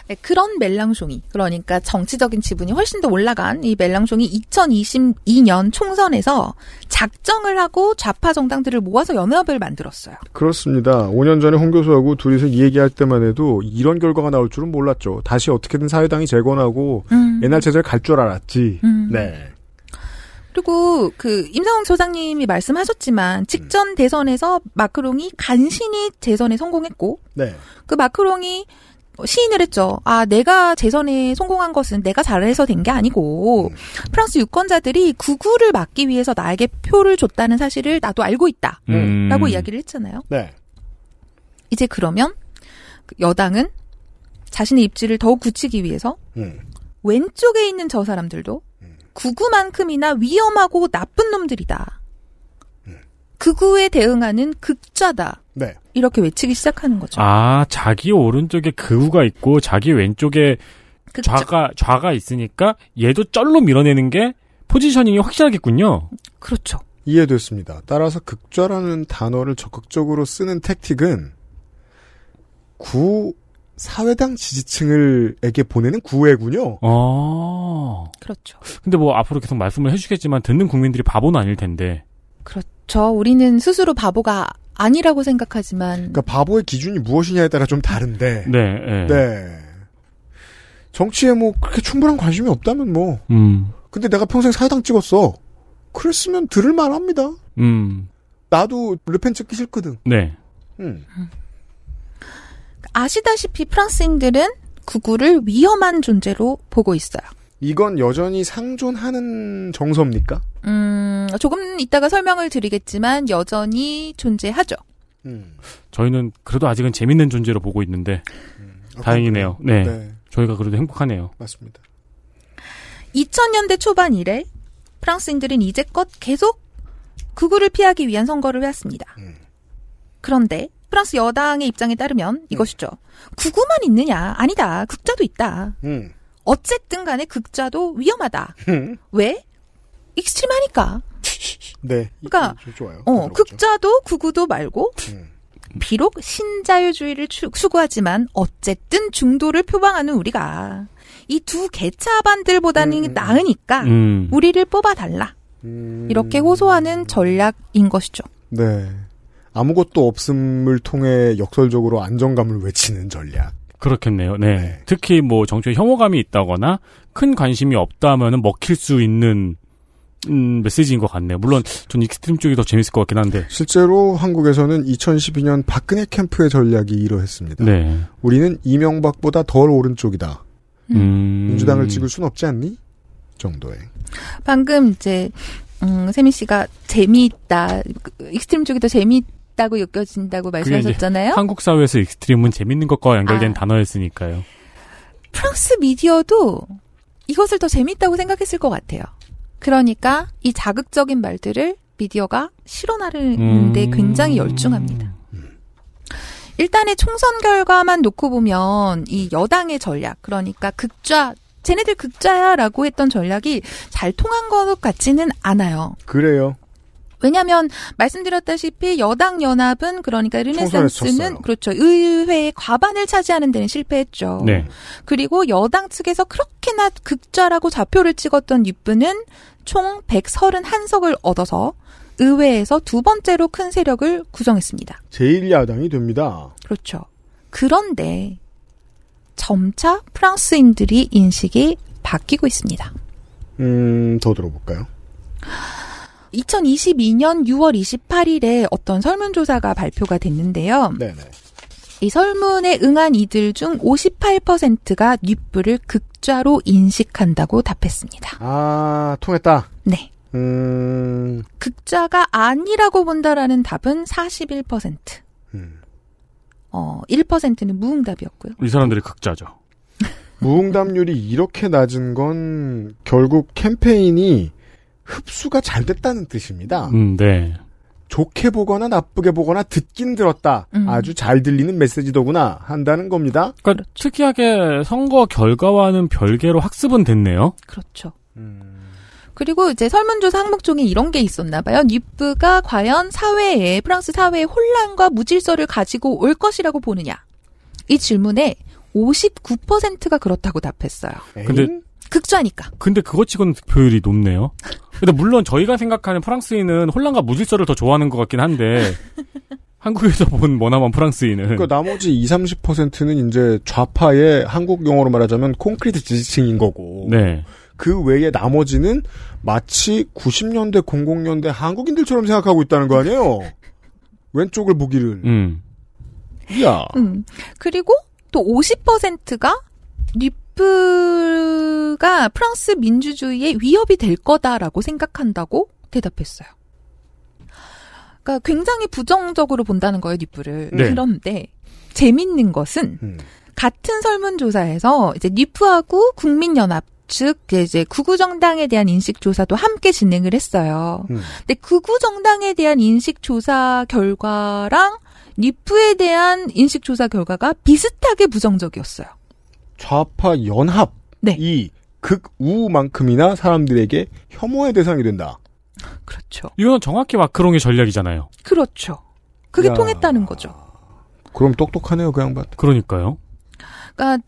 네, 0.08 0.16
그런 0.20 0.58
멜랑숑이 0.58 1.20
그러니까 1.32 1.80
정치적인 1.80 2.40
지분이 2.40 2.72
훨씬 2.72 3.00
더 3.00 3.08
올라간 3.08 3.64
이 3.64 3.76
멜랑숑이 3.76 4.42
2022년 4.50 5.72
총선에서 5.72 6.54
작정을 6.88 7.58
하고 7.58 7.94
좌파 7.94 8.32
정당들을 8.32 8.80
모아서 8.80 9.14
연합을 9.14 9.58
만들었어요. 9.58 10.16
그렇습니다. 10.32 11.08
5년 11.08 11.40
전에 11.40 11.56
홍 11.56 11.70
교수하고 11.70 12.14
둘이서 12.16 12.46
이 12.46 12.62
얘기할 12.62 12.90
때만 12.90 13.22
해도 13.24 13.62
이런 13.62 13.98
결과가 13.98 14.30
나올 14.30 14.48
줄은 14.48 14.72
몰랐죠. 14.72 15.22
다시 15.24 15.50
어떻게든 15.50 15.88
사회당이 15.88 16.26
재건하고 16.26 17.04
음. 17.12 17.40
옛날 17.42 17.60
체제를 17.60 17.82
갈 17.82 17.98
줄 18.00 18.20
알았지. 18.20 18.80
음. 18.84 19.08
네. 19.12 19.50
그리고 20.52 21.12
그 21.16 21.46
임성웅 21.52 21.84
소장님이 21.84 22.46
말씀하셨지만 22.46 23.46
직전 23.46 23.94
대선에서 23.94 24.60
마크롱이 24.74 25.32
간신히 25.36 26.10
재선에 26.20 26.56
성공했고 26.56 27.20
네. 27.34 27.54
그 27.86 27.94
마크롱이 27.94 28.66
시인을 29.26 29.60
했죠. 29.60 29.98
아, 30.04 30.24
내가 30.24 30.74
재선에 30.74 31.34
성공한 31.34 31.72
것은 31.72 32.02
내가 32.02 32.22
잘해서 32.22 32.66
된 32.66 32.82
게 32.82 32.90
아니고 32.90 33.70
프랑스 34.12 34.38
유권자들이 34.38 35.14
구구를 35.14 35.72
막기 35.72 36.06
위해서 36.08 36.32
나에게 36.36 36.68
표를 36.82 37.16
줬다는 37.16 37.56
사실을 37.58 37.98
나도 38.00 38.22
알고 38.22 38.46
있다. 38.48 38.80
음. 38.88 39.28
라고 39.28 39.48
이야기를 39.48 39.78
했잖아요. 39.80 40.22
네. 40.28 40.52
이제 41.70 41.86
그러면 41.86 42.32
그 43.06 43.16
여당은 43.20 43.68
자신의 44.50 44.84
입지를 44.84 45.18
더욱 45.18 45.40
굳히기 45.40 45.82
위해서 45.84 46.16
음. 46.36 46.60
왼쪽에 47.02 47.68
있는 47.68 47.88
저 47.88 48.04
사람들도 48.04 48.62
구구만큼이나 49.12 50.14
위험하고 50.20 50.86
나쁜 50.88 51.30
놈들이다. 51.32 52.00
극우에 53.38 53.88
대응하는 53.88 54.54
극좌다. 54.60 55.42
네. 55.58 55.74
이렇게 55.94 56.20
외치기 56.20 56.54
시작하는 56.54 56.98
거죠. 57.00 57.20
아, 57.20 57.64
자기 57.68 58.12
오른쪽에 58.12 58.70
그우가 58.70 59.24
있고 59.24 59.60
자기 59.60 59.92
왼쪽에 59.92 60.56
좌가 61.22 61.70
좌가 61.76 62.12
있으니까 62.12 62.76
얘도 63.00 63.24
쩔로 63.24 63.60
밀어내는 63.60 64.10
게 64.10 64.34
포지셔닝이 64.68 65.18
확실하겠군요. 65.18 66.10
그렇죠. 66.38 66.78
이해됐습니다. 67.04 67.80
따라서 67.86 68.20
극좌라는 68.20 69.06
단어를 69.06 69.56
적극적으로 69.56 70.24
쓰는 70.24 70.60
택틱은 70.60 71.32
구 72.76 73.32
사회당 73.76 74.36
지지층을에게 74.36 75.62
보내는 75.62 76.00
구애군요. 76.00 76.78
어. 76.82 78.04
그렇죠. 78.20 78.58
근데 78.82 78.98
뭐 78.98 79.14
앞으로 79.14 79.40
계속 79.40 79.56
말씀을 79.56 79.92
해주겠지만 79.92 80.42
듣는 80.42 80.68
국민들이 80.68 81.02
바보는 81.02 81.40
아닐 81.40 81.56
텐데. 81.56 82.04
그렇죠. 82.42 83.08
우리는 83.10 83.58
스스로 83.58 83.94
바보가 83.94 84.48
아니라고 84.78 85.22
생각하지만 85.24 85.96
그러니까 85.96 86.22
바보의 86.22 86.62
기준이 86.62 87.00
무엇이냐에 87.00 87.48
따라 87.48 87.66
좀 87.66 87.82
다른데. 87.82 88.44
네. 88.46 88.58
예. 88.58 89.06
네. 89.06 89.58
정치에 90.92 91.32
뭐 91.32 91.52
그렇게 91.60 91.82
충분한 91.82 92.16
관심이 92.16 92.48
없다면 92.48 92.92
뭐. 92.92 93.20
음. 93.30 93.72
근데 93.90 94.08
내가 94.08 94.24
평생 94.24 94.52
사회당 94.52 94.82
찍었어. 94.82 95.34
그랬으면 95.92 96.48
들을 96.48 96.72
만합니다. 96.72 97.30
음. 97.58 98.08
나도 98.50 98.96
르펜 99.04 99.34
찍기 99.34 99.56
싫거든. 99.56 99.98
네. 100.04 100.34
음. 100.80 101.04
아시다시피 102.92 103.64
프랑스인들은 103.64 104.48
구구를 104.84 105.42
위험한 105.44 106.02
존재로 106.02 106.58
보고 106.70 106.94
있어요. 106.94 107.22
이건 107.60 107.98
여전히 107.98 108.44
상존하는 108.44 109.72
정서입니까? 109.72 110.40
음, 110.66 111.26
조금 111.40 111.80
이따가 111.80 112.08
설명을 112.08 112.50
드리겠지만 112.50 113.28
여전히 113.28 114.14
존재하죠. 114.16 114.76
음. 115.26 115.56
저희는 115.90 116.32
그래도 116.44 116.68
아직은 116.68 116.92
재밌는 116.92 117.30
존재로 117.30 117.60
보고 117.60 117.82
있는데 117.82 118.22
다행이네요. 119.02 119.58
네. 119.60 119.82
네. 119.84 120.14
저희가 120.30 120.56
그래도 120.56 120.76
행복하네요. 120.76 121.30
맞습니다. 121.38 121.80
2000년대 123.14 123.80
초반 123.80 124.14
이래 124.14 124.44
프랑스인들은 125.00 125.62
이제껏 125.62 126.08
계속 126.20 126.60
극우를 127.34 127.70
피하기 127.70 128.06
위한 128.06 128.26
선거를 128.26 128.62
해왔습니다. 128.62 129.06
그런데 130.20 130.68
프랑스 130.90 131.16
여당의 131.16 131.68
입장에 131.68 131.94
따르면 131.94 132.46
이것이죠. 132.50 132.88
극우만 133.36 133.78
있느냐? 133.84 134.34
아니다. 134.36 134.84
극좌도 134.86 135.22
있다. 135.24 135.74
음. 135.84 136.12
어쨌든 136.48 137.04
간에 137.04 137.26
극좌도 137.26 137.92
위험하다. 137.92 138.54
왜? 139.12 139.44
extreme하니까. 140.16 141.02
네. 141.82 142.10
그러니까 142.20 142.54
좋아요. 142.74 143.02
어, 143.04 143.28
극좌도 143.28 144.00
극우도 144.00 144.46
말고 144.46 144.92
비록 145.78 146.14
신자유주의를 146.20 147.28
추, 147.28 147.50
추구하지만 147.50 148.28
어쨌든 148.32 149.12
중도를 149.12 149.62
표방하는 149.62 150.14
우리가 150.14 150.86
이 151.28 151.40
두 151.40 151.68
개차반들보다는 151.68 153.12
나으니까 153.12 153.82
음. 153.82 154.28
우리를 154.32 154.64
뽑아달라. 154.64 155.34
이렇게 156.08 156.38
호소하는 156.38 157.06
전략인 157.06 157.90
것이죠. 157.90 158.24
네. 158.48 158.88
아무것도 159.52 160.06
없음을 160.08 160.78
통해 160.78 161.36
역설적으로 161.36 162.02
안정감을 162.02 162.62
외치는 162.62 163.10
전략. 163.10 163.52
그렇겠네요. 163.78 164.36
네. 164.36 164.80
특히 164.86 165.20
뭐 165.20 165.46
정치에 165.46 165.74
혐오감이 165.74 166.18
있다거나 166.20 166.80
큰 167.12 167.34
관심이 167.34 167.74
없다면은 167.76 168.42
먹힐 168.42 168.76
수 168.76 169.00
있는 169.00 169.56
음, 170.28 170.62
메시지인 170.62 170.98
것 170.98 171.06
같네요. 171.06 171.38
물론 171.38 171.62
전 171.88 172.02
extreme 172.02 172.38
쪽이 172.38 172.56
더 172.56 172.64
재밌을 172.64 172.92
것 172.92 173.02
같긴 173.02 173.18
한데. 173.18 173.46
실제로 173.48 174.16
한국에서는 174.16 174.84
2012년 174.84 175.62
박근혜 175.66 176.04
캠프의 176.08 176.50
전략이 176.50 176.94
이러했습니다. 176.94 177.64
네. 177.64 178.00
우리는 178.22 178.58
이명박보다 178.64 179.44
덜 179.44 179.70
오른쪽이다. 179.70 180.44
음. 180.90 181.46
민주당을 181.50 181.88
찍을 181.88 182.08
순 182.08 182.24
없지 182.24 182.46
않니? 182.46 182.76
정도의. 183.38 183.76
방금 184.44 184.88
이제 184.88 185.30
음, 185.82 186.10
세미 186.10 186.32
씨가 186.32 186.66
재미있다, 186.88 187.82
그, 188.02 188.30
extreme 188.32 188.64
쪽이 188.64 188.80
더 188.80 188.88
재미있다 188.88 189.37
고 189.66 189.76
느껴진다고 189.76 190.52
말씀하셨잖아요. 190.52 191.32
한국 191.34 191.60
사회에서 191.60 191.98
extreme은 191.98 192.52
재밌는 192.52 192.86
것과 192.86 193.16
연결된 193.16 193.50
아. 193.50 193.54
단어였으니까요. 193.54 194.44
프랑스 195.32 195.74
미디어도 195.80 196.60
이것을 197.26 197.58
더 197.58 197.66
재밌다고 197.66 198.16
생각했을 198.16 198.60
것 198.60 198.70
같아요. 198.70 199.02
그러니까 199.58 200.28
이 200.42 200.52
자극적인 200.52 201.20
말들을 201.20 201.76
미디어가 201.96 202.50
실어나르는데 202.64 203.84
음. 203.86 203.90
굉장히 203.90 204.36
열중합니다. 204.36 205.18
일단의 206.58 206.96
총선 206.96 207.38
결과만 207.38 208.02
놓고 208.02 208.30
보면 208.30 209.04
이 209.08 209.28
여당의 209.32 209.78
전략, 209.78 210.18
그러니까 210.22 210.70
극좌, 210.72 211.34
쟤네들 211.62 211.94
극좌야 211.94 212.56
라고 212.56 212.84
했던 212.84 213.08
전략이 213.08 213.62
잘 213.90 214.12
통한 214.12 214.48
것 214.48 214.80
같지는 214.80 215.30
않아요. 215.40 215.94
그래요. 216.04 216.56
왜냐하면 217.20 217.68
말씀드렸다시피 217.96 218.98
여당 218.98 219.42
연합은 219.42 220.02
그러니까 220.02 220.42
르네상스는. 220.42 221.42
그렇죠 221.42 221.72
의회의 221.72 222.52
과반을 222.54 223.06
차지하는 223.06 223.52
데는 223.52 223.68
실패했죠. 223.68 224.42
네. 224.46 224.66
그리고 225.04 225.48
여당 225.48 225.88
측에서 225.88 226.24
그렇게나 226.24 226.90
극좌라고 227.02 227.70
좌표를 227.70 228.14
찍었던 228.14 228.62
뉴프는 228.62 229.24
총 229.64 230.00
131석을 230.02 231.18
얻어서 231.22 231.74
의회에서 232.18 232.80
두 232.80 233.02
번째로 233.02 233.48
큰 233.48 233.70
세력을 233.70 234.24
구성했습니다. 234.30 235.02
제1야당이 235.10 235.90
됩니다. 235.90 236.54
그렇죠. 236.64 237.04
그런데 237.50 238.38
점차 239.36 240.00
프랑스인들이 240.14 241.08
인식이 241.10 241.76
바뀌고 242.02 242.46
있습니다. 242.46 242.92
음, 243.60 244.18
더 244.20 244.34
들어볼까요? 244.34 244.86
2022년 246.32 247.46
6월 247.46 247.74
28일에 247.74 248.66
어떤 248.70 249.00
설문조사가 249.00 249.74
발표가 249.74 250.18
됐는데요. 250.18 250.94
네네. 250.98 251.14
이 252.00 252.10
설문에 252.10 252.78
응한 252.82 253.14
이들 253.14 253.52
중 253.54 253.78
58%가 253.78 255.16
뉴프를 255.22 255.78
극좌로 255.86 256.60
인식한다고 256.64 257.62
답했습니다. 257.62 258.38
아, 258.40 259.16
통했다. 259.20 259.68
네. 259.84 260.10
음, 260.34 261.42
극좌가 261.58 262.26
아니라고 262.30 263.04
본다라는 263.04 263.62
답은 263.62 264.04
41%. 264.04 264.96
음. 265.54 265.80
어, 266.70 267.00
1%는 267.08 267.80
무응답이었고요. 267.80 268.52
이 268.62 268.68
사람들이 268.68 269.00
극자죠. 269.00 269.46
무응답률이 270.40 271.18
이렇게 271.18 271.68
낮은 271.68 272.14
건 272.14 272.94
결국 273.04 273.48
캠페인이 273.54 274.52
흡수가 275.08 275.60
잘 275.62 275.84
됐다는 275.84 276.26
뜻입니다. 276.26 276.88
음, 276.88 277.16
네. 277.16 277.54
좋게 278.08 278.50
보거나 278.50 278.88
나쁘게 278.88 279.32
보거나 279.32 279.62
듣긴 279.62 280.14
들었다. 280.14 280.66
음. 280.74 280.88
아주 280.88 281.14
잘 281.14 281.42
들리는 281.42 281.76
메시지더구나 281.76 282.58
한다는 282.62 283.08
겁니다. 283.08 283.52
그러니까 283.62 283.84
특이하게 283.94 284.82
선거 284.84 285.26
결과와는 285.26 286.08
별개로 286.08 286.60
학습은 286.60 287.04
됐네요. 287.04 287.54
그렇죠. 287.66 288.12
음. 288.36 288.62
그리고 289.34 289.70
이제 289.70 289.88
설문조사 289.88 290.38
항목 290.38 290.64
중에 290.64 290.82
이런 290.82 291.10
게 291.10 291.20
있었나 291.20 291.60
봐요. 291.60 291.82
뉴프가 291.86 292.62
과연 292.62 293.10
사회에 293.10 293.80
프랑스 293.82 294.10
사회에 294.12 294.42
혼란과 294.42 295.10
무질서를 295.10 295.66
가지고 295.66 296.20
올 296.20 296.34
것이라고 296.34 296.80
보느냐? 296.80 297.14
이 297.88 297.98
질문에 297.98 298.56
59%가 298.96 300.18
그렇다고 300.18 300.60
답했어요. 300.60 301.12
근데 301.34 301.68
극좌니까. 302.10 302.70
근데 302.78 303.00
그것치고는 303.00 303.54
득표율이 303.54 304.00
높네요. 304.02 304.52
근데 304.98 305.12
물론 305.12 305.44
저희가 305.44 305.76
생각하는 305.76 306.20
프랑스인은 306.20 306.90
혼란과 306.90 307.22
무질서를 307.22 307.66
더 307.66 307.74
좋아하는 307.74 308.08
것 308.08 308.18
같긴 308.18 308.40
한데 308.40 308.92
한국에서 309.78 310.24
본 310.24 310.58
머나먼 310.58 310.90
프랑스인은 310.90 311.44
그러니까 311.44 311.66
나머지 311.66 312.12
20, 312.12 312.62
30%는 312.62 313.28
이제 313.28 313.58
좌파의 313.64 314.44
한국 314.44 314.84
용어로 314.84 315.10
말하자면 315.10 315.52
콘크리트 315.52 316.02
지지층인 316.02 316.58
거고. 316.58 317.06
네. 317.08 317.44
그 317.76 318.02
외에 318.02 318.30
나머지는 318.30 319.02
마치 319.40 320.04
90년대, 320.14 320.82
00년대 320.82 321.46
한국인들처럼 321.46 322.26
생각하고 322.26 322.62
있다는 322.62 322.88
거 322.88 322.98
아니에요? 322.98 323.38
왼쪽을 324.32 324.76
보기를. 324.76 325.22
음. 325.24 325.62
야. 326.62 326.84
음. 326.96 327.24
그리고 327.58 327.94
또 328.32 328.44
50%가 328.44 329.60
뉴 330.16 330.30
프가 330.58 332.28
프랑스 332.30 332.72
민주주의의 332.72 333.58
위협이 333.60 333.96
될 333.96 334.16
거다라고 334.16 334.82
생각한다고 334.82 335.68
대답했어요. 335.90 336.48
그러니까 338.22 338.40
굉장히 338.44 338.88
부정적으로 338.88 339.64
본다는 339.64 340.00
거예요, 340.00 340.18
뉴프를. 340.20 340.70
네. 340.72 340.90
그런데 340.90 341.46
재밌는 341.94 342.52
것은 342.52 342.98
음. 343.02 343.18
같은 343.54 344.02
설문조사에서 344.02 345.14
이제 345.16 345.30
뉴프하고 345.32 346.12
국민연합 346.12 346.84
즉 347.06 347.38
이제 347.52 347.84
구구 347.84 348.18
정당에 348.18 348.66
대한 348.66 348.88
인식 348.88 349.22
조사도 349.22 349.56
함께 349.56 349.92
진행을 349.92 350.34
했어요. 350.34 351.06
음. 351.10 351.22
근데 351.38 351.54
구구 351.54 351.98
정당에 351.98 352.52
대한 352.52 352.80
인식 352.80 353.22
조사 353.22 353.86
결과랑 353.88 354.98
뉴프에 355.38 355.94
대한 355.94 356.48
인식 356.52 356.82
조사 356.82 357.08
결과가 357.08 357.54
비슷하게 357.64 358.26
부정적이었어요. 358.26 359.17
좌파 359.78 360.36
연합이 360.44 360.90
네. 361.20 361.70
극우만큼이나 362.00 363.34
사람들에게 363.36 364.06
혐오의 364.30 364.72
대상이 364.72 365.02
된다. 365.02 365.38
그렇죠. 366.04 366.48
이건 366.56 366.80
정확히 366.80 367.16
마크롱의 367.16 367.60
전략이잖아요. 367.60 368.28
그렇죠. 368.42 368.98
그게 369.50 369.68
야. 369.68 369.74
통했다는 369.74 370.26
거죠. 370.26 370.54
그럼 371.32 371.54
똑똑하네요, 371.54 372.12
그 372.12 372.20
양반. 372.20 372.44
그러니까요. 372.56 373.18
그러니까 373.96 374.22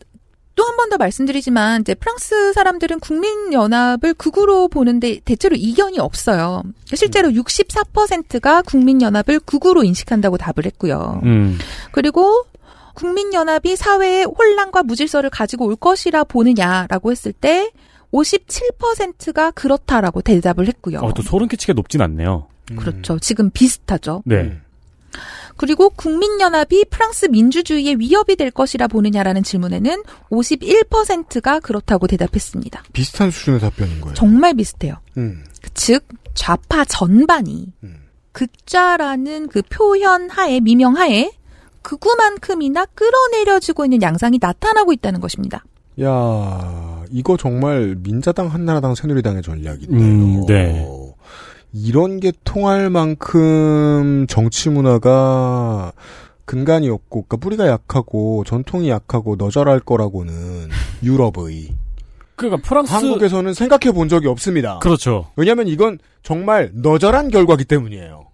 또 0.55 0.63
한 0.65 0.75
번 0.77 0.89
더 0.89 0.97
말씀드리지만 0.97 1.81
이제 1.81 1.95
프랑스 1.95 2.51
사람들은 2.53 2.99
국민 2.99 3.53
연합을 3.53 4.13
극우로 4.13 4.67
보는데 4.67 5.19
대체로 5.23 5.55
이견이 5.55 5.97
없어요. 5.99 6.63
실제로 6.85 7.29
64%가 7.29 8.61
국민 8.61 9.01
연합을 9.01 9.39
극우로 9.39 9.83
인식한다고 9.83 10.37
답을 10.37 10.65
했고요. 10.65 11.21
음. 11.23 11.57
그리고 11.93 12.43
국민연합이 13.01 13.75
사회에 13.75 14.23
혼란과 14.23 14.83
무질서를 14.83 15.31
가지고 15.31 15.65
올 15.65 15.75
것이라 15.75 16.23
보느냐라고 16.25 17.11
했을 17.11 17.33
때 17.33 17.71
57%가 18.13 19.51
그렇다라고 19.51 20.21
대답을 20.21 20.67
했고요. 20.67 20.99
어, 20.99 21.13
또 21.13 21.23
소름 21.23 21.47
끼치게 21.47 21.73
높진 21.73 22.01
않네요. 22.01 22.47
그렇죠. 22.77 23.17
지금 23.19 23.49
비슷하죠. 23.49 24.21
네. 24.25 24.59
그리고 25.57 25.89
국민연합이 25.89 26.85
프랑스 26.85 27.25
민주주의의 27.25 27.99
위협이 27.99 28.35
될 28.35 28.51
것이라 28.51 28.87
보느냐라는 28.87 29.43
질문에는 29.43 30.03
51%가 30.29 31.59
그렇다고 31.59 32.07
대답했습니다. 32.07 32.83
비슷한 32.93 33.31
수준의 33.31 33.59
답변인 33.59 33.99
거예요. 34.01 34.13
정말 34.13 34.53
비슷해요. 34.53 34.95
음. 35.17 35.43
즉 35.73 36.07
좌파 36.33 36.85
전반이 36.85 37.73
극좌라는 38.31 39.49
그 39.49 39.61
표현 39.63 40.29
하에 40.29 40.59
미명 40.59 40.95
하에 40.95 41.31
극우만큼이나 41.81 42.85
끌어내려지고 42.85 43.85
있는 43.85 44.01
양상이 44.01 44.37
나타나고 44.41 44.93
있다는 44.93 45.19
것입니다. 45.19 45.63
야, 46.01 47.03
이거 47.11 47.37
정말 47.37 47.95
민자당, 48.01 48.47
한나라당, 48.47 48.95
새누리당의 48.95 49.41
전략이네요. 49.43 50.01
음, 50.01 50.45
네. 50.47 50.87
이런 51.73 52.19
게 52.19 52.31
통할 52.43 52.89
만큼 52.89 54.25
정치 54.27 54.69
문화가 54.69 55.93
근간이 56.45 56.89
없고, 56.89 57.23
그러니까 57.23 57.37
뿌리가 57.37 57.67
약하고 57.67 58.43
전통이 58.45 58.89
약하고 58.89 59.35
너절할 59.37 59.79
거라고는 59.79 60.69
유럽의 61.03 61.69
그러니까 62.35 62.67
프랑스 62.67 62.91
한국에서는 62.91 63.53
생각해 63.53 63.91
본 63.93 64.09
적이 64.09 64.27
없습니다. 64.27 64.79
그렇죠. 64.79 65.27
왜냐하면 65.35 65.67
이건 65.67 65.99
정말 66.23 66.71
너절한 66.73 67.29
결과기 67.29 67.65
때문이에요. 67.65 68.30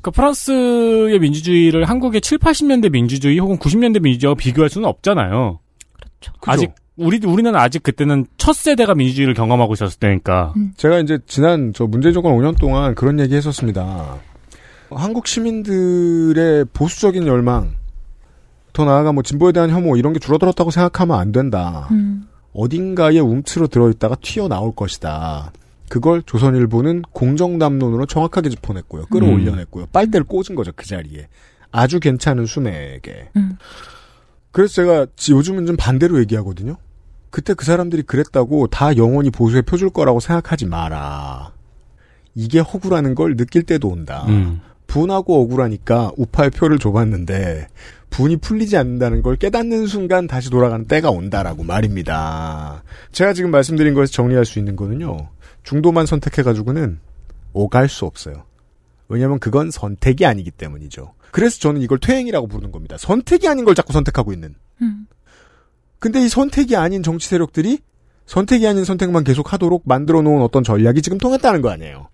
그러니까 0.00 0.10
프랑스의 0.12 1.18
민주주의를 1.18 1.84
한국의 1.84 2.20
7, 2.20 2.38
80년대 2.38 2.90
민주주의 2.90 3.38
혹은 3.38 3.58
90년대 3.58 4.00
민주주의와 4.00 4.34
비교할 4.34 4.70
수는 4.70 4.88
없잖아요. 4.88 5.58
그렇죠. 5.92 6.32
아직 6.46 6.72
우리 6.96 7.20
우리는 7.24 7.54
아직 7.54 7.82
그때는 7.82 8.26
첫 8.38 8.54
세대가 8.54 8.94
민주주의를 8.94 9.34
경험하고 9.34 9.74
있었을 9.74 9.98
때니까. 9.98 10.52
제가 10.76 10.98
이제 10.98 11.18
지난 11.26 11.72
저 11.74 11.86
문재인 11.86 12.12
정권 12.14 12.34
5년 12.36 12.58
동안 12.58 12.94
그런 12.94 13.20
얘기 13.20 13.34
했었습니다. 13.34 14.16
한국 14.90 15.26
시민들의 15.26 16.66
보수적인 16.72 17.26
열망, 17.26 17.72
더 18.72 18.84
나아가 18.84 19.12
뭐 19.12 19.22
진보에 19.22 19.52
대한 19.52 19.70
혐오 19.70 19.96
이런 19.96 20.12
게 20.12 20.18
줄어들었다고 20.18 20.70
생각하면 20.70 21.18
안 21.18 21.32
된다. 21.32 21.88
음. 21.90 22.26
어딘가에 22.54 23.18
움츠러 23.18 23.68
들어있다가 23.68 24.16
튀어나올 24.20 24.74
것이다. 24.74 25.52
그걸 25.88 26.22
조선일보는 26.22 27.02
공정담론으로 27.12 28.06
정확하게 28.06 28.50
짚어냈고요. 28.50 29.06
끌어올려냈고요. 29.06 29.86
빨대를 29.92 30.26
꽂은 30.26 30.54
거죠, 30.54 30.72
그 30.74 30.86
자리에. 30.86 31.28
아주 31.70 32.00
괜찮은 32.00 32.46
수맥에. 32.46 33.30
음. 33.36 33.56
그래서 34.50 34.74
제가 34.74 35.06
지- 35.16 35.32
요즘은 35.32 35.66
좀 35.66 35.76
반대로 35.76 36.18
얘기하거든요. 36.20 36.76
그때 37.30 37.52
그 37.54 37.64
사람들이 37.64 38.02
그랬다고 38.02 38.66
다 38.68 38.96
영원히 38.96 39.30
보수에 39.30 39.60
펴줄 39.62 39.90
거라고 39.90 40.20
생각하지 40.20 40.66
마라. 40.66 41.52
이게 42.34 42.58
허구라는 42.60 43.14
걸 43.14 43.36
느낄 43.36 43.62
때도 43.64 43.88
온다. 43.88 44.24
음. 44.28 44.60
분하고 44.86 45.42
억울하니까 45.42 46.12
우파의 46.16 46.48
표를 46.50 46.78
줘봤는데 46.78 47.66
분이 48.08 48.38
풀리지 48.38 48.78
않는다는 48.78 49.22
걸 49.22 49.36
깨닫는 49.36 49.86
순간 49.86 50.26
다시 50.26 50.48
돌아가는 50.48 50.86
때가 50.86 51.10
온다라고 51.10 51.62
말입니다. 51.62 52.82
제가 53.12 53.34
지금 53.34 53.50
말씀드린 53.50 53.92
거에서 53.92 54.10
정리할 54.12 54.46
수 54.46 54.58
있는 54.58 54.76
거는요. 54.76 55.28
중도만 55.68 56.06
선택해가지고는 56.06 56.98
오갈 57.52 57.90
수 57.90 58.06
없어요. 58.06 58.44
왜냐면 59.08 59.38
그건 59.38 59.70
선택이 59.70 60.24
아니기 60.24 60.50
때문이죠. 60.50 61.12
그래서 61.30 61.58
저는 61.58 61.82
이걸 61.82 61.98
퇴행이라고 61.98 62.46
부르는 62.46 62.72
겁니다. 62.72 62.96
선택이 62.98 63.48
아닌 63.48 63.66
걸 63.66 63.74
자꾸 63.74 63.92
선택하고 63.92 64.32
있는. 64.32 64.54
음. 64.80 65.06
근데 65.98 66.24
이 66.24 66.28
선택이 66.30 66.74
아닌 66.74 67.02
정치 67.02 67.28
세력들이 67.28 67.80
선택이 68.24 68.66
아닌 68.66 68.84
선택만 68.84 69.24
계속 69.24 69.52
하도록 69.52 69.82
만들어 69.84 70.22
놓은 70.22 70.40
어떤 70.40 70.64
전략이 70.64 71.02
지금 71.02 71.18
통했다는 71.18 71.60
거 71.60 71.68
아니에요. 71.68 72.08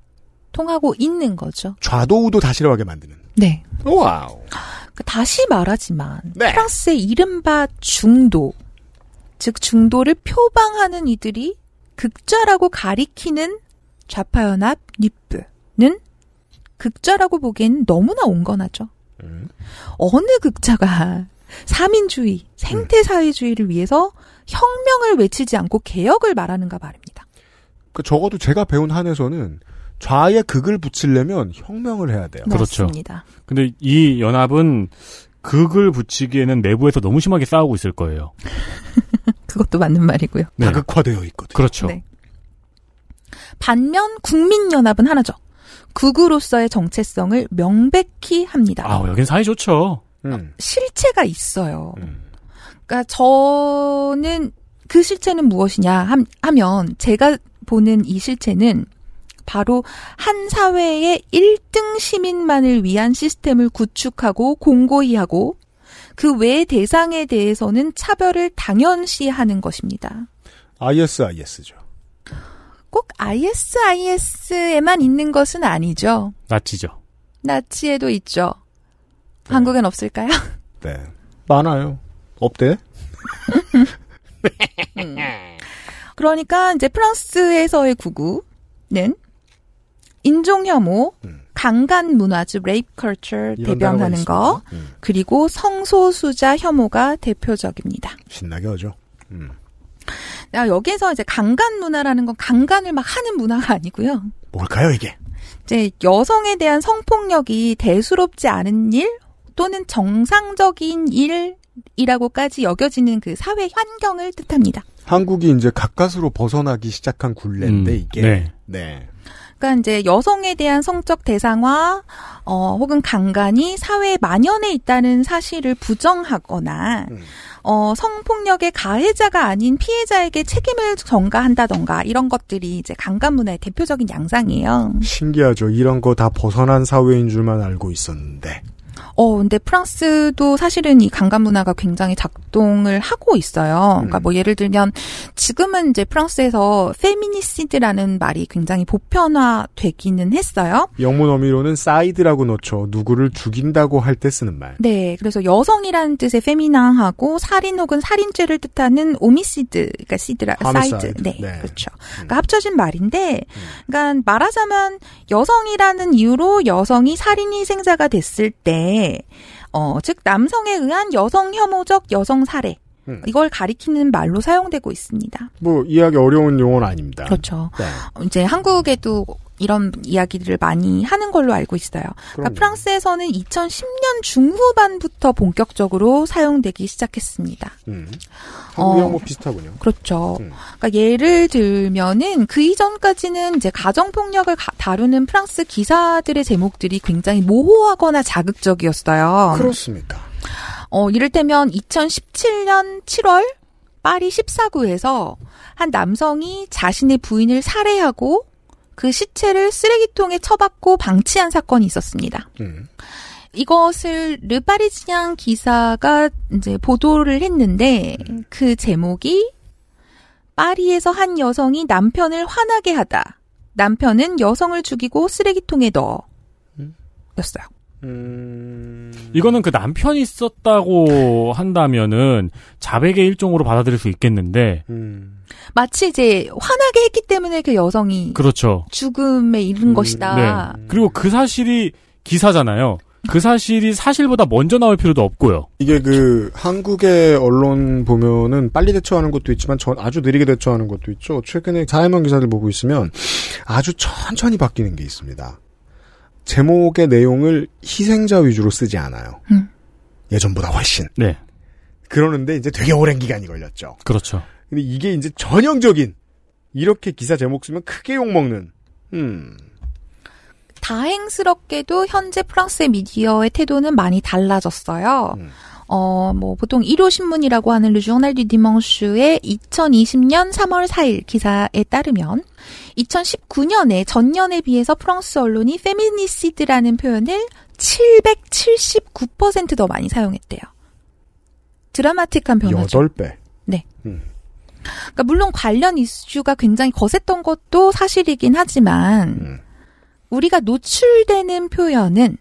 통하고 0.51 0.95
있는 0.99 1.37
거죠. 1.37 1.77
좌도 1.81 2.27
우도 2.27 2.41
다 2.41 2.53
싫어하게 2.53 2.83
만드는. 2.83 3.17
네. 3.37 3.63
와우. 3.85 4.41
그 4.97 5.05
다시 5.05 5.47
말하지만 5.49 6.21
네. 6.35 6.51
프랑스의 6.51 7.01
이른바 7.01 7.69
중도, 7.79 8.53
즉 9.39 9.61
중도를 9.61 10.17
표방하는 10.25 11.07
이들이 11.07 11.55
극좌라고 11.97 12.69
가리키는 12.69 13.59
좌파연합 14.09 14.79
니프는 14.99 15.99
극좌라고 16.77 17.39
보기엔 17.39 17.87
너무나 17.87 18.23
온건하죠. 18.25 18.89
어느 19.99 20.39
극좌가 20.41 21.27
사민주의, 21.67 22.45
생태사회주의를 22.57 23.69
위해서 23.71 24.11
혁명을 24.47 25.19
외치지 25.19 25.57
않고 25.57 25.81
개혁을 25.81 26.35
말하는가 26.35 26.79
말입니다. 26.81 27.27
그 27.93 28.03
적어도 28.03 28.39
제가 28.39 28.65
배운 28.65 28.91
한에서는 28.91 29.61
좌에 30.01 30.43
극을 30.43 30.79
붙이려면 30.79 31.53
혁명을 31.55 32.11
해야 32.11 32.27
돼요. 32.29 32.45
그렇죠. 32.51 32.85
맞습니다. 32.85 33.25
근데 33.47 33.73
이 33.81 34.21
연합은 34.21 34.89
극을 35.41 35.91
붙이기에는 35.93 36.61
내부에서 36.61 37.01
너무 37.01 37.21
심하게 37.21 37.45
싸우고 37.45 37.75
있을 37.77 37.93
거예요. 37.93 38.33
그것도 39.55 39.79
맞는 39.79 40.05
말이고요. 40.05 40.45
네. 40.57 40.67
다극화되어 40.67 41.23
있거든요. 41.27 41.55
그렇죠. 41.57 41.87
네. 41.87 42.03
반면 43.61 44.17
국민연합은 44.23 45.07
하나죠. 45.07 45.33
극으로서의 45.93 46.69
정체성을 46.69 47.47
명백히 47.51 48.45
합니다. 48.45 48.83
아, 48.87 49.07
여긴 49.09 49.25
사이 49.25 49.45
좋죠. 49.45 50.03
음. 50.25 50.53
실체가 50.59 51.23
있어요. 51.25 51.95
그러니까 52.87 53.05
저는 53.05 54.51
그 54.89 55.03
실체는 55.03 55.49
무엇이냐 55.49 55.93
함- 56.01 56.27
하면 56.43 56.95
제가 56.99 57.39
보는 57.67 58.05
이 58.07 58.19
실체는 58.19 58.87
바로 59.47 59.85
한 60.17 60.49
사회의 60.49 61.23
1등 61.33 62.01
시민만을 62.01 62.83
위한 62.83 63.13
시스템을 63.13 63.69
구축하고 63.69 64.57
공고히 64.57 65.15
하고 65.15 65.57
그 66.17 66.37
외 66.37 66.65
대상에 66.65 67.27
대해서는 67.27 67.93
차별을 67.95 68.51
당연시하는 68.57 69.61
것입니다. 69.61 70.27
ISIS죠. 70.79 71.77
꼭 72.91 73.09
ISIS에만 73.19 75.01
있는 75.03 75.33
것은 75.33 75.65
아니죠. 75.65 76.33
나치죠. 76.49 77.01
나치에도 77.43 78.09
있죠. 78.11 78.55
한국엔 79.49 79.85
없을까요? 79.85 80.29
네. 80.83 81.03
많아요. 81.49 81.99
없대? 82.39 82.77
그러니까 86.17 86.73
이제 86.75 86.89
프랑스에서의 86.89 87.95
구구는 87.97 89.17
인종 90.23 90.67
혐오, 90.67 91.13
강간 91.65 92.19
문화주 92.19 92.61
rape 92.63 92.93
culture 92.95 93.55
대변하는 93.65 94.27
거. 94.27 94.61
음. 94.75 94.91
그리고 95.01 95.49
성소수자 95.49 96.59
혐오가 96.59 97.17
대표적입니다. 97.17 98.19
신나게 98.29 98.67
하죠. 98.67 98.93
음. 99.31 99.49
야, 100.53 100.69
여기에서 100.69 101.11
이제 101.11 101.23
강간 101.23 101.79
문화라는 101.81 102.27
건 102.27 102.35
강간을 102.37 102.93
막 102.93 103.01
하는 103.17 103.39
문화가 103.39 103.77
아니고요. 103.77 104.25
뭘까요, 104.53 104.91
이게? 104.91 105.17
이제 105.63 105.91
여성에 106.03 106.57
대한 106.57 106.83
성폭력이 106.83 107.77
대수롭지 107.77 108.47
않은 108.47 108.93
일 108.93 109.19
또는 109.57 109.87
정상적인 109.87 111.09
일이라고까지 111.97 112.65
여겨지는 112.65 113.21
그 113.21 113.37
사회 113.37 113.71
환경을 113.73 114.35
뜻합니다. 114.35 114.85
한국이 115.05 115.49
이제 115.53 115.71
가까스로 115.75 116.29
벗어나기 116.29 116.91
시작한 116.91 117.35
굴레인데, 117.35 117.91
음, 117.91 117.97
이게. 117.97 118.21
네. 118.21 118.53
네. 118.67 119.09
그러니까 119.59 119.81
이제 119.81 120.05
여성에 120.05 120.55
대한 120.55 120.83
성적 120.83 121.25
대상화 121.25 122.03
어 122.45 122.77
혹은 122.79 123.01
강간이 123.01 123.77
사회에 123.77 124.19
만연해 124.21 124.73
있다는 124.73 125.23
사실을 125.23 125.75
부정하거나 125.75 127.07
어 127.63 127.95
성폭력의 127.97 128.73
가해자가 128.73 129.47
아닌 129.47 129.79
피해자에게 129.79 130.43
책임을 130.43 130.97
전가한다던가 130.97 132.03
이런 132.03 132.29
것들이 132.29 132.79
이제 132.79 132.95
강간 132.99 133.35
문화의 133.35 133.59
대표적인 133.59 134.09
양상이에요. 134.11 134.95
신기하죠. 135.03 135.71
이런 135.71 136.01
거 136.01 136.15
다 136.15 136.29
벗어난 136.29 136.85
사회인 136.85 137.29
줄만 137.29 137.63
알고 137.63 137.91
있었는데. 137.91 138.63
어, 139.17 139.37
근데 139.37 139.59
프랑스도 139.59 140.57
사실은 140.57 141.01
이 141.01 141.09
강간 141.09 141.43
문화가 141.43 141.73
굉장히 141.75 142.17
작동을 142.17 142.99
하고 143.01 143.37
있어요. 143.37 143.95
그러니까 143.97 144.21
뭐 144.21 144.35
예를 144.35 144.55
들면 144.55 144.93
지금은 145.37 145.91
이제 145.91 146.05
프랑스에서 146.05 146.93
féminicide라는 147.01 148.19
말이 148.19 148.47
굉장히 148.47 148.85
보편화되기는 148.85 150.33
했어요. 150.33 150.89
영문 151.01 151.31
어미로는 151.31 151.77
cide라고 151.77 152.45
넣죠. 152.47 152.87
누구를 152.91 153.31
죽인다고 153.31 154.01
할 154.01 154.15
때 154.15 154.31
쓰는 154.31 154.59
말. 154.59 154.77
네, 154.79 155.17
그래서 155.19 155.43
여성이라는 155.45 156.17
뜻의 156.19 156.41
femina하고 156.41 157.39
살인 157.39 157.79
혹은 157.81 158.01
살인죄를 158.01 158.59
뜻하는 158.59 159.17
homicide, 159.21 159.91
그러니까 159.93 160.17
cide라. 160.17 160.57
cide, 160.61 161.15
네, 161.23 161.37
네. 161.41 161.59
그렇죠. 161.59 161.91
그러니까 162.15 162.37
합쳐진 162.37 162.77
말인데, 162.77 163.41
그러니까 163.87 164.23
말하자면 164.25 164.99
여성이라는 165.31 166.15
이유로 166.15 166.67
여성이 166.67 167.17
살인 167.17 167.53
희생자가 167.53 168.09
됐을 168.09 168.51
때, 168.51 169.04
어, 169.73 169.99
즉 170.03 170.19
남성에 170.25 170.73
의한 170.73 171.13
여성 171.13 171.55
혐오적 171.55 172.13
여성 172.13 172.45
살해. 172.45 172.79
음. 173.09 173.23
이걸 173.27 173.51
가리키는 173.51 174.11
말로 174.11 174.41
사용되고 174.41 174.91
있습니다. 174.91 175.51
뭐, 175.61 175.85
이해하기 175.87 176.17
어려운 176.17 176.59
용어는 176.59 176.87
아닙니다. 176.87 177.25
그렇죠. 177.25 177.71
네. 177.79 177.85
어, 178.15 178.23
이제 178.23 178.45
한국에도 178.45 179.27
이런 179.59 179.93
이야기들을 180.05 180.59
많이 180.61 181.05
하는 181.05 181.31
걸로 181.31 181.53
알고 181.53 181.77
있어요. 181.77 182.03
그러니까. 182.33 182.55
프랑스에서는 182.55 183.27
2010년 183.29 184.23
중후반부터 184.23 185.33
본격적으로 185.33 186.27
사용되기 186.27 186.87
시작했습니다. 186.87 187.71
음. 187.89 188.11
한국이랑 188.75 189.07
어. 189.07 189.11
뭐 189.11 189.21
비슷하군요. 189.25 189.75
그렇죠. 189.79 190.39
음. 190.41 190.51
그러니까 190.79 190.99
예를 190.99 191.49
들면은 191.49 192.47
그 192.47 192.61
이전까지는 192.61 193.57
이제 193.57 193.71
가정 193.71 194.11
폭력을 194.11 194.55
다루는 194.77 195.27
프랑스 195.27 195.65
기사들의 195.65 196.43
제목들이 196.45 196.99
굉장히 196.99 197.41
모호하거나 197.41 198.23
자극적이었어요. 198.23 199.55
그렇습니까? 199.57 200.19
어, 200.91 201.11
이를테면 201.11 201.71
2017년 201.71 203.05
7월 203.05 203.55
파리 204.03 204.29
14구에서 204.29 205.37
한 205.75 205.91
남성이 205.91 206.67
자신의 206.71 207.19
부인을 207.19 207.63
살해하고 207.63 208.45
그 208.95 209.13
시체를 209.13 209.73
쓰레기통에 209.73 210.39
처박고 210.39 210.97
방치한 210.97 211.51
사건이 211.51 211.87
있었습니다. 211.87 212.49
음. 212.61 212.89
이것을 213.53 214.39
르파리지앙 214.43 215.37
기사가 215.37 216.31
이제 216.55 216.77
보도를 216.79 217.43
했는데 217.43 218.17
그 218.49 218.75
제목이 218.77 219.53
파리에서 220.57 221.11
한 221.11 221.39
여성이 221.39 221.85
남편을 221.87 222.47
화나게 222.47 222.93
하다. 222.93 223.41
남편은 223.75 224.41
여성을 224.41 224.81
죽이고 224.83 225.29
쓰레기통에 225.29 225.91
넣어. 225.93 226.23
였어요. 227.39 227.65
이거는 229.33 229.63
그 229.63 229.71
남편이 229.71 230.21
있었다고 230.21 231.53
한다면은 231.53 232.51
자백의 232.79 233.27
일종으로 233.27 233.65
받아들일 233.65 233.99
수 233.99 234.09
있겠는데 234.09 234.85
마치 235.75 236.09
이제 236.09 236.49
화나게 236.59 237.01
했기 237.05 237.23
때문에 237.27 237.63
그 237.63 237.75
여성이 237.75 238.33
그렇죠. 238.35 238.87
죽음에 238.91 239.63
이른 239.63 239.95
것이다. 239.95 240.77
네. 240.77 240.85
그리고 240.89 241.09
그 241.09 241.31
사실이 241.31 241.93
기사잖아요. 242.25 242.99
그 243.29 243.41
사실이 243.41 243.95
사실보다 243.95 244.47
먼저 244.47 244.79
나올 244.79 244.97
필요도 244.97 245.23
없고요. 245.23 245.67
이게 245.79 245.99
그 246.01 246.51
한국의 246.55 247.37
언론 247.37 248.05
보면은 248.05 248.71
빨리 248.71 248.93
대처하는 248.93 249.31
것도 249.31 249.53
있지만 249.53 249.79
전 249.79 249.99
아주 249.99 250.21
느리게 250.21 250.45
대처하는 250.45 250.89
것도 250.89 251.11
있죠. 251.13 251.41
최근에 251.45 251.87
사회명 251.89 252.23
기사들 252.23 252.49
보고 252.49 252.69
있으면 252.69 253.11
아주 253.65 253.95
천천히 253.95 254.59
바뀌는 254.59 254.97
게 254.97 255.05
있습니다. 255.05 255.59
제목의 256.45 257.09
내용을 257.09 257.67
희생자 257.83 258.39
위주로 258.41 258.71
쓰지 258.71 258.99
않아요. 258.99 259.41
음. 259.51 259.71
예전보다 260.31 260.69
훨씬. 260.69 261.07
네. 261.17 261.39
그러는데 262.09 262.57
이제 262.57 262.71
되게 262.71 262.93
오랜 262.93 263.19
기간이 263.19 263.47
걸렸죠. 263.47 263.97
그렇죠. 264.05 264.43
근데 264.75 264.83
이게 264.83 265.13
이제 265.13 265.31
전형적인 265.37 266.17
이렇게 266.73 267.13
기사 267.13 267.37
제목 267.37 267.65
쓰면 267.65 267.85
크게 267.85 268.17
욕먹는 268.17 268.73
음. 269.13 269.57
다행스럽게도 270.81 272.07
현재 272.09 272.43
프랑스의 272.43 272.89
미디어의 272.89 273.51
태도는 273.51 273.95
많이 273.95 274.21
달라졌어요. 274.21 275.37
어, 275.87 276.33
뭐, 276.35 276.57
보통 276.57 276.83
일요 276.83 277.09
신문이라고 277.09 277.73
하는 277.73 277.93
르 277.93 278.01
조날 278.01 278.35
디 278.35 278.47
디멍슈의 278.47 279.43
2020년 279.45 280.53
3월 280.53 280.89
4일 280.89 281.25
기사에 281.25 281.85
따르면 281.89 282.43
2019년에 282.99 284.05
전년에 284.07 284.61
비해서 284.61 284.97
프랑스 284.97 285.39
언론이 285.39 285.79
페미니시드라는 285.79 286.97
표현을 286.97 287.47
779%더 287.77 289.87
많이 289.87 290.09
사용했대요. 290.09 290.63
드라마틱한 291.93 292.59
변화죠. 292.59 292.99
8배. 292.99 293.37
네. 293.67 293.85
음. 294.07 294.34
그러니까 294.85 295.23
물론 295.25 295.51
관련 295.53 295.99
이슈가 295.99 296.55
굉장히 296.55 296.91
거셌던 296.91 297.43
것도 297.43 297.93
사실이긴 297.93 298.57
하지만 298.57 299.29
음. 299.29 299.61
우리가 300.31 300.61
노출되는 300.61 301.69
표현은 301.69 302.37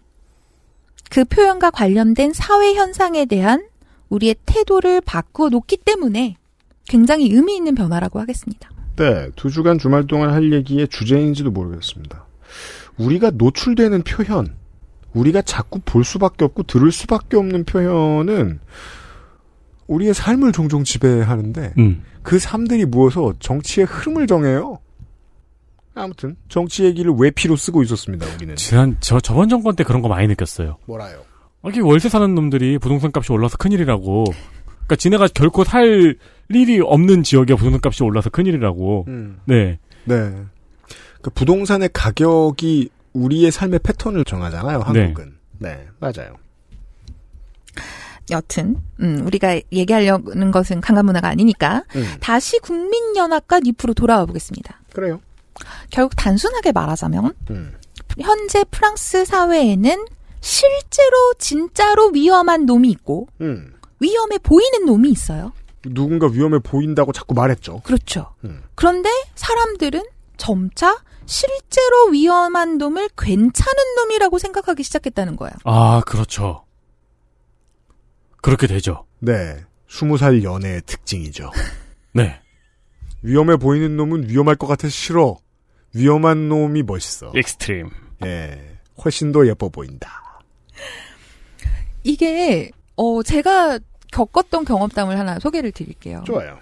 그 1.10 1.24
표현과 1.24 1.70
관련된 1.70 2.32
사회 2.32 2.74
현상에 2.74 3.24
대한 3.24 3.66
우리의 4.08 4.36
태도를 4.46 5.00
바꾸어 5.00 5.48
놓기 5.48 5.78
때문에 5.78 6.36
굉장히 6.88 7.30
의미 7.30 7.56
있는 7.56 7.74
변화라고 7.74 8.20
하겠습니다. 8.20 8.70
네, 8.96 9.30
두 9.34 9.50
주간 9.50 9.78
주말 9.78 10.06
동안 10.06 10.30
할 10.30 10.52
얘기의 10.52 10.88
주제인지도 10.88 11.50
모르겠습니다. 11.50 12.24
우리가 12.98 13.30
노출되는 13.30 14.02
표현, 14.02 14.54
우리가 15.14 15.42
자꾸 15.42 15.80
볼 15.84 16.04
수밖에 16.04 16.44
없고 16.44 16.64
들을 16.64 16.92
수밖에 16.92 17.36
없는 17.36 17.64
표현은 17.64 18.60
우리의 19.86 20.14
삶을 20.14 20.52
종종 20.52 20.84
지배하는데 20.84 21.74
음. 21.78 22.02
그 22.22 22.38
삶들이 22.38 22.84
무어서 22.84 23.34
정치의 23.38 23.86
흐름을 23.86 24.26
정해요. 24.26 24.78
아무튼 25.94 26.36
정치 26.48 26.84
얘기를 26.84 27.12
외피로 27.16 27.56
쓰고 27.56 27.82
있었습니다. 27.82 28.26
우리는 28.34 28.56
지난 28.56 28.96
저 29.00 29.20
저번 29.20 29.48
정권 29.48 29.76
때 29.76 29.84
그런 29.84 30.02
거 30.02 30.08
많이 30.08 30.26
느꼈어요. 30.26 30.78
뭐라요? 30.86 31.22
이게 31.68 31.80
월세 31.80 32.08
사는 32.08 32.34
놈들이 32.34 32.78
부동산 32.78 33.10
값이 33.14 33.32
올라서 33.32 33.56
큰일이라고. 33.56 34.24
그러니까 34.64 34.96
지네가 34.96 35.28
결코 35.28 35.64
살 35.64 36.16
일이 36.50 36.80
없는 36.80 37.22
지역에 37.22 37.54
부동산 37.54 37.80
값이 37.82 38.02
올라서 38.02 38.30
큰일이라고. 38.30 39.04
음. 39.08 39.38
네. 39.46 39.78
네. 40.04 40.34
그 41.22 41.30
부동산의 41.30 41.90
가격이 41.92 42.90
우리의 43.14 43.50
삶의 43.50 43.80
패턴을 43.82 44.24
정하잖아요. 44.24 44.80
한국은. 44.80 45.36
네, 45.58 45.86
맞아요. 46.00 46.36
여튼 48.30 48.76
음, 49.00 49.26
우리가 49.26 49.60
얘기하려는 49.72 50.50
것은 50.50 50.80
강간 50.80 51.06
문화가 51.06 51.28
아니니까 51.28 51.84
음. 51.94 52.04
다시 52.20 52.58
국민연합과 52.58 53.60
잎으로 53.64 53.94
돌아와 53.94 54.24
보겠습니다. 54.26 54.80
그래요. 54.92 55.20
결국 55.90 56.14
단순하게 56.16 56.72
말하자면 56.72 57.34
음. 57.50 57.74
현재 58.20 58.64
프랑스 58.70 59.24
사회에는 59.24 60.04
실제로 60.40 61.34
진짜로 61.38 62.08
위험한 62.08 62.66
놈이 62.66 62.90
있고 62.90 63.28
음. 63.40 63.74
위험해 64.00 64.38
보이는 64.38 64.84
놈이 64.84 65.10
있어요. 65.10 65.52
누군가 65.82 66.26
위험해 66.26 66.58
보인다고 66.60 67.12
자꾸 67.12 67.34
말했죠. 67.34 67.80
그렇죠. 67.84 68.34
음. 68.44 68.62
그런데 68.74 69.10
사람들은 69.34 70.02
점차 70.36 70.98
실제로 71.26 72.08
위험한 72.12 72.78
놈을 72.78 73.08
괜찮은 73.16 73.94
놈이라고 73.96 74.38
생각하기 74.38 74.82
시작했다는 74.82 75.36
거예요. 75.36 75.52
아, 75.64 76.02
그렇죠. 76.06 76.64
그렇게 78.44 78.66
되죠. 78.66 79.06
네. 79.20 79.56
스무 79.88 80.18
살 80.18 80.44
연애의 80.44 80.82
특징이죠. 80.84 81.50
네. 82.12 82.38
위험해 83.22 83.56
보이는 83.56 83.96
놈은 83.96 84.28
위험할 84.28 84.56
것 84.56 84.66
같아서 84.66 84.90
싫어. 84.90 85.38
위험한 85.94 86.50
놈이 86.50 86.82
멋있어. 86.82 87.32
Extreme. 87.34 87.88
예. 88.26 88.76
훨씬 89.02 89.32
더 89.32 89.46
예뻐 89.46 89.70
보인다. 89.70 90.42
이게 92.02 92.70
어 92.96 93.22
제가 93.22 93.78
겪었던 94.12 94.66
경험담을 94.66 95.18
하나 95.18 95.38
소개를 95.38 95.72
드릴게요. 95.72 96.22
좋아요. 96.26 96.58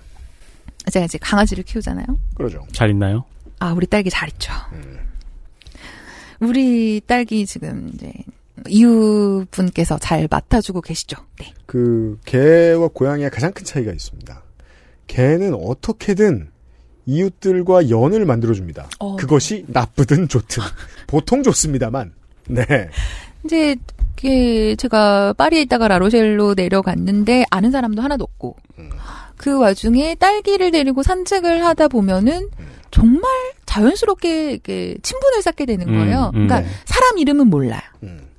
제가 0.92 1.06
이제 1.06 1.18
강아지를 1.18 1.64
키우잖아요. 1.64 2.06
그러죠. 2.36 2.64
잘 2.70 2.90
있나요? 2.90 3.24
아, 3.58 3.72
우리 3.72 3.88
딸기 3.88 4.08
잘 4.08 4.28
있죠. 4.28 4.52
음. 4.72 5.00
우리 6.38 7.00
딸기 7.04 7.44
지금 7.44 7.90
이제 7.92 8.12
이웃분께서 8.68 9.98
잘 9.98 10.28
맡아주고 10.30 10.80
계시죠. 10.80 11.16
네. 11.38 11.52
그 11.66 12.18
개와 12.24 12.88
고양이의 12.88 13.30
가장 13.30 13.52
큰 13.52 13.64
차이가 13.64 13.92
있습니다. 13.92 14.42
개는 15.06 15.54
어떻게든 15.54 16.50
이웃들과 17.06 17.90
연을 17.90 18.24
만들어줍니다. 18.24 18.88
어, 19.00 19.16
그것이 19.16 19.64
나쁘든 19.68 20.28
좋든 20.28 20.62
보통 21.08 21.42
좋습니다만. 21.42 22.12
네. 22.48 22.64
이제 23.44 23.76
이게 24.22 24.76
제가 24.76 25.32
파리에 25.32 25.62
있다가 25.62 25.88
라로셸로 25.88 26.54
내려갔는데 26.54 27.44
아는 27.50 27.72
사람도 27.72 28.02
하나도 28.02 28.22
없고 28.22 28.56
음. 28.78 28.90
그 29.36 29.58
와중에 29.58 30.14
딸기를 30.14 30.70
데리고 30.70 31.02
산책을 31.02 31.64
하다 31.64 31.88
보면은 31.88 32.48
정말 32.92 33.24
자연스럽게 33.66 34.52
이렇게 34.52 34.96
친분을 35.02 35.42
쌓게 35.42 35.66
되는 35.66 35.88
음, 35.88 35.98
거예요. 35.98 36.26
음. 36.34 36.46
그러니까 36.46 36.60
네. 36.60 36.66
사람 36.84 37.18
이름은 37.18 37.48
몰라요. 37.48 37.80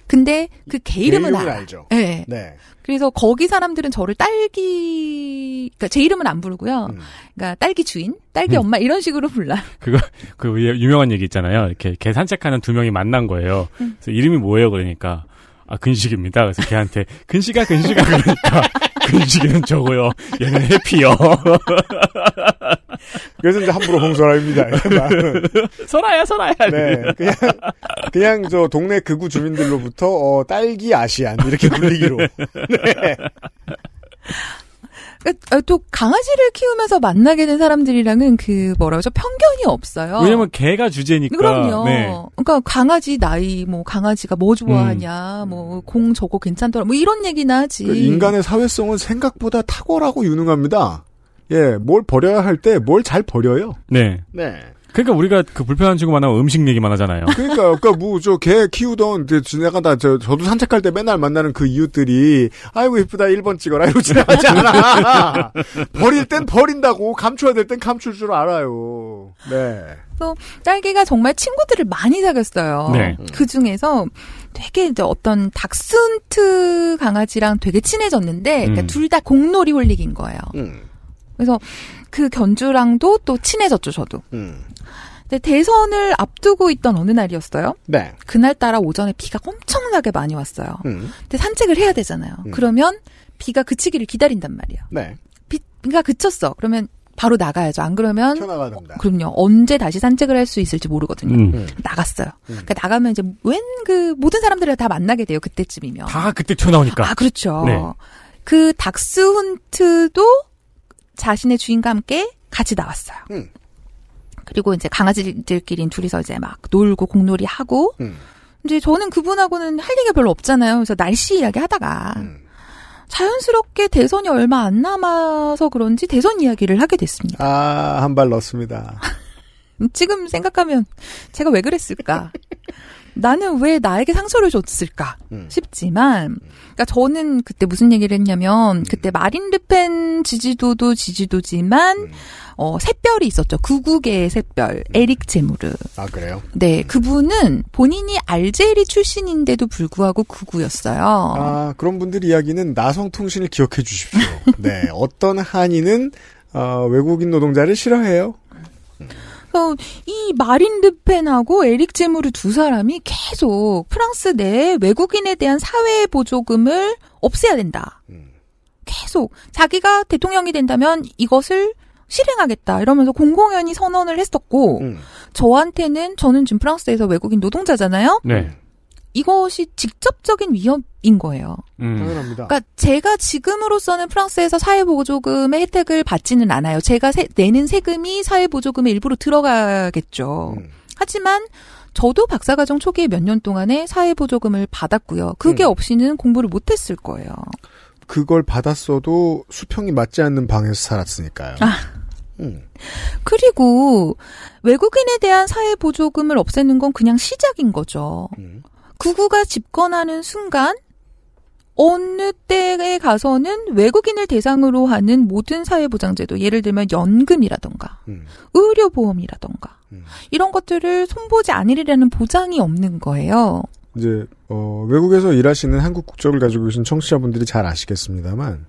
근데 0.08 0.48
그 0.70 0.80
개 0.80 1.02
이름은 1.02 1.36
알아요. 1.36 1.60
알죠. 1.60 1.88
네. 1.90 2.26
네. 2.28 2.56
그래서 2.84 3.10
거기 3.10 3.48
사람들은 3.48 3.92
저를 3.92 4.14
딸기, 4.16 5.70
그러니까 5.78 5.88
제 5.88 6.02
이름은 6.02 6.28
안 6.28 6.42
부르고요. 6.42 6.90
그러니까 7.34 7.56
딸기 7.56 7.84
주인, 7.86 8.16
딸기 8.34 8.56
음. 8.58 8.62
엄마 8.62 8.78
이런 8.78 9.00
식으로 9.02 9.30
불러요. 9.30 9.58
그거 9.80 9.98
그 10.38 10.50
유명한 10.80 11.12
얘기 11.12 11.24
있잖아요. 11.24 11.68
이렇게 11.68 11.96
개 11.98 12.12
산책하는 12.12 12.60
두 12.62 12.74
명이 12.74 12.92
만난 12.92 13.28
거예요. 13.28 13.70
음. 13.82 13.96
그래서 14.00 14.12
이름이 14.12 14.38
뭐예요? 14.38 14.70
그러니까 14.70 15.24
아 15.74 15.78
근식입니다. 15.78 16.42
그래서 16.42 16.62
걔한테 16.70 17.06
근식아 17.26 17.66
근식아 17.66 18.04
그러니까 18.04 18.62
근식이는 19.08 19.64
저고요. 19.64 20.12
얘는 20.40 20.62
해피요. 20.62 21.18
그래서 23.42 23.60
이제 23.60 23.72
함부로 23.72 24.00
말은. 24.90 25.44
소라야 25.88 26.24
소라야. 26.26 26.54
네, 26.72 27.02
그냥 27.18 27.34
그냥 28.12 28.44
저 28.50 28.68
동네 28.68 29.00
극우 29.00 29.30
주민들로부터 29.30 30.08
어, 30.08 30.44
딸기 30.44 30.94
아시안 30.94 31.38
이렇게 31.48 31.70
불리기로. 31.70 32.18
네. 32.70 33.18
그러니까 35.24 35.62
또 35.62 35.80
강아지를 35.92 36.52
키우면서 36.54 37.00
만나게 37.00 37.46
된 37.46 37.58
사람들이랑은 37.58 38.38
그 38.38 38.74
뭐라고 38.78 38.98
하죠? 38.98 39.10
편견이 39.12 39.64
없어요. 39.66 40.20
왜냐면 40.22 40.50
개가 40.52 40.90
주제니까. 40.90 41.38
그럼요. 41.38 41.86
네. 41.86 42.14
그러니까 42.36 42.60
강아지 42.66 43.18
나이, 43.18 43.66
뭐 43.66 43.84
강아지가 43.84 44.36
뭐 44.36 44.54
좋아하냐, 44.56 45.46
뭐공 45.48 46.14
저거 46.14 46.38
괜찮더라, 46.40 46.86
뭐 46.86 46.96
이런 46.96 47.26
얘기나 47.26 47.60
하지. 47.60 47.86
그 47.86 47.96
인간의 47.96 48.44
사회성은 48.44 48.98
생각보다 48.98 49.62
탁월하고 49.62 50.26
유능합니다. 50.26 51.06
예, 51.52 51.78
뭘 51.78 52.04
버려야 52.04 52.44
할 52.44 52.58
때 52.62 52.78
뭘 52.80 53.04
잘 53.04 53.22
버려요. 53.24 53.74
네. 53.90 54.22
네. 54.32 54.60
그러니까 54.94 55.16
우리가 55.18 55.44
그 55.54 55.64
불편한 55.64 55.98
친구 55.98 56.14
만나면 56.14 56.40
음식 56.40 56.66
얘기만 56.68 56.92
하잖아요. 56.94 57.26
그러니까 57.36 57.70
아까 57.70 57.92
뭐 57.92 58.20
저 58.20 58.38
개 58.38 58.68
키우던 58.68 59.26
그 59.26 59.42
지나가다 59.42 59.96
저 59.98 60.18
저도 60.20 60.44
산책할 60.46 60.82
때 60.82 60.92
맨날 60.92 61.18
만나는 61.18 61.52
그 61.54 61.66
이웃들이 61.66 62.50
아이고 62.74 63.00
예쁘다 63.00 63.26
1번 63.26 63.60
찍어라 63.60 63.86
이러고 63.86 64.02
지나가지 64.02 64.48
않아. 64.48 65.52
버릴 65.94 66.26
땐 66.26 66.46
버린다고 66.46 67.14
감춰야 67.14 67.54
될 67.54 67.68
땐 67.68 67.80
감출 67.80 68.14
줄 68.14 68.32
알아요. 68.32 69.34
네. 69.50 69.82
그래서 70.16 70.36
딸기가 70.64 71.06
정말 71.06 71.34
친구들을 71.34 71.86
많이 71.86 72.22
사귀었어요. 72.22 72.90
네. 72.94 73.18
그 73.34 73.46
중에서 73.48 74.06
되게 74.54 74.86
이제 74.86 75.02
어떤 75.02 75.50
닥스훈트 75.52 76.98
강아지랑 77.00 77.58
되게 77.60 77.80
친해졌는데, 77.82 78.60
그러니까 78.60 78.82
음. 78.82 78.88
둘다 78.88 79.20
공놀이 79.22 79.72
홀릭인 79.72 80.14
거예요. 80.14 80.40
그래서 81.36 81.60
그 82.12 82.30
견주랑도 82.30 83.20
또 83.26 83.38
친해졌죠, 83.40 83.92
저도. 83.92 84.22
음. 84.34 84.62
근데 85.28 85.40
대선을 85.40 86.14
앞두고 86.18 86.70
있던 86.72 86.98
어느 86.98 87.12
날이었어요. 87.12 87.76
네. 87.88 88.14
그날따라 88.28 88.80
오전에 88.80 89.14
비가 89.18 89.40
엄청나게 89.46 90.12
많이 90.12 90.36
왔어요. 90.36 90.78
음. 90.86 91.10
근데 91.22 91.38
산책을 91.38 91.78
해야 91.78 91.94
되잖아요. 91.94 92.36
음. 92.46 92.52
그러면 92.52 92.98
비가 93.38 93.64
그치기를 93.64 94.06
기다린단 94.06 94.56
말이에요. 94.56 94.82
네. 94.92 95.16
비, 95.50 95.60
비가 95.82 96.02
그쳤어. 96.02 96.54
그러면 96.58 96.88
바로 97.16 97.36
나가야죠. 97.38 97.82
안 97.84 97.94
그러면 97.96 98.36
됩니다. 98.36 98.96
그럼요. 99.00 99.34
언제 99.36 99.78
다시 99.78 100.00
산책을 100.00 100.36
할 100.36 100.46
수 100.48 100.60
있을지 100.60 100.88
모르거든요. 100.88 101.36
음. 101.36 101.54
음. 101.54 101.68
나갔어요. 101.84 102.28
그러니까 102.46 102.74
나가면 102.82 103.12
이제 103.12 103.22
웬 103.44 103.60
그 103.86 104.16
모든 104.18 104.40
사람들을 104.40 104.76
다 104.78 104.88
만나게 104.88 105.26
돼요. 105.26 105.40
그때쯤이면. 105.42 106.08
다 106.08 106.32
그때 106.32 106.56
튀어나오니까. 106.56 107.10
아, 107.10 107.14
그렇죠. 107.16 107.64
네. 107.66 107.78
그 108.46 108.72
닥스훈트도 108.78 110.24
자신의 111.18 111.58
주인과 111.58 111.90
함께 111.90 112.30
같이 112.50 112.76
나왔어요. 112.76 113.18
음. 113.32 113.50
그리고 114.46 114.74
이제 114.74 114.88
강아지들끼리 114.90 115.88
둘이서 115.90 116.22
이제 116.22 116.40
막 116.40 116.58
놀고 116.72 117.06
공놀이 117.08 117.46
하고 117.46 117.94
음. 118.02 118.18
이제 118.66 118.80
저는 118.80 119.10
그분하고는 119.10 119.80
할 119.80 119.92
얘기가 120.00 120.14
별로 120.14 120.30
없잖아요. 120.32 120.76
그래서 120.76 120.96
날씨 120.96 121.40
이야기 121.40 121.60
하다가 121.60 122.14
음. 122.18 122.40
자연스럽게 123.10 123.90
대선이 123.90 124.28
얼마 124.30 124.62
안 124.64 124.82
남아서 124.82 125.70
그런지 125.70 126.08
대선 126.08 126.40
이야기를 126.42 126.82
하게 126.82 126.98
됐습니다. 126.98 127.44
아, 127.46 128.02
한 128.02 128.16
발 128.16 128.30
넣습니다. 128.30 129.00
지금 129.94 130.28
생각하면 130.28 130.86
제가 131.32 131.50
왜 131.50 131.62
그랬을까? 131.62 132.32
나는 133.16 133.62
왜 133.62 133.80
나에게 133.80 134.14
상처를 134.14 134.50
줬을까 134.50 135.18
싶지만, 135.50 136.38
그러니까 136.74 136.86
저는 136.86 137.44
그때 137.44 137.66
무슨 137.66 137.92
얘기를 137.92 138.16
했냐면 138.16 138.84
그때 138.84 139.12
마린 139.12 139.50
르펜 139.52 140.24
지지도도 140.24 140.96
지지도지만 140.96 142.10
어 142.56 142.78
샛별이 142.80 143.26
있었죠. 143.28 143.58
구국의 143.60 144.30
샛별 144.30 144.84
에릭 144.94 145.28
제무르. 145.28 145.74
아 145.96 146.06
그래요? 146.06 146.42
네, 146.54 146.84
그분은 146.84 147.64
본인이 147.72 148.18
알제리 148.26 148.86
출신인데도 148.86 149.68
불구하고 149.68 150.24
구구였어요. 150.24 151.02
아 151.02 151.74
그런 151.78 152.00
분들 152.00 152.24
이야기는 152.24 152.74
나성통신을 152.74 153.48
기억해 153.48 153.84
주십시오. 153.84 154.20
네, 154.58 154.88
어떤 154.92 155.40
한인은 155.40 156.12
어, 156.54 156.88
외국인 156.90 157.32
노동자를 157.32 157.76
싫어해요. 157.76 158.36
그래서 159.54 159.76
이 160.08 160.34
마린 160.36 160.82
르펜하고 160.82 161.66
에릭 161.66 161.94
제무르 161.94 162.32
두 162.32 162.52
사람이 162.52 163.02
계속 163.04 163.86
프랑스 163.88 164.30
내에 164.30 164.78
외국인에 164.82 165.36
대한 165.36 165.60
사회 165.60 166.08
보조금을 166.08 166.96
없애야 167.22 167.56
된다. 167.56 168.02
계속 168.86 169.32
자기가 169.52 170.04
대통령이 170.06 170.52
된다면 170.52 171.04
이것을 171.18 171.74
실행하겠다 172.08 172.82
이러면서 172.82 173.12
공공연히 173.12 173.74
선언을 173.74 174.20
했었고 174.20 174.82
저한테는 175.34 176.18
저는 176.18 176.46
지금 176.46 176.60
프랑스에서 176.60 177.06
외국인 177.06 177.40
노동자잖아요. 177.40 178.22
네. 178.26 178.52
이것이 179.14 179.68
직접적인 179.76 180.54
위협인 180.54 181.20
거예요. 181.20 181.56
음. 181.80 181.98
당연합니다. 181.98 182.48
그러니까 182.48 182.62
제가 182.76 183.18
지금으로서는 183.18 184.08
프랑스에서 184.08 184.58
사회보조금의 184.60 185.62
혜택을 185.62 186.04
받지는 186.04 186.50
않아요. 186.52 186.82
제가 186.82 187.12
세- 187.12 187.28
내는 187.36 187.68
세금이 187.68 188.24
사회보조금에 188.24 188.90
일부러 188.92 189.16
들어가겠죠. 189.16 190.56
하지만 190.96 191.46
저도 191.94 192.26
박사과정 192.26 192.80
초기에 192.80 193.08
몇 193.08 193.22
년 193.22 193.40
동안에 193.40 193.86
사회보조금을 193.88 194.68
받았고요. 194.72 195.34
그게 195.38 195.64
없이는 195.64 196.18
공부를 196.18 196.50
못했을 196.50 196.96
거예요. 196.96 197.32
그걸 198.08 198.42
받았어도 198.44 199.46
수평이 199.50 199.92
맞지 199.92 200.22
않는 200.24 200.48
방에서 200.48 200.74
살았으니까요. 200.74 201.56
아. 201.62 201.76
음. 202.40 202.64
그리고 203.24 204.18
외국인에 204.64 205.18
대한 205.22 205.46
사회보조금을 205.48 206.38
없애는 206.38 206.80
건 206.80 206.92
그냥 206.94 207.16
시작인 207.18 207.72
거죠. 207.72 208.28
구구가 209.04 209.44
집권하는 209.44 210.22
순간 210.22 210.74
어느 211.76 212.32
때에 212.48 213.00
가서는 213.00 213.74
외국인을 213.76 214.28
대상으로 214.28 214.86
하는 214.86 215.28
모든 215.28 215.66
사회보장제도, 215.66 216.40
예를 216.40 216.62
들면 216.62 216.88
연금이라던가, 216.90 218.00
의료보험이라던가, 218.54 219.78
이런 220.32 220.54
것들을 220.54 221.08
손보지 221.08 221.52
않으리라는 221.52 222.10
보장이 222.12 222.62
없는 222.62 223.00
거예요. 223.00 223.64
이제 223.96 224.26
어, 224.48 224.88
외국에서 224.90 225.34
일하시는 225.34 225.80
한국 225.80 226.06
국적을 226.06 226.40
가지고 226.40 226.66
계신 226.66 226.84
청취자분들이 226.84 227.46
잘 227.46 227.66
아시겠습니다만 227.68 228.66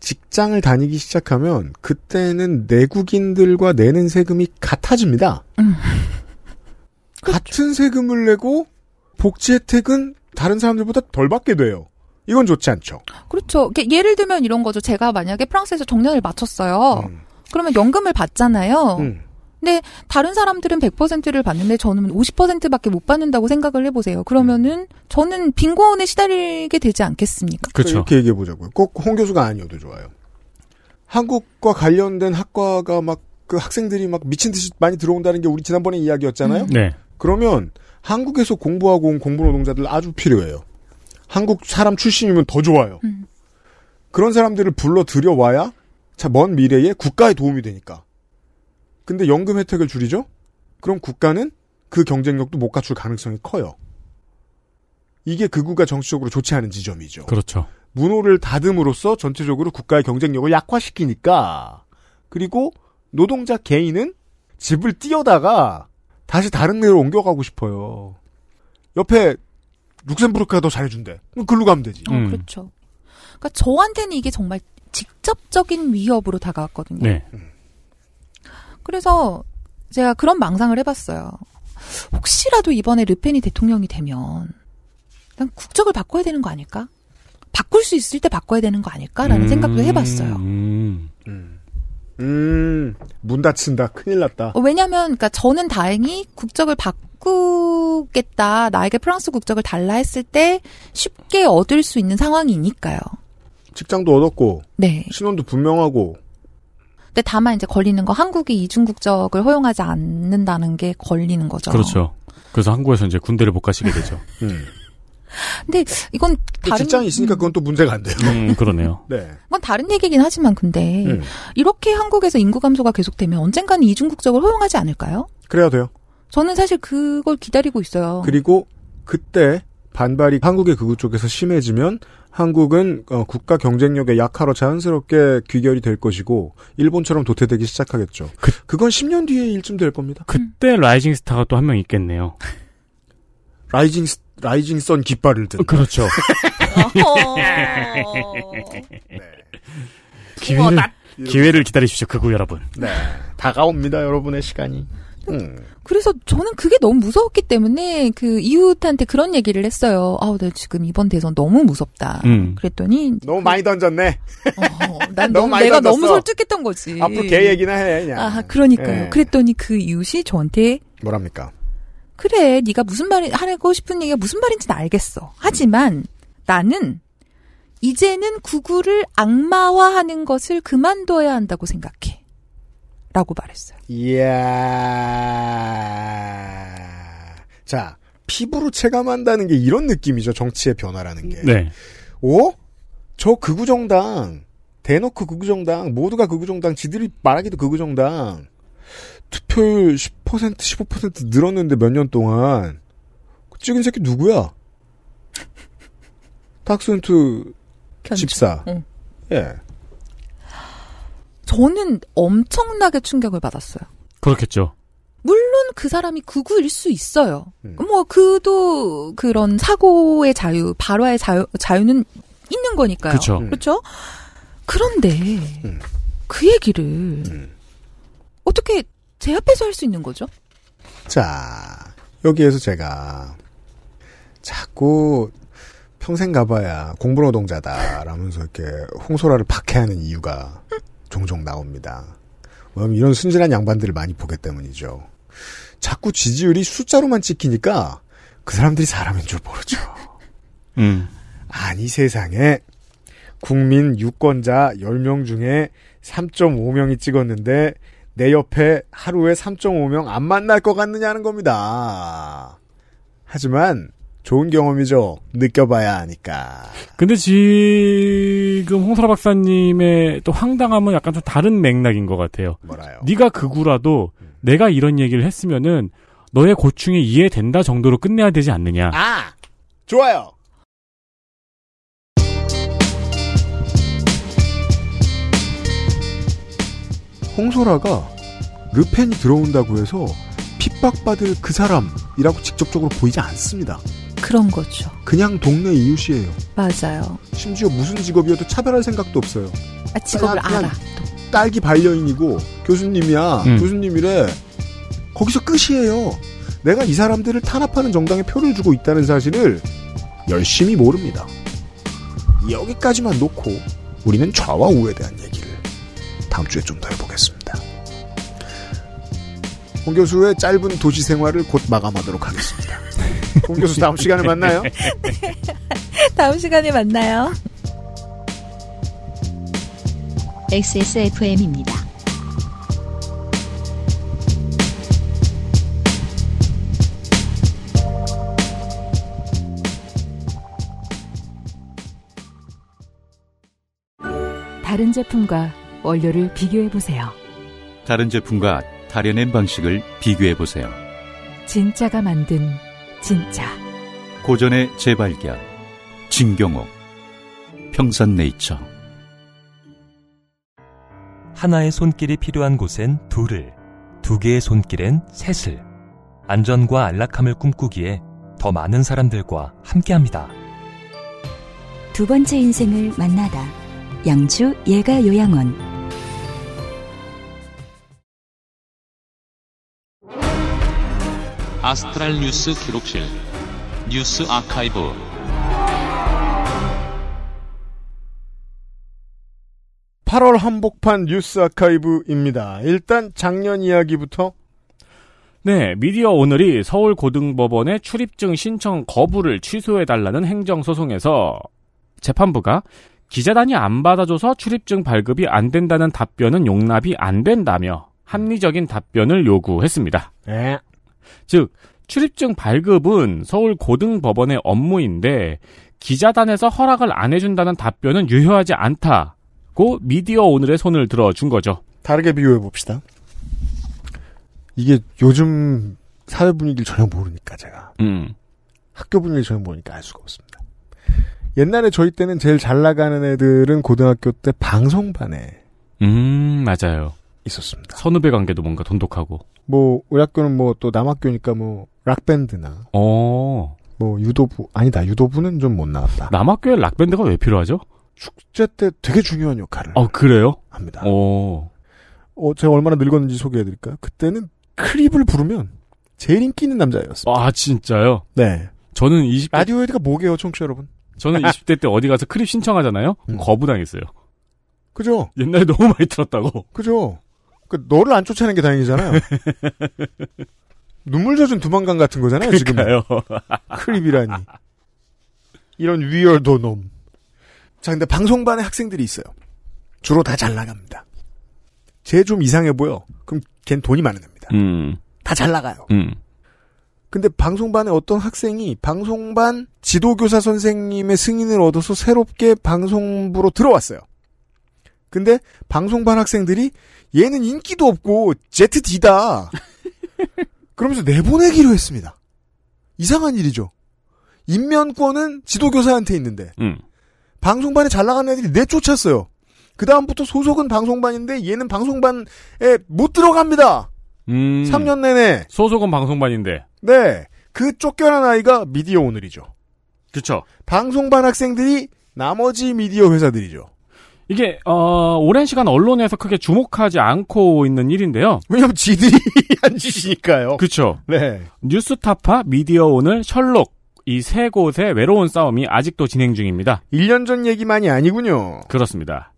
직장을 0.00 0.60
다니기 0.60 0.98
시작하면 0.98 1.72
그때는 1.80 2.66
내국인들과 2.68 3.72
내는 3.72 4.08
세금이 4.08 4.48
같아집니다. 4.60 5.42
같은 7.22 7.72
세금을 7.72 8.26
내고 8.26 8.66
복지 9.18 9.52
혜택은 9.52 10.14
다른 10.34 10.58
사람들보다 10.58 11.02
덜 11.12 11.28
받게 11.28 11.54
돼요. 11.56 11.88
이건 12.26 12.46
좋지 12.46 12.70
않죠. 12.70 13.00
그렇죠. 13.28 13.70
예를 13.90 14.16
들면 14.16 14.44
이런 14.44 14.62
거죠. 14.62 14.80
제가 14.80 15.12
만약에 15.12 15.44
프랑스에서 15.46 15.84
정년을 15.84 16.20
마쳤어요. 16.22 17.10
그러면 17.52 17.74
연금을 17.74 18.12
받잖아요. 18.12 18.96
음. 19.00 19.20
근데 19.60 19.82
다른 20.06 20.34
사람들은 20.34 20.78
100%를 20.78 21.42
받는데 21.42 21.76
저는 21.78 22.14
50%밖에 22.14 22.90
못 22.90 23.06
받는다고 23.06 23.48
생각을 23.48 23.84
해보세요. 23.86 24.22
그러면은 24.24 24.86
저는 25.08 25.52
빈곤에 25.52 26.06
시달리게 26.06 26.78
되지 26.78 27.02
않겠습니까? 27.02 27.70
이렇게 27.90 28.16
얘기해 28.16 28.34
보자고요. 28.34 28.70
꼭 28.72 28.92
홍 29.06 29.16
교수가 29.16 29.42
아니어도 29.44 29.78
좋아요. 29.78 30.06
한국과 31.06 31.72
관련된 31.72 32.34
학과가 32.34 33.02
막 33.02 33.28
그 33.48 33.56
학생들이 33.56 34.06
막 34.06 34.20
미친 34.26 34.52
듯이 34.52 34.70
많이 34.78 34.96
들어온다는 34.96 35.40
게 35.40 35.48
우리 35.48 35.62
지난번에 35.62 35.96
이야기였잖아요. 35.96 36.66
네. 36.70 36.94
그러면 37.18 37.70
한국에서 38.00 38.54
공부하고 38.54 39.08
온 39.08 39.18
공부 39.18 39.44
노동자들 39.44 39.86
아주 39.86 40.12
필요해요. 40.12 40.62
한국 41.26 41.64
사람 41.66 41.96
출신이면 41.96 42.46
더 42.46 42.62
좋아요. 42.62 43.00
그런 44.10 44.32
사람들을 44.32 44.70
불러 44.72 45.04
들여와야 45.04 45.72
자, 46.16 46.28
먼 46.28 46.56
미래에 46.56 46.94
국가에 46.94 47.34
도움이 47.34 47.62
되니까. 47.62 48.02
근데 49.04 49.28
연금 49.28 49.58
혜택을 49.58 49.86
줄이죠? 49.86 50.26
그럼 50.80 51.00
국가는 51.00 51.50
그 51.88 52.04
경쟁력도 52.04 52.58
못 52.58 52.70
갖출 52.70 52.96
가능성이 52.96 53.38
커요. 53.42 53.76
이게 55.24 55.46
극우가 55.46 55.84
정치적으로 55.84 56.30
좋지 56.30 56.54
않은 56.54 56.70
지점이죠. 56.70 57.26
그렇죠. 57.26 57.66
문호를 57.92 58.38
닫음으로써 58.38 59.16
전체적으로 59.16 59.70
국가의 59.70 60.02
경쟁력을 60.02 60.50
약화시키니까 60.50 61.84
그리고 62.28 62.72
노동자 63.10 63.56
개인은 63.56 64.14
집을 64.58 64.94
띄어다가 64.94 65.87
다시 66.28 66.50
다른 66.50 66.78
데로 66.80 67.00
옮겨가고 67.00 67.42
싶어요. 67.42 68.14
옆에 68.96 69.34
룩셈부르크가 70.04 70.60
더 70.60 70.68
잘해준대. 70.68 71.18
그럼 71.30 71.46
글로 71.46 71.64
가면 71.64 71.82
되지. 71.82 72.04
어, 72.08 72.12
그렇죠. 72.12 72.70
그러니까 73.38 73.48
저한테는 73.54 74.12
이게 74.12 74.30
정말 74.30 74.60
직접적인 74.92 75.94
위협으로 75.94 76.38
다가왔거든요. 76.38 77.02
네. 77.02 77.24
그래서 78.82 79.42
제가 79.90 80.12
그런 80.14 80.38
망상을 80.38 80.78
해봤어요. 80.78 81.32
혹시라도 82.12 82.72
이번에 82.72 83.06
르펜이 83.06 83.40
대통령이 83.40 83.88
되면 83.88 84.52
난 85.36 85.50
국적을 85.54 85.94
바꿔야 85.94 86.22
되는 86.22 86.42
거 86.42 86.50
아닐까? 86.50 86.88
바꿀 87.52 87.84
수 87.84 87.96
있을 87.96 88.20
때 88.20 88.28
바꿔야 88.28 88.60
되는 88.60 88.82
거 88.82 88.90
아닐까라는 88.90 89.48
생각도 89.48 89.80
해봤어요. 89.82 90.36
음. 90.36 91.10
음, 91.26 91.57
문 92.22 93.42
닫힌다. 93.42 93.88
큰일 93.88 94.20
났다. 94.20 94.52
어, 94.54 94.60
왜냐면, 94.60 95.06
그니까 95.08 95.28
저는 95.28 95.68
다행히 95.68 96.24
국적을 96.34 96.74
바꾸겠다, 96.74 98.70
나에게 98.70 98.98
프랑스 98.98 99.30
국적을 99.30 99.62
달라 99.62 99.94
했을 99.94 100.22
때 100.22 100.60
쉽게 100.92 101.44
얻을 101.44 101.82
수 101.82 101.98
있는 101.98 102.16
상황이니까요. 102.16 102.98
직장도 103.74 104.14
얻었고, 104.16 104.62
네. 104.76 105.06
신원도 105.10 105.44
분명하고, 105.44 106.16
근데 107.06 107.22
다만 107.22 107.54
이제 107.54 107.66
걸리는 107.66 108.04
거 108.04 108.12
한국이 108.12 108.62
이중 108.62 108.84
국적을 108.84 109.44
허용하지 109.44 109.82
않는다는 109.82 110.76
게 110.76 110.94
걸리는 110.98 111.48
거죠. 111.48 111.70
그렇죠. 111.70 112.14
그래서 112.52 112.72
한국에서 112.72 113.06
이제 113.06 113.18
군대를 113.18 113.52
못 113.52 113.60
가시게 113.60 113.90
되죠. 113.90 114.20
근데 115.66 115.84
이건 116.12 116.36
또 116.62 116.70
다른 116.70 116.84
직장이 116.84 117.06
있으니까 117.06 117.34
그건 117.34 117.52
또 117.52 117.60
문제가 117.60 117.92
안 117.92 118.02
돼요. 118.02 118.14
음, 118.24 118.54
그러네요. 118.54 119.04
네. 119.10 119.28
그건 119.44 119.60
다른 119.60 119.90
얘기긴 119.90 120.20
하지만 120.20 120.54
근데 120.54 121.04
음. 121.06 121.22
이렇게 121.54 121.92
한국에서 121.92 122.38
인구 122.38 122.60
감소가 122.60 122.92
계속되면 122.92 123.38
언젠가는 123.38 123.82
이중 123.84 124.08
국적을 124.08 124.42
허용하지 124.42 124.76
않을까요? 124.76 125.26
그래야 125.48 125.68
돼요. 125.70 125.88
저는 126.30 126.54
사실 126.54 126.78
그걸 126.78 127.36
기다리고 127.36 127.80
있어요. 127.80 128.22
그리고 128.24 128.66
그때 129.04 129.62
반발이 129.94 130.40
한국의 130.42 130.76
극우 130.76 130.96
쪽에서 130.96 131.26
심해지면 131.26 131.98
한국은 132.30 133.04
어, 133.10 133.24
국가 133.24 133.56
경쟁력의 133.56 134.18
약화로 134.18 134.52
자연스럽게 134.54 135.40
귀결이 135.48 135.80
될 135.80 135.96
것이고 135.96 136.54
일본처럼 136.76 137.24
도태되기 137.24 137.64
시작하겠죠. 137.66 138.30
그, 138.66 138.76
건 138.76 138.90
10년 138.90 139.26
뒤의 139.26 139.52
일쯤 139.54 139.76
될 139.78 139.90
겁니다. 139.90 140.22
그때 140.26 140.76
rising 140.76 141.14
star가 141.14 141.44
또 141.48 141.56
한 141.56 141.64
명 141.64 141.78
있겠네요. 141.78 142.36
rising 143.72 144.06
s- 144.06 144.18
rising 144.40 144.80
sun 144.80 145.00
깃발을 145.02 145.48
든. 145.48 145.64
그렇죠. 145.64 146.06
네. 147.36 148.04
기회를 150.40 150.78
기회를 151.26 151.64
기다리십시오, 151.64 152.06
그구 152.06 152.32
여러분. 152.32 152.60
네. 152.76 152.88
다가옵니다, 153.36 154.02
여러분의 154.02 154.42
시간이. 154.42 154.86
음. 155.30 155.56
그래서 155.82 156.12
저는 156.26 156.52
그게 156.56 156.76
너무 156.80 156.94
무서웠기 156.94 157.42
때문에 157.42 158.10
그 158.14 158.40
이웃한테 158.40 159.04
그런 159.04 159.34
얘기를 159.34 159.64
했어요. 159.64 160.16
아우, 160.20 160.38
나 160.38 160.50
지금 160.50 160.84
이번 160.84 161.08
대선 161.08 161.34
너무 161.34 161.64
무섭다. 161.64 162.22
음. 162.24 162.54
그랬더니 162.56 163.14
너무 163.24 163.40
많이 163.40 163.62
던졌네. 163.62 164.18
난 165.14 165.32
너무 165.32 165.32
너무 165.32 165.48
많이 165.48 165.64
내가 165.64 165.80
던졌어. 165.80 165.96
너무 165.96 166.06
설득했던 166.08 166.62
거지. 166.62 166.98
앞으로 167.00 167.22
개 167.22 167.48
얘기나 167.48 167.74
해, 167.74 168.04
그냥. 168.04 168.20
아, 168.20 168.42
그러니까요. 168.42 169.04
예. 169.04 169.08
그랬더니 169.08 169.54
그 169.54 169.76
이웃이 169.76 170.24
저한테 170.24 170.78
뭐랍니까? 171.02 171.52
그래, 172.18 172.60
네가 172.62 172.82
무슨 172.82 173.08
말이 173.08 173.30
하고 173.30 173.72
싶은 173.72 174.02
얘기가 174.02 174.16
무슨 174.16 174.40
말인지는 174.40 174.74
알겠어. 174.74 175.32
하지만 175.36 176.04
나는 176.46 177.00
이제는 177.80 178.40
구구를 178.40 179.04
악마화하는 179.14 180.24
것을 180.24 180.60
그만둬야 180.60 181.32
한다고 181.32 181.64
생각해. 181.64 182.24
라고 183.12 183.34
말했어요. 183.40 183.78
이야. 183.86 184.26
자, 187.64 187.96
피부로 188.26 188.72
체감한다는 188.72 189.46
게 189.46 189.54
이런 189.54 189.86
느낌이죠. 189.86 190.32
정치의 190.32 190.74
변화라는 190.74 191.28
게. 191.28 191.40
네. 191.42 191.70
오? 192.20 192.52
저 193.16 193.36
극우정당, 193.36 194.42
대놓고 194.82 195.26
극우정당, 195.26 195.94
모두가 195.94 196.26
극우정당, 196.26 196.74
지들이 196.74 197.10
말하기도 197.22 197.56
극우정당, 197.58 198.48
투표율 199.30 199.94
10%, 199.94 200.56
15% 200.56 201.26
늘었는데 201.28 201.76
몇 201.76 201.90
년 201.92 202.08
동안, 202.08 202.80
찍은 203.60 203.82
새끼 203.82 204.00
누구야? 204.00 204.52
닥스훈트 206.64 207.52
집사. 208.14 208.62
응. 208.68 208.84
예. 209.32 209.54
저는 211.46 212.00
엄청나게 212.14 213.00
충격을 213.00 213.40
받았어요. 213.40 213.82
그렇겠죠. 214.20 214.74
물론 215.22 215.52
그 215.74 215.88
사람이 215.88 216.20
극우일 216.22 216.68
수 216.70 216.90
있어요. 216.90 217.52
음. 217.64 217.76
뭐 217.76 218.04
그도 218.04 219.14
그런 219.16 219.58
사고의 219.58 220.34
자유, 220.34 220.74
발화의 220.78 221.18
자유, 221.18 221.46
자유는 221.58 222.04
있는 222.50 222.76
거니까요. 222.76 223.14
그쵸. 223.14 223.38
음. 223.38 223.46
그렇죠? 223.46 223.82
그런데 224.66 225.10
그 226.26 226.46
얘기를 226.46 226.84
음. 226.84 227.50
어떻게 228.44 228.84
제 229.18 229.34
앞에서 229.34 229.64
할 229.64 229.72
수 229.72 229.84
있는 229.84 230.02
거죠? 230.02 230.26
자, 231.06 231.94
여기에서 232.24 232.58
제가 232.58 233.36
자꾸 234.42 235.30
평생 235.98 236.32
가봐야 236.32 236.94
공부노동자다 236.98 238.04
라면서 238.04 238.40
이렇게 238.40 238.62
홍소라를 239.08 239.44
박해하는 239.46 239.98
이유가 239.98 240.62
종종 241.08 241.44
나옵니다. 241.44 242.16
왜냐면 242.74 242.96
이런 242.96 243.14
순진한 243.14 243.50
양반들을 243.52 243.92
많이 243.92 244.14
보기 244.14 244.36
때문이죠. 244.36 245.06
자꾸 245.80 246.12
지지율이 246.12 246.64
숫자로만 246.64 247.20
찍히니까 247.20 248.00
그 248.44 248.56
사람들이 248.56 248.86
사람인 248.86 249.24
줄 249.26 249.40
모르죠. 249.44 249.78
음. 250.78 251.08
아니 251.48 251.88
세상에 251.88 252.60
국민 253.40 253.98
유권자 253.98 254.74
10명 254.78 255.26
중에 255.26 255.70
3.5명이 256.02 257.00
찍었는데 257.00 257.74
내 258.18 258.32
옆에 258.32 258.82
하루에 258.90 259.32
3.5명 259.32 260.08
안 260.08 260.24
만날 260.24 260.58
것 260.58 260.74
같느냐는 260.74 261.22
겁니다. 261.22 262.58
하지만 263.24 263.90
좋은 264.24 264.50
경험이죠. 264.50 265.18
느껴봐야 265.34 266.00
하니까. 266.00 266.64
근데 266.96 267.14
지금 267.14 268.82
홍소라 268.82 269.06
박사님의 269.06 270.22
또 270.24 270.32
황당함은 270.32 270.94
약간 270.94 271.14
좀 271.14 271.22
다른 271.22 271.60
맥락인 271.60 272.06
것 272.06 272.16
같아요. 272.16 272.56
뭐라요? 272.62 272.98
네가 273.06 273.28
극우라도 273.28 274.10
내가 274.40 274.68
이런 274.68 274.98
얘기를 274.98 275.24
했으면은 275.24 275.90
너의 276.32 276.56
고충이 276.56 277.00
이해된다 277.00 277.62
정도로 277.62 277.98
끝내야 277.98 278.32
되지 278.32 278.50
않느냐. 278.50 278.90
아! 278.92 279.32
좋아요. 279.86 280.32
홍소라가 287.38 288.06
르펜이 288.72 289.14
들어온다고 289.14 289.78
해서 289.78 290.04
핍박받을 290.58 291.36
그 291.40 291.52
사람이라고 291.52 292.42
직접적으로 292.42 292.88
보이지 292.90 293.20
않습니다. 293.20 293.78
그런 294.20 294.50
거죠. 294.50 294.90
그냥 295.04 295.38
동네 295.38 295.72
이웃이에요. 295.72 296.28
맞아요. 296.56 297.16
심지어 297.32 297.68
무슨 297.68 297.94
직업이어도 297.96 298.46
차별할 298.48 298.82
생각도 298.82 299.18
없어요. 299.20 299.50
아, 299.94 299.98
직업을 300.00 300.40
그냥- 300.42 300.56
알아. 300.64 300.72
딸기 301.30 301.60
반려인이고 301.60 302.38
교수님이야. 302.66 303.42
음. 303.46 303.58
교수님이래. 303.58 304.26
거기서 305.14 305.40
끝이에요. 305.44 306.18
내가 306.62 306.82
이 306.82 306.92
사람들을 306.92 307.40
탄압하는 307.42 307.92
정당에 307.92 308.22
표를 308.22 308.54
주고 308.54 308.72
있다는 308.72 309.04
사실을 309.06 309.60
열심히 310.28 310.74
모릅니다. 310.74 311.24
여기까지만 312.50 313.18
놓고 313.20 313.52
우리는 314.04 314.32
좌와 314.32 314.68
우에 314.68 314.92
대한 314.94 315.12
얘기를 315.20 315.47
다음 316.30 316.46
주에 316.46 316.62
좀 316.62 316.80
더 316.80 316.88
해보겠습니다. 316.90 317.58
홍 319.86 319.94
교수의 319.94 320.34
짧은 320.36 320.78
도시 320.78 321.02
생활을 321.02 321.44
곧 321.48 321.62
마감하도록 321.68 322.26
하겠습니다. 322.26 322.78
홍 323.48 323.56
교수 323.56 323.80
다음 323.80 323.96
시간에 323.96 324.22
만나요. 324.22 324.62
다음 326.14 326.38
시간에 326.38 326.70
만나요. 326.70 327.32
XSFM입니다. 330.50 331.74
다른 344.62 344.92
제품과 344.92 345.57
원료를 345.82 346.32
비교해 346.34 346.68
보세요. 346.68 347.10
다른 347.86 348.08
제품과 348.08 348.62
다려낸 348.88 349.32
방식을 349.32 349.82
비교해 350.00 350.34
보세요. 350.36 350.68
진짜가 351.46 352.02
만든 352.02 352.50
진짜. 353.00 353.44
고전의 354.24 354.76
재발견. 354.76 355.38
진경옥. 356.10 356.66
평산네이처. 357.72 358.58
하나의 361.34 361.70
손길이 361.70 362.16
필요한 362.16 362.56
곳엔 362.56 362.98
둘을, 363.08 363.52
두 364.02 364.18
개의 364.18 364.40
손길엔 364.40 365.02
셋을. 365.12 365.62
안전과 366.26 366.84
안락함을 366.86 367.34
꿈꾸기에 367.34 368.00
더 368.38 368.52
많은 368.52 368.82
사람들과 368.82 369.54
함께합니다. 369.64 370.28
두 371.92 372.06
번째 372.06 372.38
인생을 372.38 372.92
만나다. 372.98 373.44
양주 374.06 374.54
예가 374.66 375.06
요양원. 375.06 375.67
아스트랄 381.68 382.14
뉴스 382.14 382.54
기록실 382.64 383.02
뉴스 383.90 384.22
아카이브 384.22 384.90
8월 390.06 390.38
한복판 390.38 391.04
뉴스 391.04 391.40
아카이브입니다. 391.40 392.62
일단 392.62 393.10
작년 393.14 393.60
이야기부터 393.60 394.32
네, 395.42 395.74
미디어 395.76 396.08
오늘이 396.08 396.62
서울 396.62 396.94
고등법원의 396.94 397.80
출입증 397.80 398.34
신청 398.34 398.84
거부를 398.86 399.38
취소해달라는 399.40 400.24
행정소송에서 400.24 401.38
재판부가 402.00 402.62
기자단이 403.10 403.54
안 403.54 403.82
받아줘서 403.82 404.36
출입증 404.36 404.84
발급이 404.84 405.28
안 405.28 405.50
된다는 405.50 405.90
답변은 405.90 406.46
용납이 406.46 406.94
안 406.96 407.24
된다며 407.24 407.90
합리적인 408.04 408.68
답변을 408.68 409.26
요구했습니다. 409.26 410.12
네. 410.28 410.58
즉, 411.28 411.52
출입증 411.86 412.34
발급은 412.34 413.22
서울 413.24 413.54
고등법원의 413.54 414.40
업무인데 414.42 415.38
기자단에서 415.78 416.48
허락을 416.48 416.90
안 416.92 417.12
해준다는 417.12 417.54
답변은 417.54 418.10
유효하지 418.10 418.54
않다고 418.54 419.78
미디어 419.82 420.24
오늘의 420.24 420.58
손을 420.58 420.88
들어준 420.88 421.28
거죠. 421.28 421.62
다르게 421.82 422.12
비교해 422.12 422.38
봅시다. 422.40 422.80
이게 424.56 424.80
요즘 425.00 425.76
사회 426.06 426.32
분위기를 426.32 426.64
전혀 426.64 426.86
모르니까 426.86 427.36
제가 427.36 427.72
음. 427.80 428.12
학교 428.72 429.00
분위기를 429.00 429.22
전혀 429.22 429.40
모르니까 429.40 429.74
알 429.76 429.82
수가 429.82 430.00
없습니다. 430.02 430.40
옛날에 431.36 431.70
저희 431.70 431.90
때는 431.90 432.18
제일 432.18 432.38
잘 432.38 432.62
나가는 432.62 433.04
애들은 433.04 433.62
고등학교 433.62 434.10
때 434.12 434.32
방송반에 434.40 435.42
음, 435.82 436.44
맞아요. 436.44 436.94
있었습니다. 437.24 437.76
선후배 437.76 438.10
관계도 438.10 438.42
뭔가 438.42 438.64
돈독하고. 438.64 439.20
뭐 439.50 439.80
우리 439.88 440.00
학교는 440.00 440.36
뭐 440.36 440.54
또 440.60 440.70
남학교니까 440.72 441.34
뭐 441.34 441.66
락밴드나 441.84 442.66
어. 442.72 443.56
뭐 443.78 444.00
유도부 444.00 444.48
아니다 444.52 444.84
유도부는 444.86 445.38
좀 445.38 445.56
못 445.56 445.66
나왔다. 445.68 446.10
남학교에 446.12 446.56
락밴드가 446.56 447.02
왜 447.04 447.16
필요하죠? 447.16 447.58
축제 447.94 448.46
때 448.46 448.70
되게 448.82 449.00
중요한 449.02 449.38
역할을 449.38 449.72
어, 449.74 449.88
그래요? 449.88 450.34
합니다. 450.50 450.82
어. 450.84 451.50
어, 452.14 452.34
제가 452.34 452.52
얼마나 452.52 452.76
늙었는지 452.76 453.16
소개해드릴까요? 453.16 453.76
그때는 453.80 454.28
Creep을 454.54 455.04
부르면 455.04 455.50
제일 455.96 456.22
인기 456.22 456.44
있는 456.44 456.58
남자였어요. 456.58 457.14
아, 457.14 457.30
진짜요? 457.30 458.02
네. 458.14 458.48
저는 458.74 459.02
20대, 459.02 459.28
라디오 459.32 459.60
헤드가 459.62 459.78
뭐게요, 459.80 460.16
청취자 460.16 460.44
여러분? 460.44 460.68
저는 460.98 461.22
20대 461.22 461.60
때 461.60 461.68
어디 461.68 461.88
가서 461.88 462.06
Creep 462.06 462.28
신청하잖아요? 462.28 462.94
음. 463.08 463.16
거부당했어요. 463.18 463.82
그죠? 464.72 465.10
옛날에 465.18 465.44
너무 465.44 465.68
많이 465.76 465.86
들었다고. 465.88 466.44
그죠? 466.52 466.98
그 467.48 467.64
너를 467.68 467.92
안 467.94 468.04
쫓아내는 468.04 468.34
게 468.34 468.42
다행이잖아요. 468.42 468.92
눈물 470.84 471.16
젖은 471.16 471.40
두만강 471.40 471.78
같은 471.78 472.00
거잖아요, 472.00 472.36
지금. 472.36 472.56
크립이라니. 473.60 474.12
이런 475.58 475.80
위얼도 475.82 476.38
놈. 476.38 476.70
자, 477.60 477.72
근데 477.72 477.84
방송반에 477.84 478.42
학생들이 478.42 478.82
있어요. 478.84 479.04
주로 479.82 480.02
다 480.02 480.16
잘 480.16 480.34
나갑니다. 480.34 480.84
쟤 481.84 482.04
좀 482.04 482.22
이상해 482.22 482.52
보여. 482.52 482.84
그럼 483.04 483.20
걘 483.44 483.60
돈이 483.60 483.82
많은 483.82 484.00
애입니다. 484.02 484.28
음, 484.34 484.76
다잘 485.04 485.30
나가요. 485.32 485.66
음. 485.70 485.94
근데 486.90 487.08
방송반에 487.08 487.70
어떤 487.70 487.98
학생이 487.98 488.56
방송반 488.62 489.46
지도교사 489.60 490.20
선생님의 490.20 490.96
승인을 490.96 491.40
얻어서 491.40 491.74
새롭게 491.74 492.34
방송부로 492.34 493.30
들어왔어요. 493.30 493.80
근데 494.90 495.18
방송반 495.48 495.98
학생들이 495.98 496.50
얘는 496.96 497.22
인기도 497.22 497.66
없고 497.66 498.14
ZD다. 498.30 499.30
그러면서 500.54 500.82
내보내기로 500.82 501.50
했습니다. 501.50 501.96
이상한 502.78 503.16
일이죠. 503.16 503.50
인면권은 504.26 505.22
지도교사한테 505.24 505.94
있는데 505.96 506.32
음. 506.40 506.58
방송반에 507.20 507.68
잘 507.68 507.86
나가는 507.86 508.12
애들이 508.12 508.30
내쫓았어요. 508.30 509.08
그 509.56 509.66
다음부터 509.66 510.04
소속은 510.04 510.48
방송반인데 510.48 511.26
얘는 511.26 511.48
방송반에 511.48 512.04
못 512.66 512.92
들어갑니다. 512.92 513.70
음. 514.08 514.44
3년 514.44 514.80
내내. 514.80 515.24
소속은 515.28 515.70
방송반인데. 515.70 516.44
네. 516.62 517.04
그 517.32 517.56
쫓겨난 517.58 518.04
아이가 518.04 518.44
미디어 518.46 518.80
오늘이죠. 518.80 519.22
그쵸. 519.92 520.22
방송반 520.46 521.04
학생들이 521.04 521.68
나머지 521.94 522.54
미디어 522.54 522.92
회사들이죠. 522.92 523.50
이게 524.08 524.38
어, 524.46 524.96
오랜 525.00 525.26
시간 525.26 525.48
언론에서 525.48 525.96
크게 525.96 526.16
주목하지 526.18 526.78
않고 526.80 527.44
있는 527.46 527.70
일인데요. 527.70 528.20
왜냐면 528.28 528.54
지들이 528.54 528.92
한 529.42 529.56
짓이니까요. 529.56 530.38
그렇죠. 530.38 530.78
네. 530.86 531.20
뉴스타파, 531.42 532.22
미디어 532.26 532.66
오늘, 532.66 533.04
셜록 533.04 533.52
이 533.86 534.00
세 534.02 534.28
곳의 534.28 534.74
외로운 534.74 535.08
싸움이 535.08 535.46
아직도 535.48 535.86
진행 535.86 536.14
중입니다. 536.14 536.60
1년 536.72 537.06
전 537.06 537.26
얘기만이 537.26 537.70
아니군요. 537.70 538.40
그렇습니다. 538.48 539.12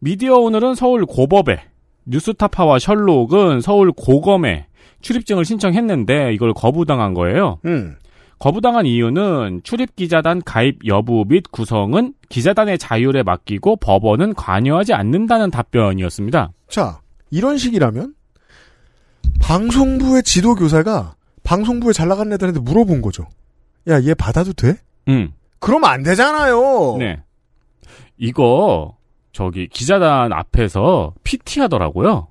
미디어 0.00 0.36
오늘은 0.36 0.74
서울 0.76 1.04
고법에, 1.06 1.60
뉴스타파와 2.06 2.78
셜록은 2.78 3.60
서울 3.60 3.90
고검에 3.92 4.66
출입증을 5.00 5.44
신청했는데 5.44 6.32
이걸 6.32 6.52
거부당한 6.54 7.14
거예요. 7.14 7.58
음. 7.66 7.96
거부당한 8.38 8.84
이유는 8.86 9.60
출입기자단 9.64 10.42
가입 10.44 10.86
여부 10.86 11.24
및 11.26 11.44
구성은 11.50 12.14
기자단의 12.28 12.78
자율에 12.78 13.22
맡기고 13.22 13.76
법원은 13.76 14.34
관여하지 14.34 14.92
않는다는 14.92 15.50
답변이었습니다. 15.50 16.52
자, 16.68 17.00
이런 17.30 17.56
식이라면 17.58 18.14
방송부의 19.40 20.22
지도교사가 20.22 21.14
방송부에 21.42 21.92
잘 21.92 22.08
나가는 22.08 22.32
애들한테 22.32 22.60
물어본 22.60 23.02
거죠. 23.02 23.26
야, 23.88 24.00
얘 24.02 24.14
받아도 24.14 24.52
돼? 24.52 24.76
음. 25.08 25.32
그러면 25.58 25.90
안 25.90 26.02
되잖아요. 26.02 26.96
네. 26.98 27.20
이거 28.18 28.96
저기 29.32 29.68
기자단 29.68 30.32
앞에서 30.32 31.14
PT 31.24 31.60
하더라고요. 31.60 32.28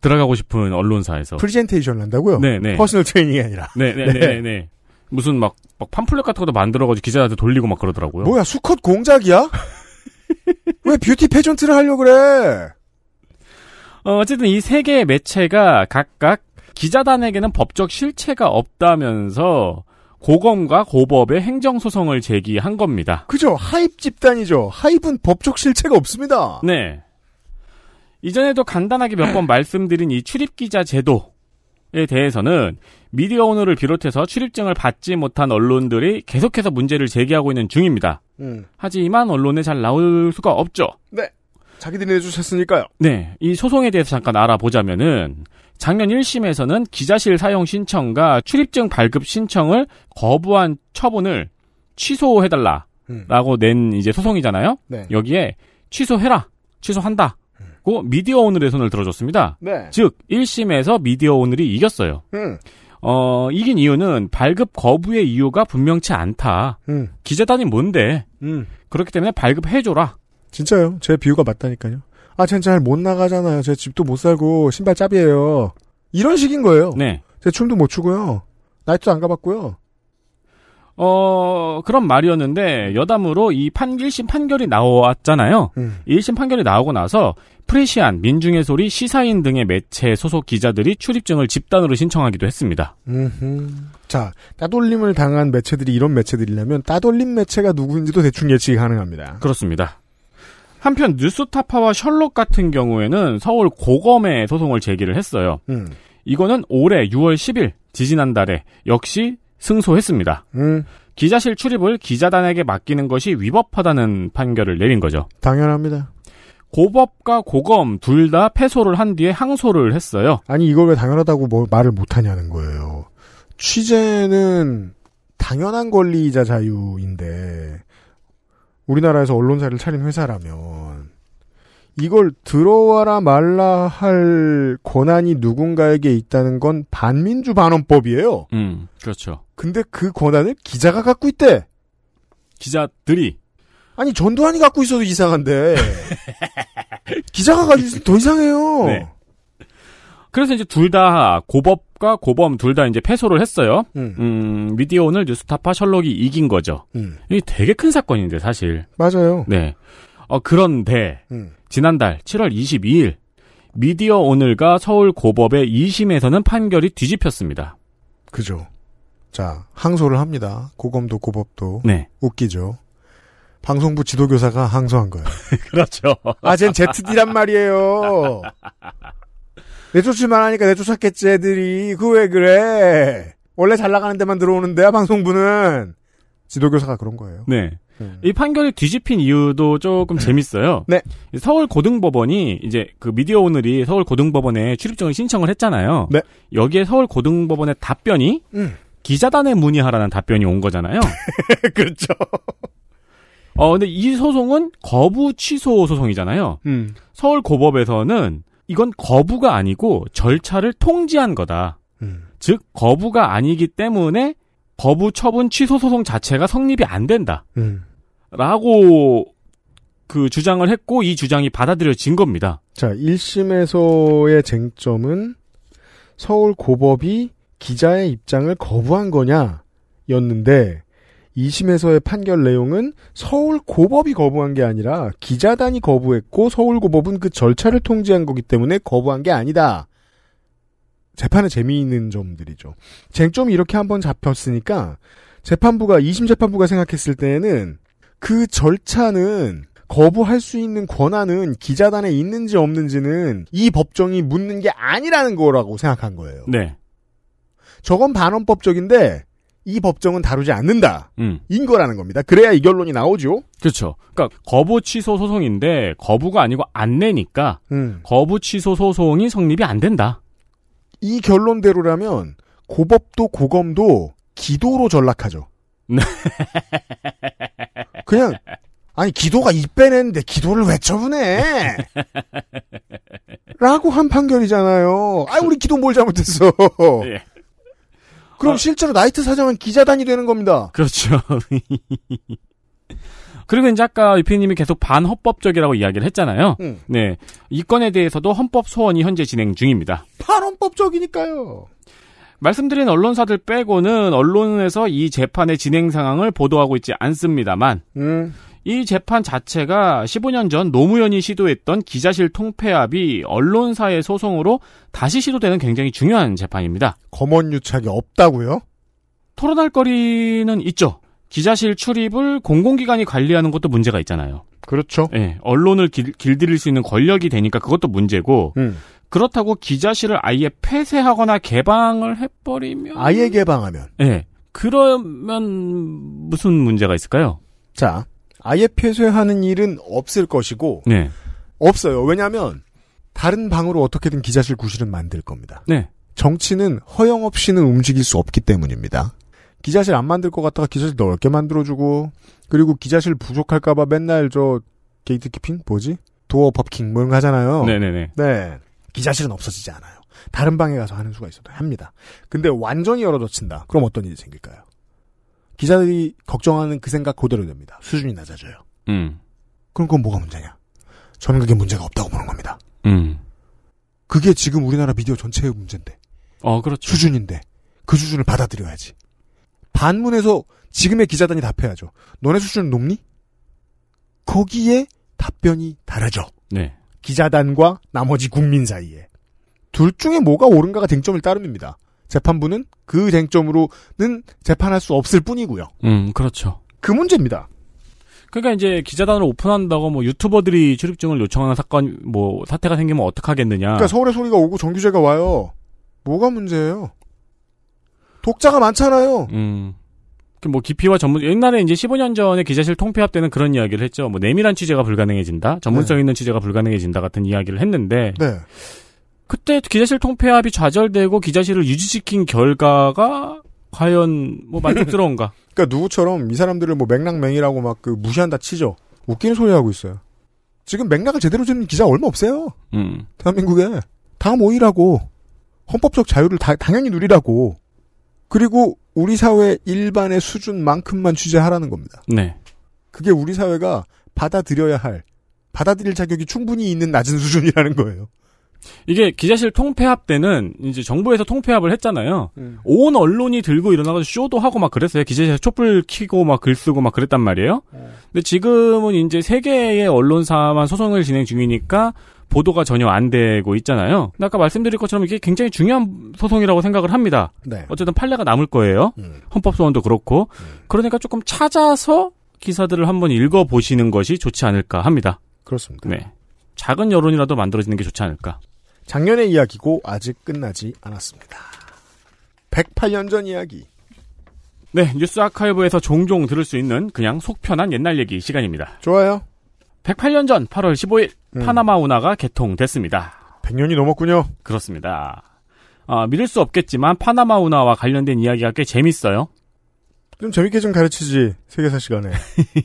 들어가고 0.00 0.34
싶은 0.36 0.72
언론사에서. 0.72 1.36
프리젠테이션을 1.36 2.02
한다고요? 2.02 2.38
네 2.38 2.58
네. 2.60 2.76
personal 2.76 3.04
training이 3.04 3.40
아니라. 3.40 3.68
네 3.76 3.92
네 3.94 4.40
네. 4.40 4.68
무슨 5.10 5.36
막, 5.36 5.56
막 5.78 5.90
팜플렛 5.90 6.24
같은 6.24 6.40
것도 6.40 6.52
만들어가지고 6.52 7.02
기자한테 7.04 7.36
돌리고 7.36 7.66
막 7.66 7.78
그러더라고요. 7.78 8.24
뭐야, 8.24 8.44
수컷 8.44 8.82
공작이야? 8.82 9.48
왜 10.84 10.96
beauty 10.96 11.28
pageant를 11.28 11.74
하려고 11.74 11.98
그래? 12.04 12.68
어, 14.04 14.18
어쨌든 14.18 14.46
이 14.46 14.60
세 14.60 14.82
개의 14.82 15.04
매체가 15.04 15.86
각각 15.86 16.42
기자단에게는 16.74 17.52
법적 17.52 17.90
실체가 17.90 18.48
없다면서 18.48 19.84
고검과 20.20 20.84
고법에 20.84 21.40
행정소송을 21.40 22.20
제기한 22.20 22.76
겁니다. 22.76 23.24
그죠. 23.28 23.54
Hype 23.54 23.98
집단이죠. 23.98 24.68
Hype은 24.72 25.18
법적 25.22 25.58
실체가 25.58 25.96
없습니다. 25.96 26.60
네. 26.64 27.00
이전에도 28.22 28.64
간단하게 28.64 29.16
몇 29.16 29.32
번 29.32 29.46
말씀드린 29.46 30.10
이 30.10 30.22
출입기자 30.22 30.84
제도 30.84 31.32
에 31.94 32.04
대해서는 32.04 32.76
미디어 33.10 33.46
오늘을 33.46 33.74
비롯해서 33.74 34.26
출입증을 34.26 34.74
받지 34.74 35.16
못한 35.16 35.50
언론들이 35.50 36.22
계속해서 36.26 36.70
문제를 36.70 37.06
제기하고 37.06 37.50
있는 37.50 37.68
중입니다. 37.68 38.20
음. 38.40 38.66
하지만 38.76 39.30
언론에 39.30 39.62
잘 39.62 39.80
나올 39.80 40.30
수가 40.32 40.52
없죠. 40.52 40.88
네. 41.10 41.28
자기들이 41.78 42.12
내주셨으니까요. 42.12 42.84
네. 42.98 43.34
이 43.40 43.54
소송에 43.54 43.90
대해서 43.90 44.10
잠깐 44.10 44.36
알아보자면은 44.36 45.44
작년 45.78 46.08
1심에서는 46.08 46.90
기자실 46.90 47.38
사용 47.38 47.64
신청과 47.64 48.42
출입증 48.42 48.88
발급 48.88 49.24
신청을 49.24 49.86
거부한 50.14 50.76
처분을 50.92 51.48
취소해달라 51.96 52.84
라고 53.28 53.54
음. 53.54 53.58
낸 53.58 53.92
이제 53.94 54.12
소송이잖아요. 54.12 54.76
네. 54.88 55.06
여기에 55.10 55.56
취소해라, 55.88 56.48
취소한다. 56.80 57.36
고 57.88 58.02
미디어 58.02 58.40
오늘의 58.40 58.70
손을 58.70 58.90
들어줬습니다. 58.90 59.56
네. 59.60 59.88
즉 59.92 60.18
1심에서 60.30 61.00
미디어 61.00 61.34
오늘이 61.34 61.74
이겼어요. 61.74 62.20
음. 62.34 62.58
어, 63.00 63.48
이긴 63.50 63.78
이유는 63.78 64.28
발급 64.30 64.72
거부의 64.76 65.26
이유가 65.32 65.64
분명치 65.64 66.12
않다. 66.12 66.80
음. 66.90 67.08
기자단이 67.24 67.64
뭔데? 67.64 68.26
음. 68.42 68.66
그렇기 68.90 69.10
때문에 69.10 69.30
발급해줘라. 69.32 70.16
진짜요. 70.50 70.98
제 71.00 71.16
비유가 71.16 71.44
맞다니까요. 71.44 72.02
아, 72.36 72.44
쟨 72.44 72.60
잘 72.60 72.80
못 72.80 72.98
나가잖아요. 72.98 73.62
제 73.62 73.74
집도 73.74 74.04
못 74.04 74.16
살고 74.16 74.70
신발 74.70 74.94
짭이에요. 74.94 75.72
이런 76.12 76.36
식인 76.36 76.60
거예요. 76.60 76.90
네. 76.94 77.22
제 77.42 77.50
춤도 77.50 77.74
못 77.74 77.86
추고요. 77.88 78.42
나이트도 78.84 79.12
안 79.12 79.20
가봤고요. 79.20 79.76
어, 81.00 81.80
그런 81.84 82.06
말이었는데, 82.08 82.94
여담으로 82.96 83.52
이 83.52 83.70
판, 83.70 83.96
1심 83.96 84.26
판결이 84.26 84.66
나왔잖아요. 84.66 85.70
음. 85.78 85.98
1심 86.08 86.36
판결이 86.36 86.64
나오고 86.64 86.90
나서, 86.92 87.34
프레시안, 87.68 88.22
민중의 88.22 88.64
소리, 88.64 88.88
시사인 88.88 89.42
등의 89.42 89.66
매체 89.66 90.16
소속 90.16 90.46
기자들이 90.46 90.96
출입증을 90.96 91.46
집단으로 91.48 91.94
신청하기도 91.94 92.46
했습니다. 92.46 92.96
음흠. 93.06 93.68
자, 94.08 94.32
따돌림을 94.56 95.14
당한 95.14 95.50
매체들이 95.50 95.94
이런 95.94 96.14
매체들이라면 96.14 96.82
따돌림 96.82 97.34
매체가 97.34 97.72
누구인지도 97.72 98.22
대충 98.22 98.50
예측이 98.50 98.76
가능합니다. 98.76 99.36
그렇습니다. 99.40 100.00
한편 100.80 101.16
뉴스타파와 101.18 101.92
셜록 101.92 102.32
같은 102.32 102.70
경우에는 102.70 103.38
서울 103.38 103.68
고검에 103.68 104.46
소송을 104.46 104.80
제기를 104.80 105.16
했어요. 105.16 105.60
음. 105.68 105.88
이거는 106.24 106.64
올해 106.68 107.06
6월 107.08 107.34
10일 107.34 107.72
지지난달에 107.92 108.64
역시 108.86 109.36
승소했습니다. 109.58 110.46
음. 110.54 110.84
기자실 111.16 111.56
출입을 111.56 111.98
기자단에게 111.98 112.62
맡기는 112.62 113.08
것이 113.08 113.34
위법하다는 113.34 114.30
판결을 114.34 114.78
내린 114.78 115.00
거죠. 115.00 115.28
당연합니다. 115.40 116.12
고법과 116.72 117.42
고검 117.42 117.98
둘 117.98 118.30
다 118.30 118.48
패소를 118.50 118.94
한 118.98 119.16
뒤에 119.16 119.30
항소를 119.30 119.94
했어요. 119.94 120.40
아니 120.46 120.66
이걸 120.68 120.88
왜 120.88 120.94
당연하다고 120.94 121.46
뭐 121.46 121.66
말을 121.70 121.90
못하냐는 121.92 122.48
거예요. 122.50 123.06
취재는 123.56 124.92
당연한 125.38 125.90
권리이자 125.90 126.44
자유인데 126.44 127.80
우리나라에서 128.86 129.34
언론사를 129.34 129.76
차린 129.78 130.02
회사라면 130.04 131.10
이걸 132.00 132.30
들어와라 132.44 133.20
말라 133.20 133.88
할 133.88 134.78
권한이 134.82 135.36
누군가에게 135.38 136.14
있다는 136.14 136.60
건 136.60 136.84
반민주 136.90 137.54
반원법이에요. 137.54 138.46
음, 138.52 138.88
그렇죠. 139.00 139.42
근데 139.56 139.82
그 139.90 140.12
권한을 140.12 140.54
기자가 140.62 141.02
갖고 141.02 141.28
있대. 141.28 141.66
기자들이 142.60 143.38
아니 143.98 144.14
전두환이 144.14 144.58
갖고 144.60 144.82
있어도 144.82 145.02
이상한데 145.02 145.74
기자가 147.32 147.66
가지고 147.66 147.86
있으면 147.86 148.04
더 148.04 148.16
이상해요. 148.16 148.84
네. 148.86 149.08
그래서 150.30 150.54
이제 150.54 150.62
둘 150.64 150.90
다 150.90 151.40
고법과 151.46 152.16
고범 152.16 152.56
둘 152.58 152.74
다 152.74 152.86
이제 152.86 153.00
패소를 153.00 153.40
했어요. 153.40 153.82
음. 153.96 154.14
음, 154.18 154.76
미디어 154.76 155.04
오늘 155.04 155.24
뉴스타파 155.24 155.72
셜록이 155.72 156.10
이긴 156.10 156.48
거죠. 156.48 156.84
음. 156.96 157.18
이게 157.28 157.40
되게 157.44 157.72
큰 157.72 157.90
사건인데 157.90 158.38
사실. 158.38 158.86
맞아요. 158.96 159.44
네. 159.48 159.74
어 160.28 160.38
그런데 160.38 161.20
음. 161.32 161.50
지난달 161.68 162.18
7월 162.24 162.52
22일 162.54 163.16
미디어 163.74 164.18
오늘과 164.18 164.78
서울 164.78 165.12
고법의 165.12 165.66
2심에서는 165.72 166.44
판결이 166.44 166.90
뒤집혔습니다. 166.90 167.76
그죠. 168.30 168.66
자, 169.32 169.66
항소를 169.72 170.18
합니다. 170.18 170.70
고검도 170.76 171.18
고법도. 171.18 171.82
네. 171.84 172.08
웃기죠. 172.20 172.78
방송부 173.62 174.04
지도교사가 174.04 174.66
항소한 174.66 175.10
거예요. 175.10 175.26
그렇죠. 175.70 176.16
아, 176.42 176.56
쟨 176.56 176.72
ZD란 176.72 177.32
말이에요. 177.32 178.42
내쫓을만 179.92 180.42
하니까 180.42 180.66
내쫓았겠지, 180.66 181.28
애들이. 181.30 181.94
그 181.96 182.10
왜 182.10 182.28
그래? 182.28 183.34
원래 183.56 183.76
잘 183.76 183.90
나가는 183.90 184.16
데만 184.16 184.38
들어오는데요, 184.38 184.92
방송부는. 184.92 185.94
지도교사가 186.46 186.96
그런 186.96 187.16
거예요. 187.16 187.44
네. 187.46 187.72
음. 188.00 188.20
이 188.22 188.32
판결이 188.32 188.72
뒤집힌 188.72 189.18
이유도 189.20 189.78
조금 189.78 190.16
재밌어요. 190.18 190.84
네. 190.86 191.02
서울 191.38 191.66
고등법원이 191.66 192.60
이제 192.62 192.86
그 192.98 193.10
미디어 193.12 193.40
오늘이 193.40 193.84
서울 193.84 194.04
고등법원에 194.04 194.76
출입증을 194.76 195.12
신청을 195.12 195.48
했잖아요. 195.50 196.08
네. 196.10 196.22
여기에 196.52 196.84
서울 196.84 197.06
고등법원의 197.06 197.74
답변이 197.80 198.42
음. 198.54 198.76
기자단에 199.02 199.54
문의하라는 199.54 200.10
답변이 200.10 200.44
온 200.44 200.60
거잖아요. 200.60 201.00
그렇죠. 201.74 202.06
어, 203.58 203.72
근데 203.72 203.86
이 203.86 204.14
소송은 204.14 204.70
거부 204.82 205.32
취소 205.32 205.86
소송이잖아요. 205.88 206.60
음. 206.66 206.94
서울 207.12 207.42
고법에서는 207.42 208.44
이건 208.68 208.92
거부가 208.96 209.56
아니고 209.56 210.04
절차를 210.12 210.72
통지한 210.74 211.34
거다. 211.34 211.80
음. 212.00 212.22
즉 212.38 212.60
거부가 212.72 213.34
아니기 213.34 213.66
때문에 213.66 214.34
거부 214.76 215.10
처분 215.10 215.50
취소 215.50 215.76
소송 215.78 216.04
자체가 216.04 216.46
성립이 216.46 216.84
안 216.84 217.08
된다. 217.08 217.44
음. 217.56 217.82
라고 218.30 219.26
그 220.06 220.30
주장을 220.30 220.66
했고 220.68 221.02
이 221.02 221.16
주장이 221.16 221.50
받아들여진 221.50 222.14
겁니다. 222.14 222.60
자, 222.74 222.94
1심에서의 222.94 224.44
쟁점은 224.44 225.34
서울 226.16 226.54
고법이 226.54 227.30
기자의 227.58 228.10
입장을 228.10 228.54
거부한 228.54 229.10
거냐, 229.10 229.62
였는데 230.08 230.82
2심에서의 231.38 232.02
판결 232.02 232.42
내용은 232.42 232.92
서울 233.14 233.60
고법이 233.60 234.12
거부한 234.12 234.54
게 234.54 234.64
아니라 234.64 235.10
기자단이 235.20 235.80
거부했고 235.80 236.48
서울 236.48 236.80
고법은 236.80 237.20
그 237.20 237.30
절차를 237.30 237.80
통지한 237.80 238.26
거기 238.26 238.42
때문에 238.42 238.78
거부한 238.78 239.22
게 239.22 239.30
아니다. 239.30 239.86
재판의 241.14 241.50
재미있는 241.50 242.10
점들이죠. 242.10 242.74
쟁점이 243.12 243.52
이렇게 243.52 243.76
한번 243.76 244.00
잡혔으니까 244.00 244.98
재판부가 245.42 246.00
2심 246.00 246.28
재판부가 246.28 246.66
생각했을 246.66 247.14
때는 247.14 247.78
그 248.18 248.46
절차는 248.46 249.64
거부할 249.86 250.40
수 250.40 250.58
있는 250.58 250.86
권한은 250.86 251.54
기자단에 251.54 252.10
있는지 252.10 252.56
없는지는 252.56 253.46
이 253.52 253.70
법정이 253.70 254.22
묻는 254.22 254.60
게 254.60 254.70
아니라는 254.70 255.34
거라고 255.34 255.78
생각한 255.78 256.14
거예요. 256.14 256.44
네. 256.46 256.76
저건 257.82 258.12
반헌법적인데 258.12 259.24
이 259.68 259.80
법정은 259.80 260.22
다루지 260.22 260.50
않는다. 260.50 261.10
음. 261.18 261.40
인 261.50 261.66
거라는 261.66 261.98
겁니다. 261.98 262.22
그래야 262.22 262.52
이 262.52 262.60
결론이 262.60 262.92
나오죠. 262.92 263.42
그렇죠. 263.60 263.96
그러니까 264.14 264.34
거부 264.46 264.80
취소 264.80 265.18
소송인데 265.18 265.92
거부가 265.98 266.40
아니고 266.40 266.62
안 266.72 266.98
내니까 266.98 267.60
음. 267.70 268.00
거부 268.02 268.40
취소 268.40 268.74
소송이 268.74 269.28
성립이 269.28 269.62
안 269.64 269.78
된다. 269.78 270.22
이 271.02 271.20
결론대로라면 271.20 272.36
고법도 272.66 273.28
고검도 273.28 274.14
기도로 274.34 274.88
전락하죠. 274.88 275.48
네. 275.86 275.98
그냥 278.06 278.32
아니 278.94 279.12
기도가 279.12 279.52
이 279.52 279.66
빼냈는데 279.74 280.22
기도를 280.22 280.64
왜 280.64 280.78
처분해? 280.78 281.76
라고 283.60 283.90
한 283.90 284.08
판결이잖아요. 284.08 285.26
아 285.28 285.38
우리 285.44 285.56
기도 285.56 285.76
뭘 285.76 285.92
잘못했어. 285.92 286.52
예. 287.04 287.22
그럼 288.38 288.56
실제로 288.56 288.92
나이트 288.92 289.22
사장은 289.22 289.56
기자단이 289.56 290.04
되는 290.04 290.26
겁니다. 290.26 290.70
그렇죠. 290.72 291.20
그리고 293.46 293.68
이제 293.68 293.82
아까 293.82 294.18
유피님이 294.18 294.54
계속 294.54 294.78
반헌법적이라고 294.78 295.74
이야기를 295.74 296.04
했잖아요. 296.06 296.56
음. 296.60 296.80
네. 296.86 297.16
이 297.48 297.62
건에 297.62 297.90
대해서도 297.90 298.32
헌법 298.32 298.68
소원이 298.68 299.02
현재 299.02 299.24
진행 299.24 299.54
중입니다. 299.54 300.04
반헌법적이니까요. 300.18 301.66
말씀드린 302.40 302.88
언론사들 302.88 303.38
빼고는 303.38 304.12
언론에서 304.12 304.86
이 304.86 305.10
재판의 305.10 305.58
진행 305.58 305.90
상황을 305.90 306.30
보도하고 306.30 306.76
있지 306.76 306.92
않습니다만 306.98 307.82
음. 307.96 308.34
이 308.68 308.84
재판 308.84 309.22
자체가 309.22 310.04
15년 310.04 310.50
전 310.50 310.70
노무현이 310.70 311.22
시도했던 311.22 311.80
기자실 311.84 312.28
통폐합이 312.28 313.22
언론사의 313.24 314.02
소송으로 314.02 314.60
다시 314.92 315.22
시도되는 315.22 315.56
굉장히 315.58 315.90
중요한 315.90 316.36
재판입니다. 316.36 316.98
검언 317.10 317.50
유착이 317.54 317.86
없다고요? 317.88 318.60
토론할 319.36 319.70
거리는 319.70 320.60
있죠. 320.60 321.00
기자실 321.30 321.76
출입을 321.76 322.40
공공기관이 322.40 323.06
관리하는 323.06 323.50
것도 323.50 323.70
문제가 323.70 324.00
있잖아요. 324.00 324.44
그렇죠. 324.60 325.08
예, 325.14 325.38
언론을 325.40 325.88
길, 325.88 326.12
길들일 326.12 326.58
수 326.58 326.68
있는 326.68 326.82
권력이 326.82 327.30
되니까 327.30 327.58
그것도 327.60 327.88
문제고 327.88 328.52
음. 328.58 328.76
그렇다고 329.08 329.54
기자실을 329.54 330.18
아예 330.20 330.50
폐쇄하거나 330.60 331.38
개방을 331.38 332.18
해버리면 332.18 332.98
아예 332.98 333.30
개방하면 333.30 333.86
예, 334.02 334.26
그러면 334.52 336.28
무슨 336.28 336.52
문제가 336.52 336.94
있을까요? 336.94 337.40
자 337.72 338.04
아예 338.42 338.68
폐쇄하는 338.68 339.44
일은 339.44 339.78
없을 339.88 340.26
것이고 340.26 340.82
네, 340.86 341.10
없어요. 341.58 342.04
왜냐하면 342.04 342.62
다른 343.12 343.48
방으로 343.48 343.82
어떻게든 343.82 344.22
기자실 344.22 344.56
구실은 344.56 344.90
만들 344.90 345.22
겁니다. 345.22 345.62
네, 345.66 345.88
정치는 346.14 346.80
허용 346.98 347.24
없이는 347.24 347.62
움직일 347.62 348.04
수 348.04 348.18
없기 348.18 348.40
때문입니다. 348.40 349.14
기자실 349.62 349.94
안 349.94 350.04
만들 350.04 350.30
것 350.30 350.42
같다가 350.42 350.66
기자실 350.66 350.94
넓게 350.96 351.28
만들어주고 351.28 352.12
그리고 352.48 352.74
기자실 352.74 353.14
부족할까봐 353.14 353.86
맨날 353.86 354.30
저 354.30 354.60
게이트키핑 355.04 355.60
뭐지 355.66 355.96
도어 356.28 356.50
법킹 356.50 356.92
뭐 356.92 357.02
이런 357.02 357.10
거 357.10 357.16
하잖아요. 357.16 357.64
네네네. 357.64 358.12
네. 358.16 358.58
기자실은 358.92 359.32
없어지지 359.32 359.70
않아요. 359.70 359.98
다른 360.30 360.58
방에 360.58 360.76
가서 360.76 360.94
하는 360.94 361.12
수가 361.12 361.28
있어도 361.28 361.50
합니다. 361.52 361.92
근데 362.28 362.48
완전히 362.48 363.02
열어젖힌다. 363.02 363.66
그럼 363.68 363.84
어떤 363.84 364.04
일이 364.04 364.16
생길까요? 364.16 364.62
기자들이 365.58 366.14
걱정하는 366.24 366.80
그 366.80 366.88
생각 366.88 367.16
그대로 367.16 367.44
됩니다. 367.44 367.78
수준이 367.82 368.14
낮아져요. 368.14 368.54
음, 368.88 369.20
그럼 369.74 369.88
그건 369.88 370.02
뭐가 370.02 370.18
문제냐? 370.18 370.56
저는 371.18 371.40
그게 371.40 371.52
문제가 371.54 371.84
없다고 371.84 372.08
보는 372.08 372.26
겁니다. 372.26 372.58
음, 372.86 373.18
그게 374.06 374.32
지금 374.32 374.64
우리나라 374.66 374.94
미디어 374.94 375.14
전체의 375.16 375.52
문제인데. 375.52 375.98
어 376.40 376.62
그렇죠. 376.62 376.90
수준인데. 376.90 377.40
그 377.84 377.96
수준을 377.96 378.24
받아들여야지. 378.24 378.92
반문에서 379.72 380.44
지금의 380.70 381.06
기자단이 381.06 381.40
답해야죠. 381.40 381.90
너네 382.20 382.38
수준은 382.38 382.70
높니? 382.70 382.98
거기에 384.26 384.86
답변이 385.16 385.76
다르죠. 385.84 386.22
네, 386.50 386.76
기자단과 387.02 387.80
나머지 387.90 388.28
국민 388.28 388.64
사이에. 388.66 389.08
둘 389.72 389.92
중에 389.92 390.20
뭐가 390.20 390.46
옳은가가 390.46 390.86
쟁점을 390.86 391.20
따름입니다. 391.20 391.78
재판부는 392.08 392.64
그 392.84 393.10
쟁점으로는 393.10 394.22
재판할 394.42 394.80
수 394.80 394.94
없을 394.94 395.20
뿐이고요. 395.20 395.68
음, 395.84 396.12
그렇죠. 396.14 396.60
그 396.80 396.92
문제입니다. 396.92 397.48
그러니까 398.30 398.52
이제 398.52 398.82
기자단을 398.84 399.22
오픈한다고 399.22 399.90
뭐 399.90 400.04
유튜버들이 400.04 400.76
출입증을 400.76 401.20
요청하는 401.20 401.54
사건 401.54 401.98
뭐 402.04 402.44
사태가 402.46 402.76
생기면 402.76 403.04
어떡하겠느냐. 403.06 403.66
그러니까 403.66 403.86
서울의 403.86 404.12
소리가 404.12 404.36
오고 404.36 404.58
정규제가 404.58 405.00
와요. 405.00 405.52
뭐가 406.04 406.30
문제예요? 406.30 406.90
독자가 408.22 408.58
많잖아요. 408.60 409.28
음. 409.32 409.74
그뭐 410.40 410.60
기피와 410.60 410.98
전문 410.98 411.22
옛날에 411.22 411.60
이제 411.62 411.74
15년 411.74 412.14
전에 412.14 412.42
기자실 412.44 412.76
통폐합 412.76 413.10
때는 413.10 413.30
그런 413.30 413.54
이야기를 413.54 413.82
했죠. 413.84 414.08
뭐 414.08 414.20
내밀한 414.20 414.54
취재가 414.54 414.82
불가능해진다, 414.84 415.58
전문성 415.60 415.98
있는 415.98 416.14
취재가 416.14 416.38
불가능해진다 416.38 417.00
같은 417.00 417.26
이야기를 417.26 417.60
했는데 417.60 418.14
네. 418.18 418.36
그때 419.28 419.60
기자실 419.60 419.98
통폐합이 420.00 420.50
좌절되고 420.50 421.20
기자실을 421.20 421.64
유지시킨 421.66 422.26
결과가 422.26 423.42
과연 423.70 424.40
뭐 424.48 424.60
만족스러운가? 424.60 425.32
그러니까 425.54 425.76
누구처럼 425.76 426.30
이 426.32 426.34
사람들을 426.34 426.74
뭐 426.74 426.86
맥락맹이라고 426.88 427.60
막 427.60 427.78
그 427.80 427.90
무시한다 427.90 428.38
치죠. 428.38 428.76
웃기는 429.06 429.34
소리 429.34 429.52
하고 429.52 429.70
있어요. 429.70 430.00
지금 430.64 430.88
맥락을 430.88 431.20
제대로 431.20 431.44
짓는 431.44 431.66
기자 431.66 431.86
얼마 431.86 432.06
없어요. 432.08 432.48
음. 432.74 433.06
대한민국에 433.18 433.80
다 434.18 434.36
모이라고 434.36 435.00
헌법적 435.72 436.06
자유를 436.06 436.38
다, 436.38 436.56
당연히 436.56 436.90
누리라고 436.90 437.56
그리고 438.28 438.78
우리 438.94 439.16
사회 439.16 439.56
일반의 439.64 440.20
수준만큼만 440.20 441.14
취재하라는 441.14 441.70
겁니다. 441.70 442.02
네. 442.08 442.36
그게 442.90 443.10
우리 443.10 443.32
사회가 443.34 443.84
받아들여야 444.14 444.76
할 444.76 445.04
받아들일 445.52 445.94
자격이 445.94 446.26
충분히 446.26 446.70
있는 446.70 446.90
낮은 446.90 447.18
수준이라는 447.18 447.76
거예요. 447.76 448.08
이게 448.86 449.10
기자실 449.10 449.50
통폐합 449.50 450.06
때는 450.06 450.54
이제 450.62 450.82
정부에서 450.82 451.24
통폐합을 451.24 451.72
했잖아요. 451.72 452.30
온 452.64 452.96
언론이 452.96 453.42
들고 453.42 453.72
일어나서 453.72 454.02
쇼도 454.02 454.38
하고 454.38 454.58
막 454.58 454.70
그랬어요. 454.70 455.04
기자실 455.04 455.38
촛불 455.38 455.82
켜고 455.86 456.24
막 456.24 456.40
글 456.40 456.54
쓰고 456.54 456.80
막 456.80 456.92
그랬단 456.92 457.20
말이에요. 457.20 457.62
근데 457.70 458.22
지금은 458.22 458.94
이제 458.94 459.20
세 459.20 459.40
개의 459.40 459.86
언론사만 459.86 460.66
소송을 460.66 461.02
진행 461.04 461.24
중이니까 461.24 461.94
보도가 462.28 462.62
전혀 462.64 462.86
안 462.88 463.08
되고 463.10 463.54
있잖아요. 463.56 464.10
근데 464.12 464.26
아까 464.26 464.36
말씀드린 464.38 464.78
것처럼 464.78 465.04
이게 465.04 465.18
굉장히 465.18 465.50
중요한 465.50 466.12
소송이라고 466.16 466.60
생각을 466.60 466.92
합니다. 466.92 467.32
네. 467.46 467.64
어쨌든 467.68 467.94
판례가 467.94 468.22
남을 468.24 468.46
거예요. 468.46 468.92
헌법소원도 469.34 469.82
그렇고. 469.82 470.28
그러니까 470.66 470.98
조금 470.98 471.22
찾아서 471.24 472.10
기사들을 472.40 472.86
한번 472.86 473.10
읽어보시는 473.10 473.90
것이 473.90 474.18
좋지 474.18 474.44
않을까 474.44 474.82
합니다. 474.82 475.20
그렇습니다. 475.44 475.88
네. 475.88 476.06
작은 476.54 476.92
여론이라도 476.92 477.34
만들어지는 477.34 477.76
게 477.76 477.84
좋지 477.84 478.02
않을까. 478.02 478.40
작년의 478.88 479.30
이야기고 479.30 479.82
아직 479.84 480.24
끝나지 480.24 480.72
않았습니다. 480.80 481.38
108년 482.50 483.10
전 483.10 483.26
이야기. 483.26 483.66
네, 484.72 484.92
뉴스 484.96 485.20
아카이브에서 485.20 485.78
종종 485.78 486.26
들을 486.26 486.44
수 486.44 486.56
있는 486.56 486.90
그냥 486.90 487.20
속 487.20 487.40
편한 487.42 487.72
옛날 487.72 487.98
얘기 487.98 488.18
시간입니다. 488.18 488.78
좋아요. 488.80 489.22
108년 489.82 490.26
전 490.26 490.46
8월 490.46 490.72
15일 490.72 491.10
음. 491.36 491.44
파나마 491.44 491.76
운하가 491.76 492.14
개통됐습니다. 492.14 493.40
100년이 493.42 493.76
넘었군요. 493.76 494.24
그렇습니다. 494.42 495.22
아, 495.86 496.06
믿을 496.06 496.26
수 496.26 496.40
없겠지만 496.40 496.96
파나마 496.96 497.38
운하와 497.38 497.74
관련된 497.74 498.18
이야기가 498.18 498.52
꽤 498.52 498.64
재밌어요. 498.64 499.28
좀 500.20 500.32
재밌게 500.32 500.58
좀 500.60 500.72
가르치지 500.72 501.34
세계사 501.46 501.78
시간에 501.78 502.10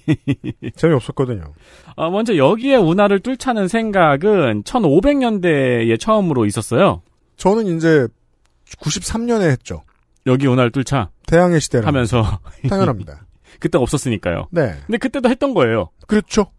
재미 0.75 0.95
없었거든요. 0.95 1.53
아, 1.95 2.09
먼저 2.09 2.35
여기에 2.35 2.77
운하를 2.77 3.19
뚫자는 3.19 3.67
생각은 3.67 4.63
1500년대에 4.63 5.99
처음으로 5.99 6.45
있었어요. 6.45 7.03
저는 7.37 7.77
이제 7.77 8.07
93년에 8.79 9.51
했죠. 9.51 9.83
여기 10.25 10.47
운하를 10.47 10.71
뚫자 10.71 11.09
태양의 11.27 11.61
시대라 11.61 11.87
하면서 11.87 12.39
당연합니다. 12.67 13.25
그때 13.59 13.77
없었으니까요. 13.77 14.47
네. 14.51 14.73
근데 14.87 14.97
그때도 14.97 15.29
했던 15.29 15.53
거예요. 15.53 15.89
그렇죠. 16.07 16.51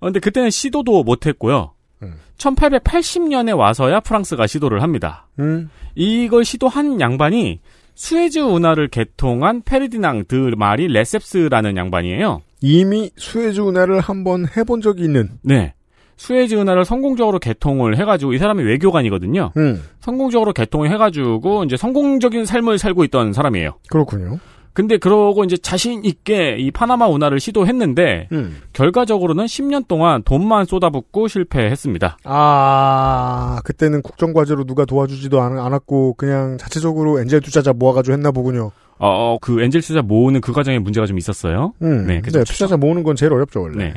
어, 0.00 0.06
근데 0.06 0.18
그때는 0.18 0.50
시도도 0.50 1.04
못 1.04 1.26
했고요. 1.26 1.74
음. 2.02 2.14
1880년에 2.38 3.56
와서야 3.56 4.00
프랑스가 4.00 4.46
시도를 4.46 4.82
합니다. 4.82 5.28
음. 5.38 5.70
이걸 5.94 6.44
시도한 6.44 7.00
양반이 7.00 7.60
수에즈 8.00 8.38
운하를 8.38 8.88
개통한 8.88 9.60
페르디낭 9.60 10.24
드 10.24 10.54
마리 10.56 10.88
레셉스라는 10.88 11.76
양반이에요. 11.76 12.40
이미 12.62 13.10
수에즈 13.18 13.60
운하를 13.60 14.00
한번 14.00 14.46
해본 14.56 14.80
적이 14.80 15.04
있는. 15.04 15.28
네. 15.42 15.74
수에즈 16.16 16.54
운하를 16.54 16.86
성공적으로 16.86 17.38
개통을 17.38 17.98
해가지고 17.98 18.32
이 18.32 18.38
사람이 18.38 18.62
외교관이거든요. 18.62 19.52
음. 19.58 19.82
성공적으로 20.00 20.54
개통을 20.54 20.90
해가지고 20.90 21.64
이제 21.64 21.76
성공적인 21.76 22.46
삶을 22.46 22.78
살고 22.78 23.04
있던 23.04 23.34
사람이에요. 23.34 23.72
그렇군요. 23.90 24.38
근데 24.72 24.98
그러고 24.98 25.44
이제 25.44 25.56
자신 25.56 26.04
있게 26.04 26.56
이 26.58 26.70
파나마 26.70 27.08
운하를 27.08 27.40
시도했는데 27.40 28.28
음. 28.32 28.58
결과적으로는 28.72 29.46
10년 29.46 29.88
동안 29.88 30.22
돈만 30.22 30.64
쏟아붓고 30.64 31.28
실패했습니다. 31.28 32.18
아, 32.24 33.60
그때는 33.64 34.02
국정과제로 34.02 34.64
누가 34.64 34.84
도와주지도 34.84 35.40
않, 35.40 35.58
않았고, 35.58 36.14
그냥 36.14 36.56
자체적으로 36.58 37.20
엔젤 37.20 37.40
투자자 37.40 37.72
모아가지고 37.72 38.14
했나 38.14 38.30
보군요. 38.30 38.70
어, 38.98 39.08
어, 39.08 39.38
그 39.40 39.62
엔젤 39.62 39.80
투자 39.80 40.02
모으는 40.02 40.40
그 40.40 40.52
과정에 40.52 40.78
문제가 40.78 41.06
좀 41.06 41.18
있었어요. 41.18 41.72
음. 41.82 42.06
네, 42.06 42.14
네, 42.14 42.20
그래서 42.20 42.44
투자자 42.44 42.76
모으는 42.76 43.02
건 43.02 43.16
제일 43.16 43.32
어렵죠, 43.32 43.62
원래. 43.62 43.92
네. 43.92 43.94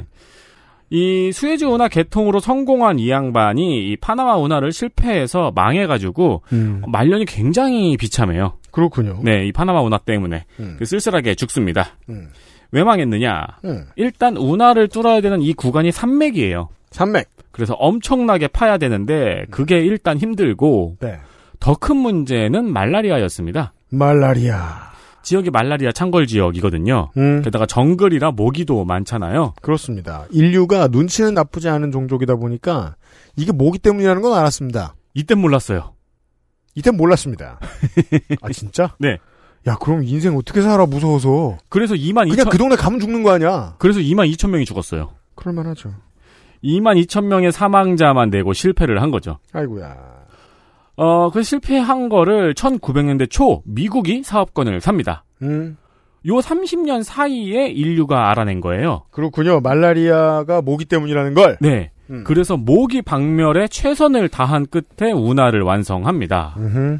이 0.89 1.31
수에즈 1.31 1.65
운하 1.65 1.87
개통으로 1.87 2.39
성공한 2.39 2.99
이 2.99 3.09
양반이 3.09 3.91
이 3.91 3.97
파나마 3.97 4.37
운하를 4.37 4.71
실패해서 4.71 5.51
망해가지고 5.55 6.43
음. 6.53 6.83
말년이 6.87 7.25
굉장히 7.25 7.97
비참해요. 7.97 8.53
그렇군요. 8.73 9.19
네, 9.23 9.45
이 9.45 9.51
파나마 9.53 9.81
운하 9.81 9.99
때문에 9.99 10.45
음. 10.59 10.75
그 10.77 10.85
쓸쓸하게 10.85 11.35
죽습니다. 11.35 11.91
음. 12.09 12.29
왜 12.71 12.83
망했느냐? 12.83 13.45
음. 13.63 13.85
일단 13.95 14.35
운하를 14.35 14.89
뚫어야 14.89 15.21
되는 15.21 15.41
이 15.41 15.53
구간이 15.53 15.91
산맥이에요. 15.91 16.69
산맥. 16.89 17.29
그래서 17.51 17.75
엄청나게 17.75 18.47
파야 18.47 18.77
되는데 18.79 19.45
그게 19.51 19.79
일단 19.79 20.17
힘들고 20.17 20.97
네. 20.99 21.19
더큰 21.59 21.95
문제는 21.95 22.73
말라리아였습니다. 22.73 23.73
말라리아. 23.89 24.91
지역이 25.21 25.51
말라리아 25.51 25.91
창궐 25.91 26.25
지역이거든요. 26.25 27.11
음. 27.15 27.41
게다가 27.43 27.67
정글이라 27.67 28.31
모기도 28.31 28.83
많잖아요. 28.85 29.53
그렇습니다. 29.61 30.25
인류가 30.31 30.87
눈치는 30.87 31.35
나쁘지 31.35 31.69
않은 31.69 31.91
종족이다 31.91 32.35
보니까 32.35 32.95
이게 33.37 33.51
모기 33.51 33.77
때문이라는 33.77 34.21
건 34.21 34.33
알았습니다. 34.33 34.95
이땐 35.13 35.39
몰랐어요. 35.39 35.92
이땐 36.75 36.95
몰랐습니다. 36.97 37.59
아 38.41 38.49
진짜? 38.51 38.95
네. 38.99 39.17
야 39.67 39.75
그럼 39.79 40.03
인생 40.03 40.35
어떻게 40.35 40.61
살아 40.61 40.85
무서워서? 40.85 41.57
그래서 41.69 41.93
2만 41.95 42.27
2천 42.27 42.29
그냥 42.31 42.49
그 42.49 42.57
동네 42.57 42.75
가면 42.75 42.99
죽는 42.99 43.23
거 43.23 43.31
아니야? 43.31 43.75
그래서 43.77 43.99
2만 43.99 44.29
2천 44.33 44.49
명이 44.49 44.65
죽었어요. 44.65 45.11
그럴만하죠. 45.35 45.93
2만 46.63 47.01
2천 47.05 47.25
명의 47.25 47.51
사망자만 47.51 48.29
내고 48.29 48.53
실패를 48.53 49.01
한 49.01 49.11
거죠. 49.11 49.37
아이고야. 49.53 49.95
어, 50.95 51.31
그 51.31 51.43
실패한 51.43 52.09
거를 52.09 52.53
1900년대 52.53 53.29
초 53.29 53.63
미국이 53.65 54.23
사업권을 54.23 54.79
삽니다. 54.81 55.23
음. 55.41 55.77
요 56.25 56.35
30년 56.35 57.03
사이에 57.03 57.67
인류가 57.67 58.29
알아낸 58.29 58.61
거예요. 58.61 59.03
그렇군요. 59.11 59.59
말라리아가 59.59 60.61
모기 60.61 60.85
때문이라는 60.85 61.33
걸. 61.33 61.57
네. 61.59 61.91
음. 62.13 62.23
그래서 62.23 62.55
모기 62.55 63.01
박멸에 63.01 63.67
최선을 63.67 64.29
다한 64.29 64.67
끝에 64.67 65.11
운하를 65.11 65.61
완성합니다. 65.61 66.55
음흠. 66.57 66.99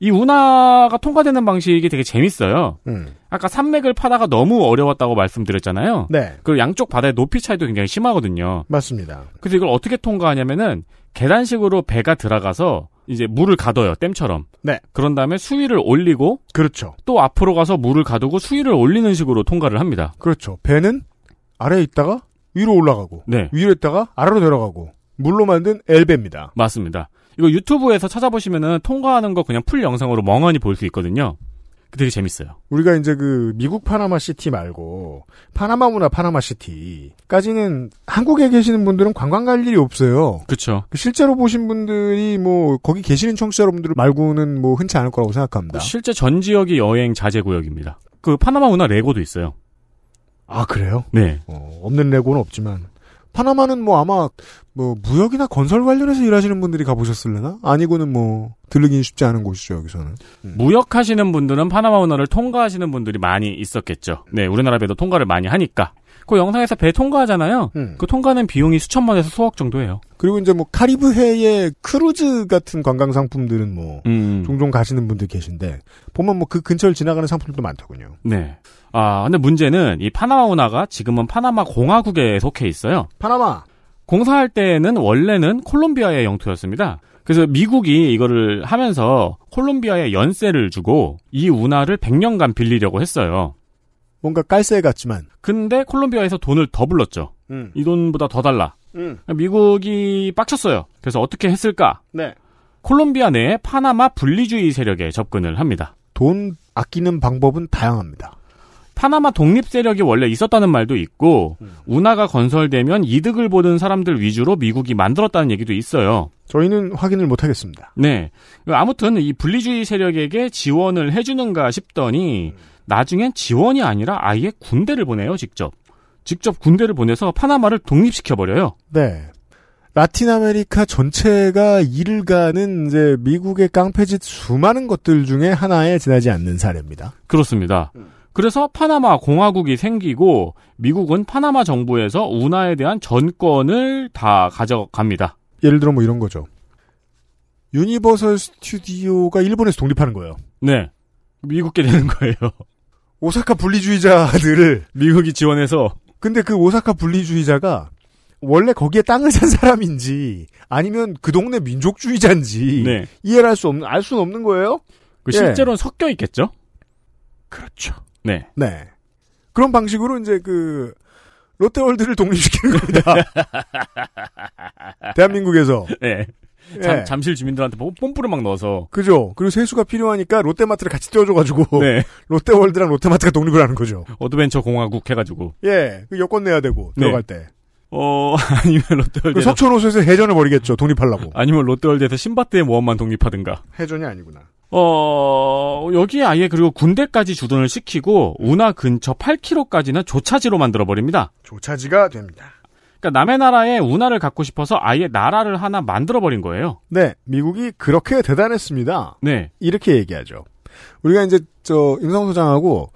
이 0.00 0.10
운하가 0.10 0.96
통과되는 0.98 1.44
방식이 1.44 1.88
되게 1.88 2.02
재밌어요. 2.02 2.78
음. 2.88 3.14
아까 3.30 3.48
산맥을 3.48 3.94
파다가 3.94 4.26
너무 4.26 4.64
어려웠다고 4.64 5.14
말씀드렸잖아요. 5.14 6.08
네. 6.10 6.34
그리고 6.42 6.58
양쪽 6.58 6.88
바다의 6.88 7.14
높이 7.14 7.40
차이도 7.40 7.66
굉장히 7.66 7.86
심하거든요. 7.86 8.64
맞습니다. 8.68 9.22
그래서 9.40 9.56
이걸 9.56 9.68
어떻게 9.68 9.96
통과하냐면은 9.96 10.84
계단식으로 11.14 11.82
배가 11.82 12.16
들어가서 12.16 12.88
이제 13.06 13.26
물을 13.28 13.56
가둬요. 13.56 13.94
댐처럼. 13.94 14.46
네. 14.62 14.80
그런 14.92 15.14
다음에 15.14 15.38
수위를 15.38 15.80
올리고 15.82 16.40
그렇죠. 16.52 16.94
또 17.04 17.20
앞으로 17.20 17.54
가서 17.54 17.76
물을 17.76 18.02
가두고 18.02 18.38
수위를 18.38 18.72
올리는 18.72 19.12
식으로 19.14 19.42
통과를 19.42 19.78
합니다. 19.78 20.12
그렇죠. 20.18 20.58
배는 20.62 21.02
아래에 21.58 21.82
있다가 21.82 22.20
위로 22.54 22.74
올라가고 22.74 23.24
네. 23.26 23.48
위로 23.52 23.72
있다가 23.72 24.08
아래로 24.14 24.40
내려가고 24.40 24.90
물로 25.16 25.46
만든 25.46 25.80
엘베입니다. 25.88 26.52
맞습니다. 26.56 27.08
이거 27.38 27.50
유튜브에서 27.50 28.08
찾아보시면은 28.08 28.80
통과하는 28.82 29.34
거 29.34 29.42
그냥 29.42 29.62
full 29.66 29.82
영상으로 29.82 30.22
멍하니 30.22 30.58
볼 30.60 30.76
수 30.76 30.84
있거든요. 30.86 31.36
되게 31.96 32.10
재밌어요. 32.10 32.56
우리가 32.70 32.96
이제 32.96 33.14
그 33.14 33.52
미국 33.54 33.84
파나마 33.84 34.18
시티 34.18 34.50
말고 34.50 35.26
파나마 35.54 35.88
문화 35.88 36.08
파나마 36.08 36.40
시티까지는 36.40 37.90
한국에 38.06 38.48
계시는 38.48 38.84
분들은 38.84 39.12
관광 39.14 39.44
갈 39.44 39.64
일이 39.64 39.76
없어요. 39.76 40.40
그렇죠. 40.48 40.84
실제로 40.94 41.36
보신 41.36 41.68
분들이 41.68 42.36
뭐 42.38 42.78
거기 42.78 43.00
계시는 43.00 43.36
청취자 43.36 43.62
여러분들 43.62 43.92
말고는 43.96 44.60
뭐 44.60 44.74
흔치 44.74 44.98
않을 44.98 45.12
거라고 45.12 45.32
생각합니다. 45.32 45.78
실제 45.78 46.12
전 46.12 46.40
지역이 46.40 46.78
여행 46.78 47.14
자제 47.14 47.40
구역입니다. 47.42 48.00
그 48.20 48.36
파나마 48.36 48.66
운하 48.66 48.88
레고도 48.88 49.20
있어요. 49.20 49.54
아 50.46 50.64
그래요? 50.66 51.04
네. 51.12 51.40
어, 51.46 51.80
없는 51.82 52.10
레고는 52.10 52.40
없지만 52.40 52.86
파나마는 53.32 53.82
뭐 53.82 53.98
아마 54.00 54.28
뭐 54.72 54.94
무역이나 55.02 55.46
건설 55.48 55.84
관련해서 55.84 56.22
일하시는 56.22 56.60
분들이 56.60 56.84
가보셨을래나? 56.84 57.58
아니고는 57.62 58.12
뭐 58.12 58.54
들르긴 58.70 59.02
쉽지 59.02 59.24
않은 59.24 59.42
곳이죠 59.42 59.74
여기서는. 59.74 60.14
무역하시는 60.42 61.32
분들은 61.32 61.68
파나마 61.68 61.98
운하를 61.98 62.26
통과하시는 62.26 62.90
분들이 62.90 63.18
많이 63.18 63.52
있었겠죠. 63.54 64.24
네, 64.32 64.46
우리나라 64.46 64.78
배도 64.78 64.94
통과를 64.94 65.26
많이 65.26 65.48
하니까. 65.48 65.92
그 66.26 66.38
영상에서 66.38 66.74
배 66.74 66.92
통과하잖아요. 66.92 67.72
음. 67.76 67.94
그 67.98 68.06
통과는 68.06 68.46
비용이 68.46 68.78
수천만에서 68.78 69.28
수억 69.28 69.56
정도예요. 69.56 70.00
그리고 70.16 70.38
이제 70.38 70.52
뭐 70.54 70.66
카리브해의 70.72 71.72
크루즈 71.82 72.46
같은 72.46 72.82
관광 72.82 73.12
상품들은 73.12 73.74
뭐 73.74 74.00
음. 74.06 74.42
종종 74.46 74.70
가시는 74.70 75.06
분들 75.08 75.26
계신데 75.26 75.80
보면 76.14 76.38
뭐 76.38 76.46
그 76.48 76.60
근처를 76.60 76.94
지나가는 76.94 77.26
상품들도 77.26 77.62
많더군요. 77.62 78.16
네. 78.22 78.56
아, 78.92 79.24
근데 79.24 79.38
문제는 79.38 79.98
이 80.00 80.08
파나마 80.10 80.44
운하가 80.44 80.86
지금은 80.86 81.26
파나마 81.26 81.64
공화국에 81.64 82.38
속해 82.38 82.68
있어요. 82.68 83.08
파나마. 83.18 83.64
공사할 84.06 84.48
때는 84.50 84.96
원래는 84.96 85.62
콜롬비아의 85.62 86.24
영토였습니다. 86.24 87.00
그래서 87.24 87.46
미국이 87.46 88.12
이거를 88.12 88.64
하면서 88.64 89.38
콜롬비아에 89.50 90.12
연세를 90.12 90.70
주고 90.70 91.16
이 91.32 91.48
운하를 91.48 91.96
100년간 91.96 92.54
빌리려고 92.54 93.00
했어요. 93.00 93.54
뭔가 94.24 94.40
깔새 94.40 94.80
같지만. 94.80 95.26
근데 95.42 95.84
콜롬비아에서 95.84 96.38
돈을 96.38 96.68
더 96.72 96.86
불렀죠. 96.86 97.34
음. 97.50 97.70
이 97.74 97.84
돈보다 97.84 98.26
더 98.26 98.40
달라. 98.40 98.74
음. 98.94 99.18
미국이 99.26 100.32
빡쳤어요. 100.34 100.86
그래서 101.02 101.20
어떻게 101.20 101.50
했을까? 101.50 102.00
네. 102.10 102.32
콜롬비아 102.80 103.28
내에 103.28 103.58
파나마 103.58 104.08
분리주의 104.08 104.72
세력에 104.72 105.10
접근을 105.10 105.60
합니다. 105.60 105.94
돈 106.14 106.54
아끼는 106.74 107.20
방법은 107.20 107.68
다양합니다. 107.70 108.38
파나마 108.94 109.30
독립 109.30 109.66
세력이 109.66 110.00
원래 110.00 110.26
있었다는 110.28 110.70
말도 110.70 110.96
있고 110.96 111.58
운하가 111.84 112.26
건설되면 112.26 113.04
이득을 113.04 113.50
보는 113.50 113.76
사람들 113.76 114.20
위주로 114.22 114.56
미국이 114.56 114.94
만들었다는 114.94 115.50
얘기도 115.50 115.74
있어요. 115.74 116.30
저희는 116.46 116.92
확인을 116.92 117.26
못 117.26 117.42
하겠습니다. 117.42 117.92
네. 117.96 118.30
아무튼 118.66 119.18
이 119.18 119.32
분리주의 119.34 119.84
세력에게 119.84 120.48
지원을 120.48 121.12
해주는가 121.12 121.70
싶더니 121.72 122.54
나중엔 122.86 123.34
지원이 123.34 123.82
아니라 123.82 124.18
아예 124.20 124.52
군대를 124.58 125.04
보내요, 125.04 125.36
직접. 125.36 125.72
직접 126.24 126.58
군대를 126.58 126.94
보내서 126.94 127.32
파나마를 127.32 127.78
독립시켜버려요. 127.80 128.76
네. 128.90 129.30
라틴 129.94 130.28
아메리카 130.28 130.84
전체가 130.84 131.80
이를 131.80 132.24
가는 132.24 132.86
이제 132.86 133.16
미국의 133.20 133.68
깡패짓 133.68 134.22
수많은 134.22 134.88
것들 134.88 135.24
중에 135.24 135.50
하나에 135.50 135.98
지나지 135.98 136.30
않는 136.30 136.58
사례입니다. 136.58 137.12
그렇습니다. 137.28 137.92
그래서 138.32 138.66
파나마 138.66 139.16
공화국이 139.16 139.76
생기고 139.76 140.54
미국은 140.76 141.24
파나마 141.24 141.62
정부에서 141.62 142.26
운하에 142.26 142.74
대한 142.74 142.98
전권을 143.00 144.10
다 144.12 144.48
가져갑니다. 144.50 145.36
예를 145.62 145.78
들어 145.78 145.92
뭐 145.92 146.02
이런 146.02 146.18
거죠. 146.18 146.46
유니버설 147.72 148.38
스튜디오가 148.38 149.40
일본에서 149.42 149.76
독립하는 149.78 150.12
거예요. 150.12 150.34
네. 150.60 150.90
미국 151.42 151.71
게 151.71 151.82
되는 151.82 152.08
거예요. 152.08 152.34
오사카 153.24 153.54
분리주의자들을 153.54 154.84
미국이 154.92 155.32
지원해서 155.32 155.94
근데 156.20 156.42
그 156.42 156.54
오사카 156.54 156.92
분리주의자가 156.92 157.88
원래 158.42 158.74
거기에 158.74 159.00
땅을 159.00 159.30
산 159.32 159.48
사람인지 159.48 160.46
아니면 160.68 161.14
그 161.22 161.32
동네 161.32 161.58
민족주의자인지 161.58 162.82
네. 162.84 163.06
이해를 163.22 163.48
할 163.48 163.56
수 163.56 163.68
없는 163.68 163.86
알 163.86 164.02
수는 164.02 164.20
없는 164.22 164.42
거예요. 164.42 164.80
그 165.22 165.30
예. 165.32 165.38
실제로는 165.38 165.78
섞여 165.78 166.10
있겠죠? 166.10 166.50
그렇죠. 167.48 167.94
네. 168.22 168.46
네. 168.56 168.90
그런 169.54 169.72
방식으로 169.72 170.18
이제 170.18 170.38
그 170.40 170.92
롯데월드를 171.56 172.16
독립시키는 172.16 172.78
겁니다. 172.78 173.14
대한민국에서. 175.16 175.86
네. 176.02 176.26
예. 176.76 176.80
잠, 176.80 177.04
잠실 177.04 177.34
주민들한테 177.34 177.76
뭐 177.76 177.92
뽐뿌를 177.98 178.28
막 178.28 178.42
넣어서. 178.42 178.88
그죠. 178.90 179.32
그리고 179.36 179.50
세수가 179.50 179.84
필요하니까 179.84 180.42
롯데마트를 180.42 180.90
같이 180.90 181.10
떼어줘가지고 181.10 181.80
네. 181.80 182.02
롯데월드랑 182.28 182.88
롯데마트가 182.88 183.30
독립을 183.30 183.60
하는 183.62 183.74
거죠. 183.74 184.04
어드벤처 184.18 184.62
공화국 184.62 185.08
해가지고. 185.08 185.54
예, 185.64 186.04
그 186.08 186.18
여권 186.18 186.44
내야 186.44 186.60
되고 186.60 186.92
네. 186.96 187.02
들어갈 187.04 187.22
때. 187.22 187.46
어, 187.90 188.34
아니면 188.64 188.82
롯데월드. 188.90 189.38
그 189.38 189.42
석촌호수에서 189.42 190.00
해전을 190.00 190.34
벌이겠죠. 190.34 190.76
독립하려고. 190.76 191.30
아니면 191.34 191.64
롯데월드에서 191.66 192.16
신바트의 192.16 192.64
모험만 192.64 192.96
독립하든가. 192.96 193.62
해전이 193.78 194.04
아니구나. 194.04 194.40
어, 194.76 195.88
여기에 195.92 196.24
아예 196.24 196.48
그리고 196.48 196.72
군대까지 196.72 197.36
주둔을 197.36 197.68
시키고 197.68 198.34
운하 198.40 198.72
근처 198.72 199.12
8km까지는 199.12 200.04
조차지로 200.04 200.58
만들어 200.58 200.84
버립니다. 200.84 201.30
조차지가 201.44 202.08
됩니다. 202.08 202.53
그러니까 203.04 203.10
남의 203.20 203.36
나라에 203.38 203.78
운하를 203.78 204.18
갖고 204.18 204.42
싶어서 204.42 204.78
아예 204.80 205.08
나라를 205.08 205.60
하나 205.60 205.82
만들어버린 205.82 206.40
거예요. 206.40 206.80
네, 206.88 207.14
미국이 207.24 207.70
그렇게 207.76 208.22
대단했습니다. 208.22 209.18
네. 209.20 209.50
이렇게 209.60 209.96
얘기하죠. 209.96 210.44
우리가 211.02 211.22
이제 211.24 211.40
저 211.62 211.98
임성 212.00 212.26
소장하고 212.28 212.90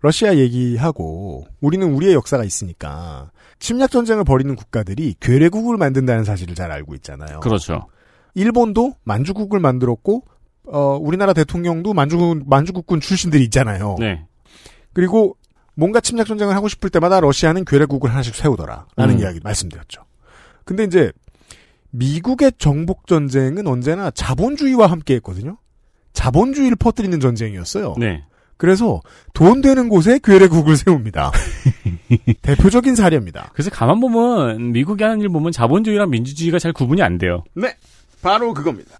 러시아 0.00 0.36
얘기하고 0.36 1.46
우리는 1.60 1.92
우리의 1.92 2.14
역사가 2.14 2.44
있으니까 2.44 3.30
침략 3.58 3.90
전쟁을 3.90 4.24
벌이는 4.24 4.56
국가들이 4.56 5.16
괴뢰국을 5.20 5.76
만든다는 5.76 6.24
사실을 6.24 6.54
잘 6.54 6.72
알고 6.72 6.94
있잖아요. 6.94 7.40
그렇죠. 7.40 7.86
일본도 8.34 8.94
만주국을 9.04 9.60
만들었고 9.60 10.22
어, 10.72 10.98
우리나라 10.98 11.34
대통령도 11.34 11.92
만주 11.92 12.40
만주국군 12.46 13.00
출신들이 13.00 13.44
있잖아요. 13.44 13.96
네. 13.98 14.24
그리고 14.94 15.36
뭔가 15.80 15.98
침략 16.02 16.26
전쟁을 16.26 16.54
하고 16.54 16.68
싶을 16.68 16.90
때마다 16.90 17.20
러시아는 17.20 17.64
괴뢰국을 17.64 18.10
하나씩 18.10 18.34
세우더라라는 18.34 19.14
음. 19.14 19.18
이야기 19.18 19.40
말씀드렸죠. 19.42 20.02
근데 20.66 20.84
이제 20.84 21.10
미국의 21.88 22.52
정복 22.58 23.06
전쟁은 23.06 23.66
언제나 23.66 24.10
자본주의와 24.10 24.88
함께 24.88 25.14
했거든요. 25.14 25.56
자본주의를 26.12 26.76
퍼뜨리는 26.76 27.18
전쟁이었어요. 27.18 27.94
네. 27.98 28.24
그래서 28.58 29.00
돈 29.32 29.62
되는 29.62 29.88
곳에 29.88 30.20
괴뢰국을 30.22 30.76
세웁니다. 30.76 31.32
대표적인 32.42 32.94
사례입니다. 32.94 33.48
그래서 33.54 33.70
가만 33.70 34.00
보면 34.00 34.72
미국이 34.72 35.02
하는 35.02 35.22
일 35.22 35.30
보면 35.30 35.50
자본주의랑 35.50 36.10
민주주의가 36.10 36.58
잘 36.58 36.74
구분이 36.74 37.02
안 37.02 37.16
돼요. 37.16 37.42
네. 37.54 37.74
바로 38.20 38.52
그겁니다. 38.52 38.98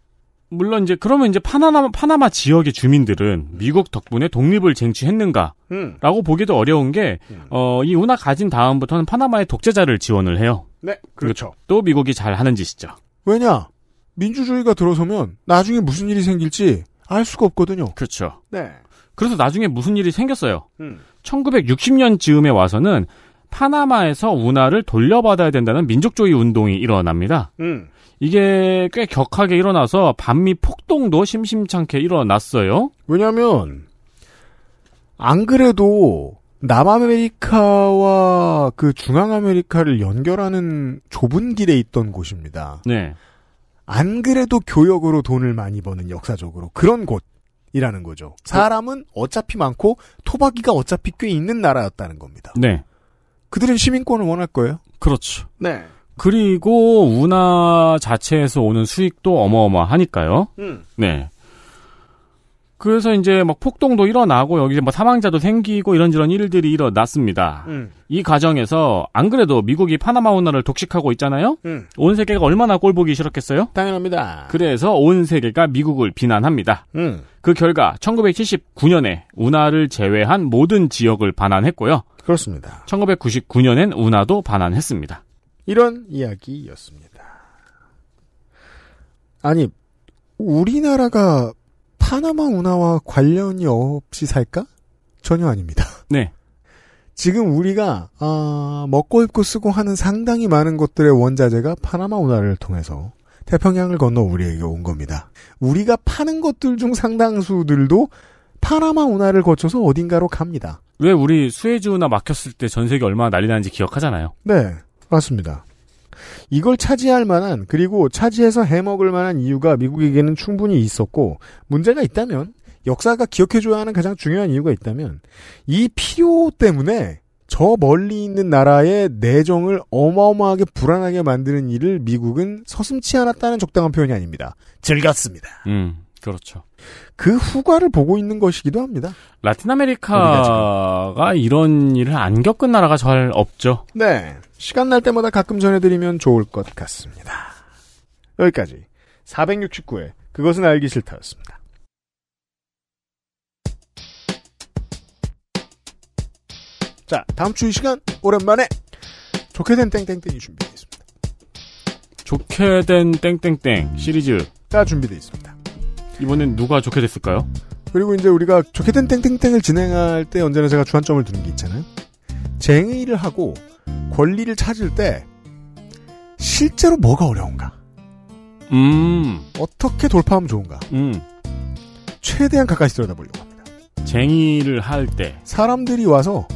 물론 0.51 0.83
이제 0.83 0.97
그러면 0.97 1.29
이제 1.29 1.39
파나마 1.39 1.89
파나마 1.91 2.29
지역의 2.29 2.73
주민들은 2.73 3.49
미국 3.53 3.91
덕분에 3.91 4.29
독립을 4.29 4.75
쟁취했는가라고 4.75 5.55
음. 5.71 6.23
보기도 6.25 6.57
어려운 6.57 6.91
게 6.93 7.19
어, 7.51 7.83
이 7.85 7.95
운하 7.95 8.17
가진 8.17 8.51
다음부터는 8.51 9.07
파나마의 9.07 9.47
독재자를 9.47 9.99
지원을 9.99 10.39
해요. 10.39 10.67
네, 10.81 10.99
그렇죠. 11.15 11.53
또 11.67 11.83
미국이 11.83 12.15
잘 12.15 12.35
하는 12.35 12.55
짓이죠. 12.57 12.89
왜냐? 13.25 13.69
민주주의가 14.15 14.75
들어서면 14.75 15.37
나중에 15.47 15.81
무슨 15.81 16.09
일이 16.09 16.23
생길지 16.23 16.85
알 17.07 17.25
수가 17.25 17.47
없거든요. 17.47 17.95
그렇죠. 17.95 18.43
네. 18.51 18.71
그래서 19.15 19.37
나중에 19.37 19.69
무슨 19.69 19.97
일이 19.97 20.11
생겼어요. 20.11 20.67
음. 20.81 21.01
1960년 21.23 22.19
즈음에 22.19 22.49
와서는 22.49 23.07
파나마에서 23.51 24.31
운하를 24.33 24.83
돌려받아야 24.83 25.51
된다는 25.51 25.87
민족주의 25.87 26.33
운동이 26.33 26.77
일어납니다. 26.77 27.53
음. 27.61 27.89
이게 28.21 28.89
꽤 28.93 29.07
격하게 29.07 29.57
일어나서 29.57 30.15
반미 30.17 30.55
폭동도 30.55 31.25
심심찮게 31.25 31.99
일어났어요. 31.99 32.91
왜냐하면 33.07 33.87
안 35.17 35.47
그래도 35.47 36.37
남아메리카와 36.61 37.93
그 38.77 38.93
중앙아메리카를 38.93 40.01
연결하는 40.01 41.01
좁은 41.09 41.55
길에 41.55 41.79
있던 41.79 42.13
곳입니다. 42.13 42.83
네. 42.85 43.15
안 43.87 44.21
그래도 44.21 44.61
교역으로 44.61 45.23
돈을 45.23 45.55
많이 45.55 45.81
버는 45.81 46.11
역사적으로 46.11 46.71
그런 46.75 47.07
곳이라는 47.07 48.03
거죠. 48.03 48.37
사람은 48.45 49.07
어차피 49.15 49.57
많고 49.57 49.97
토박이가 50.25 50.73
어차피 50.73 51.13
꽤 51.19 51.29
있는 51.29 51.63
나라였다는 51.63 52.19
겁니다. 52.19 52.53
네. 52.57 52.85
그들은 53.49 53.79
시민권을 53.79 54.27
원할 54.27 54.47
거예요. 54.47 54.79
그렇죠. 54.99 55.49
네. 55.59 55.87
그리고 56.21 57.07
운하 57.07 57.97
자체에서 57.99 58.61
오는 58.61 58.85
수익도 58.85 59.43
어마어마하니까요. 59.43 60.49
음. 60.59 60.83
네. 60.97 61.31
그래서 62.77 63.15
이제 63.15 63.43
막 63.43 63.59
폭동도 63.59 64.07
일어나고 64.07 64.59
여기 64.59 64.79
뭐 64.83 64.91
사망자도 64.91 65.39
생기고 65.39 65.95
이런저런 65.95 66.31
일들이 66.31 66.71
일어났습니다. 66.73 67.65
음. 67.69 67.91
이 68.11 68.23
과정에서 68.23 69.07
안 69.15 69.31
그래도 69.31 69.63
미국이 69.63 69.97
파나마 69.97 70.31
운하를 70.33 70.63
독식하고 70.63 71.11
있잖아요. 71.13 71.57
음. 71.65 71.87
온 71.97 72.15
세계가 72.15 72.45
얼마나 72.45 72.77
꼴보기 72.77 73.15
싫었겠어요? 73.15 73.69
당연합니다. 73.73 74.49
그래서 74.51 74.93
온 74.93 75.25
세계가 75.25 75.69
미국을 75.69 76.11
비난합니다. 76.11 76.85
음. 76.97 77.23
그 77.41 77.55
결과 77.55 77.95
1979년에 77.99 79.23
운하를 79.33 79.89
제외한 79.89 80.45
모든 80.45 80.91
지역을 80.91 81.33
반환했고요. 81.33 82.03
그렇습니다. 82.25 82.83
1999년엔 82.85 83.97
운하도 83.97 84.43
반환했습니다. 84.43 85.23
이런 85.71 86.05
이야기였습니다. 86.09 87.23
아니, 89.41 89.71
우리나라가 90.37 91.53
파나마 91.97 92.43
운하와 92.43 92.99
관련이 93.05 93.67
없이 93.67 94.27
살까? 94.27 94.67
전혀 95.23 95.47
아닙니다. 95.47 95.85
네. 96.09 96.33
지금 97.15 97.57
우리가 97.57 98.09
아, 98.19 98.87
먹고 98.89 99.23
입고 99.23 99.45
쓰고 99.45 99.71
하는 99.71 99.95
상당히 99.95 100.49
많은 100.49 100.77
것들의 100.77 101.13
원자재가 101.13 101.77
파나마 101.81 102.17
운하를 102.17 102.57
통해서 102.57 103.13
태평양을 103.45 103.97
건너 103.97 104.23
우리에게 104.23 104.65
온 104.65 104.83
겁니다. 104.83 105.31
우리가 105.61 105.99
파는 106.05 106.41
것들 106.41 106.79
중 106.79 106.95
상당수들도 106.95 108.09
파나마 108.61 109.05
운하를 109.05 109.43
거쳐서 109.43 109.81
어딘가로 109.83 110.27
갑니다. 110.27 110.81
왜 110.99 111.13
우리 111.13 111.49
수에즈 111.49 111.89
운하 111.91 112.09
막혔을 112.09 112.55
때 112.55 112.69
전 112.69 112.89
세계 112.89 113.05
얼마나 113.05 113.31
난리 113.31 113.47
나는지 113.47 113.71
기억하잖아요. 113.71 114.33
네, 114.43 114.75
맞습니다. 115.11 115.65
이걸 116.51 116.77
차지할 116.77 117.25
만한 117.25 117.65
그리고 117.67 118.09
차지해서 118.09 118.65
해먹을 118.65 119.11
만한 119.11 119.41
이유가 119.41 119.77
미국에게는 119.77 120.37
충분히 120.37 120.81
있었고 120.81 121.39
문제가 121.67 122.03
있다면 122.03 122.53
역사가 122.87 123.27
기억해줘야 123.27 123.79
하는 123.79 123.93
가장 123.93 124.17
중요한 124.17 124.51
이유가 124.51 124.73
있다면 124.73 125.21
이 125.67 125.89
필요 125.95 126.51
때문에 126.57 127.21
저 127.47 127.77
멀리 127.79 128.25
있는 128.25 128.49
나라의 128.49 129.11
내정을 129.15 129.81
어마어마하게 129.91 130.65
불안하게 130.73 131.23
만드는 131.23 131.69
일을 131.69 131.99
미국은 131.99 132.63
서슴치 132.65 133.17
않았다는 133.19 133.59
적당한 133.59 133.91
표현이 133.91 134.13
아닙니다. 134.13 134.55
즐겼습니다. 134.83 135.49
음, 135.67 136.05
그렇죠. 136.23 136.63
그 137.17 137.37
후과를 137.37 137.91
보고 137.91 138.17
있는 138.19 138.39
것이기도 138.39 138.81
합니다. 138.81 139.13
라틴 139.43 139.71
아메리카가 139.71 141.35
이런 141.35 141.97
일을 141.97 142.17
안 142.17 142.43
겪은 142.43 142.71
나라가 142.71 142.97
잘 142.97 143.31
없죠. 143.35 143.85
네. 143.95 144.37
시간 144.61 144.91
날 144.91 145.01
때마다 145.01 145.31
가끔 145.31 145.59
전해드리면 145.59 146.19
좋을 146.19 146.45
것 146.45 146.67
같습니다. 146.75 147.33
여기까지 148.39 148.85
469회 149.25 150.13
그것은 150.33 150.67
알기 150.67 150.87
싫다였습니다. 150.87 151.59
자, 157.07 157.25
다음 157.35 157.55
주 157.55 157.67
이 157.67 157.73
시간 157.73 157.99
오랜만에 158.23 158.69
좋게 159.55 159.77
된 159.77 159.89
땡땡땡이 159.89 160.39
준비되어 160.39 160.71
있습니다. 160.75 161.05
좋게 162.25 162.83
된 162.83 163.13
땡땡땡 163.13 163.97
시리즈가 163.97 164.85
준비되어 164.85 165.17
있습니다. 165.17 165.57
이번엔 166.21 166.57
누가 166.57 166.83
좋게 166.83 167.01
됐을까요? 167.01 167.49
그리고 167.95 168.15
이제 168.15 168.29
우리가 168.29 168.63
좋게 168.75 168.93
된 168.93 169.09
땡땡땡을 169.09 169.63
진행할 169.63 170.27
때 170.27 170.41
언제나 170.43 170.69
제가 170.69 170.85
주안점을 170.85 171.25
두는 171.25 171.43
게 171.45 171.49
있잖아요. 171.49 171.83
쟁의를 172.59 173.17
하고 173.17 173.55
권리를 174.13 174.55
찾을 174.57 174.95
때 174.95 175.25
실제로 176.39 176.97
뭐가 176.97 177.27
어려운가? 177.27 177.73
음, 178.73 179.41
어떻게 179.59 180.09
돌파하면 180.09 180.49
좋은가? 180.49 180.79
음. 180.93 181.21
최대한 182.21 182.67
가까이 182.67 182.89
들여다보려고 182.89 183.41
합니다. 183.41 183.65
쟁의를 184.05 184.81
할 184.81 185.07
때. 185.07 185.39
사람들이 185.45 186.05
와서 186.07 186.47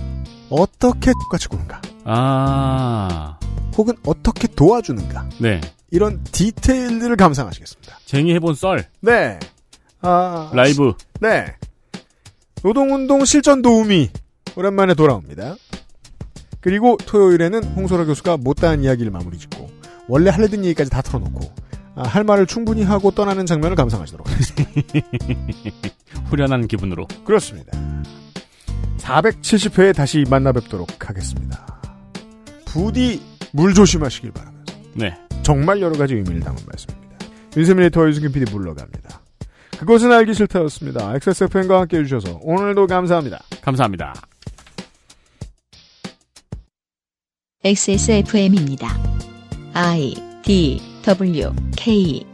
어떻게 0.50 1.12
똑같이 1.12 1.48
구는가? 1.48 1.80
아, 2.04 3.38
혹은 3.76 3.94
어떻게 4.06 4.46
도와주는가? 4.46 5.28
네. 5.40 5.60
이런 5.90 6.22
디테일들을 6.24 7.16
감상하시겠습니다. 7.16 7.98
쟁의해본 8.04 8.54
썰. 8.54 8.84
네. 9.00 9.38
아, 10.00 10.50
라이브. 10.52 10.92
네. 11.20 11.46
노동운동 12.62 13.24
실전 13.24 13.62
도우미 13.62 14.10
오랜만에 14.56 14.94
돌아옵니다. 14.94 15.56
그리고 16.64 16.96
토요일에는 16.96 17.62
홍소라 17.62 18.06
교수가 18.06 18.38
못다한 18.38 18.82
이야기를 18.82 19.12
마무리 19.12 19.36
짓고 19.36 19.68
원래 20.08 20.30
할래던 20.30 20.64
얘기까지 20.64 20.90
다 20.90 21.02
털어놓고 21.02 21.52
아, 21.94 22.08
할 22.08 22.24
말을 22.24 22.46
충분히 22.46 22.82
하고 22.82 23.10
떠나는 23.10 23.44
장면을 23.44 23.76
감상하시도록 23.76 24.26
하겠습니다. 24.26 24.70
후련한 26.24 26.66
기분으로. 26.66 27.06
그렇습니다. 27.22 27.78
470회에 28.96 29.94
다시 29.94 30.24
만나 30.30 30.52
뵙도록 30.52 30.88
하겠습니다. 31.06 31.82
부디 32.64 33.20
물 33.52 33.74
조심하시길 33.74 34.32
바라면서 34.32 34.74
네. 34.94 35.14
정말 35.42 35.82
여러 35.82 35.98
가지 35.98 36.14
의미를 36.14 36.40
담은 36.40 36.62
말씀입니다. 36.66 37.18
윤세민의 37.58 37.90
더 37.90 38.08
유승균 38.08 38.32
PD 38.32 38.50
물러갑니다. 38.50 39.20
그것은 39.78 40.10
알기 40.10 40.32
싫다였습니다. 40.32 41.14
XSFM과 41.16 41.80
함께 41.80 41.98
해주셔서 41.98 42.38
오늘도 42.42 42.86
감사합니다. 42.86 43.42
감사합니다. 43.60 44.14
XSFM입니다. 47.66 48.94
I 49.72 50.14
D 50.42 50.82
W 51.02 51.50
K 51.74 52.26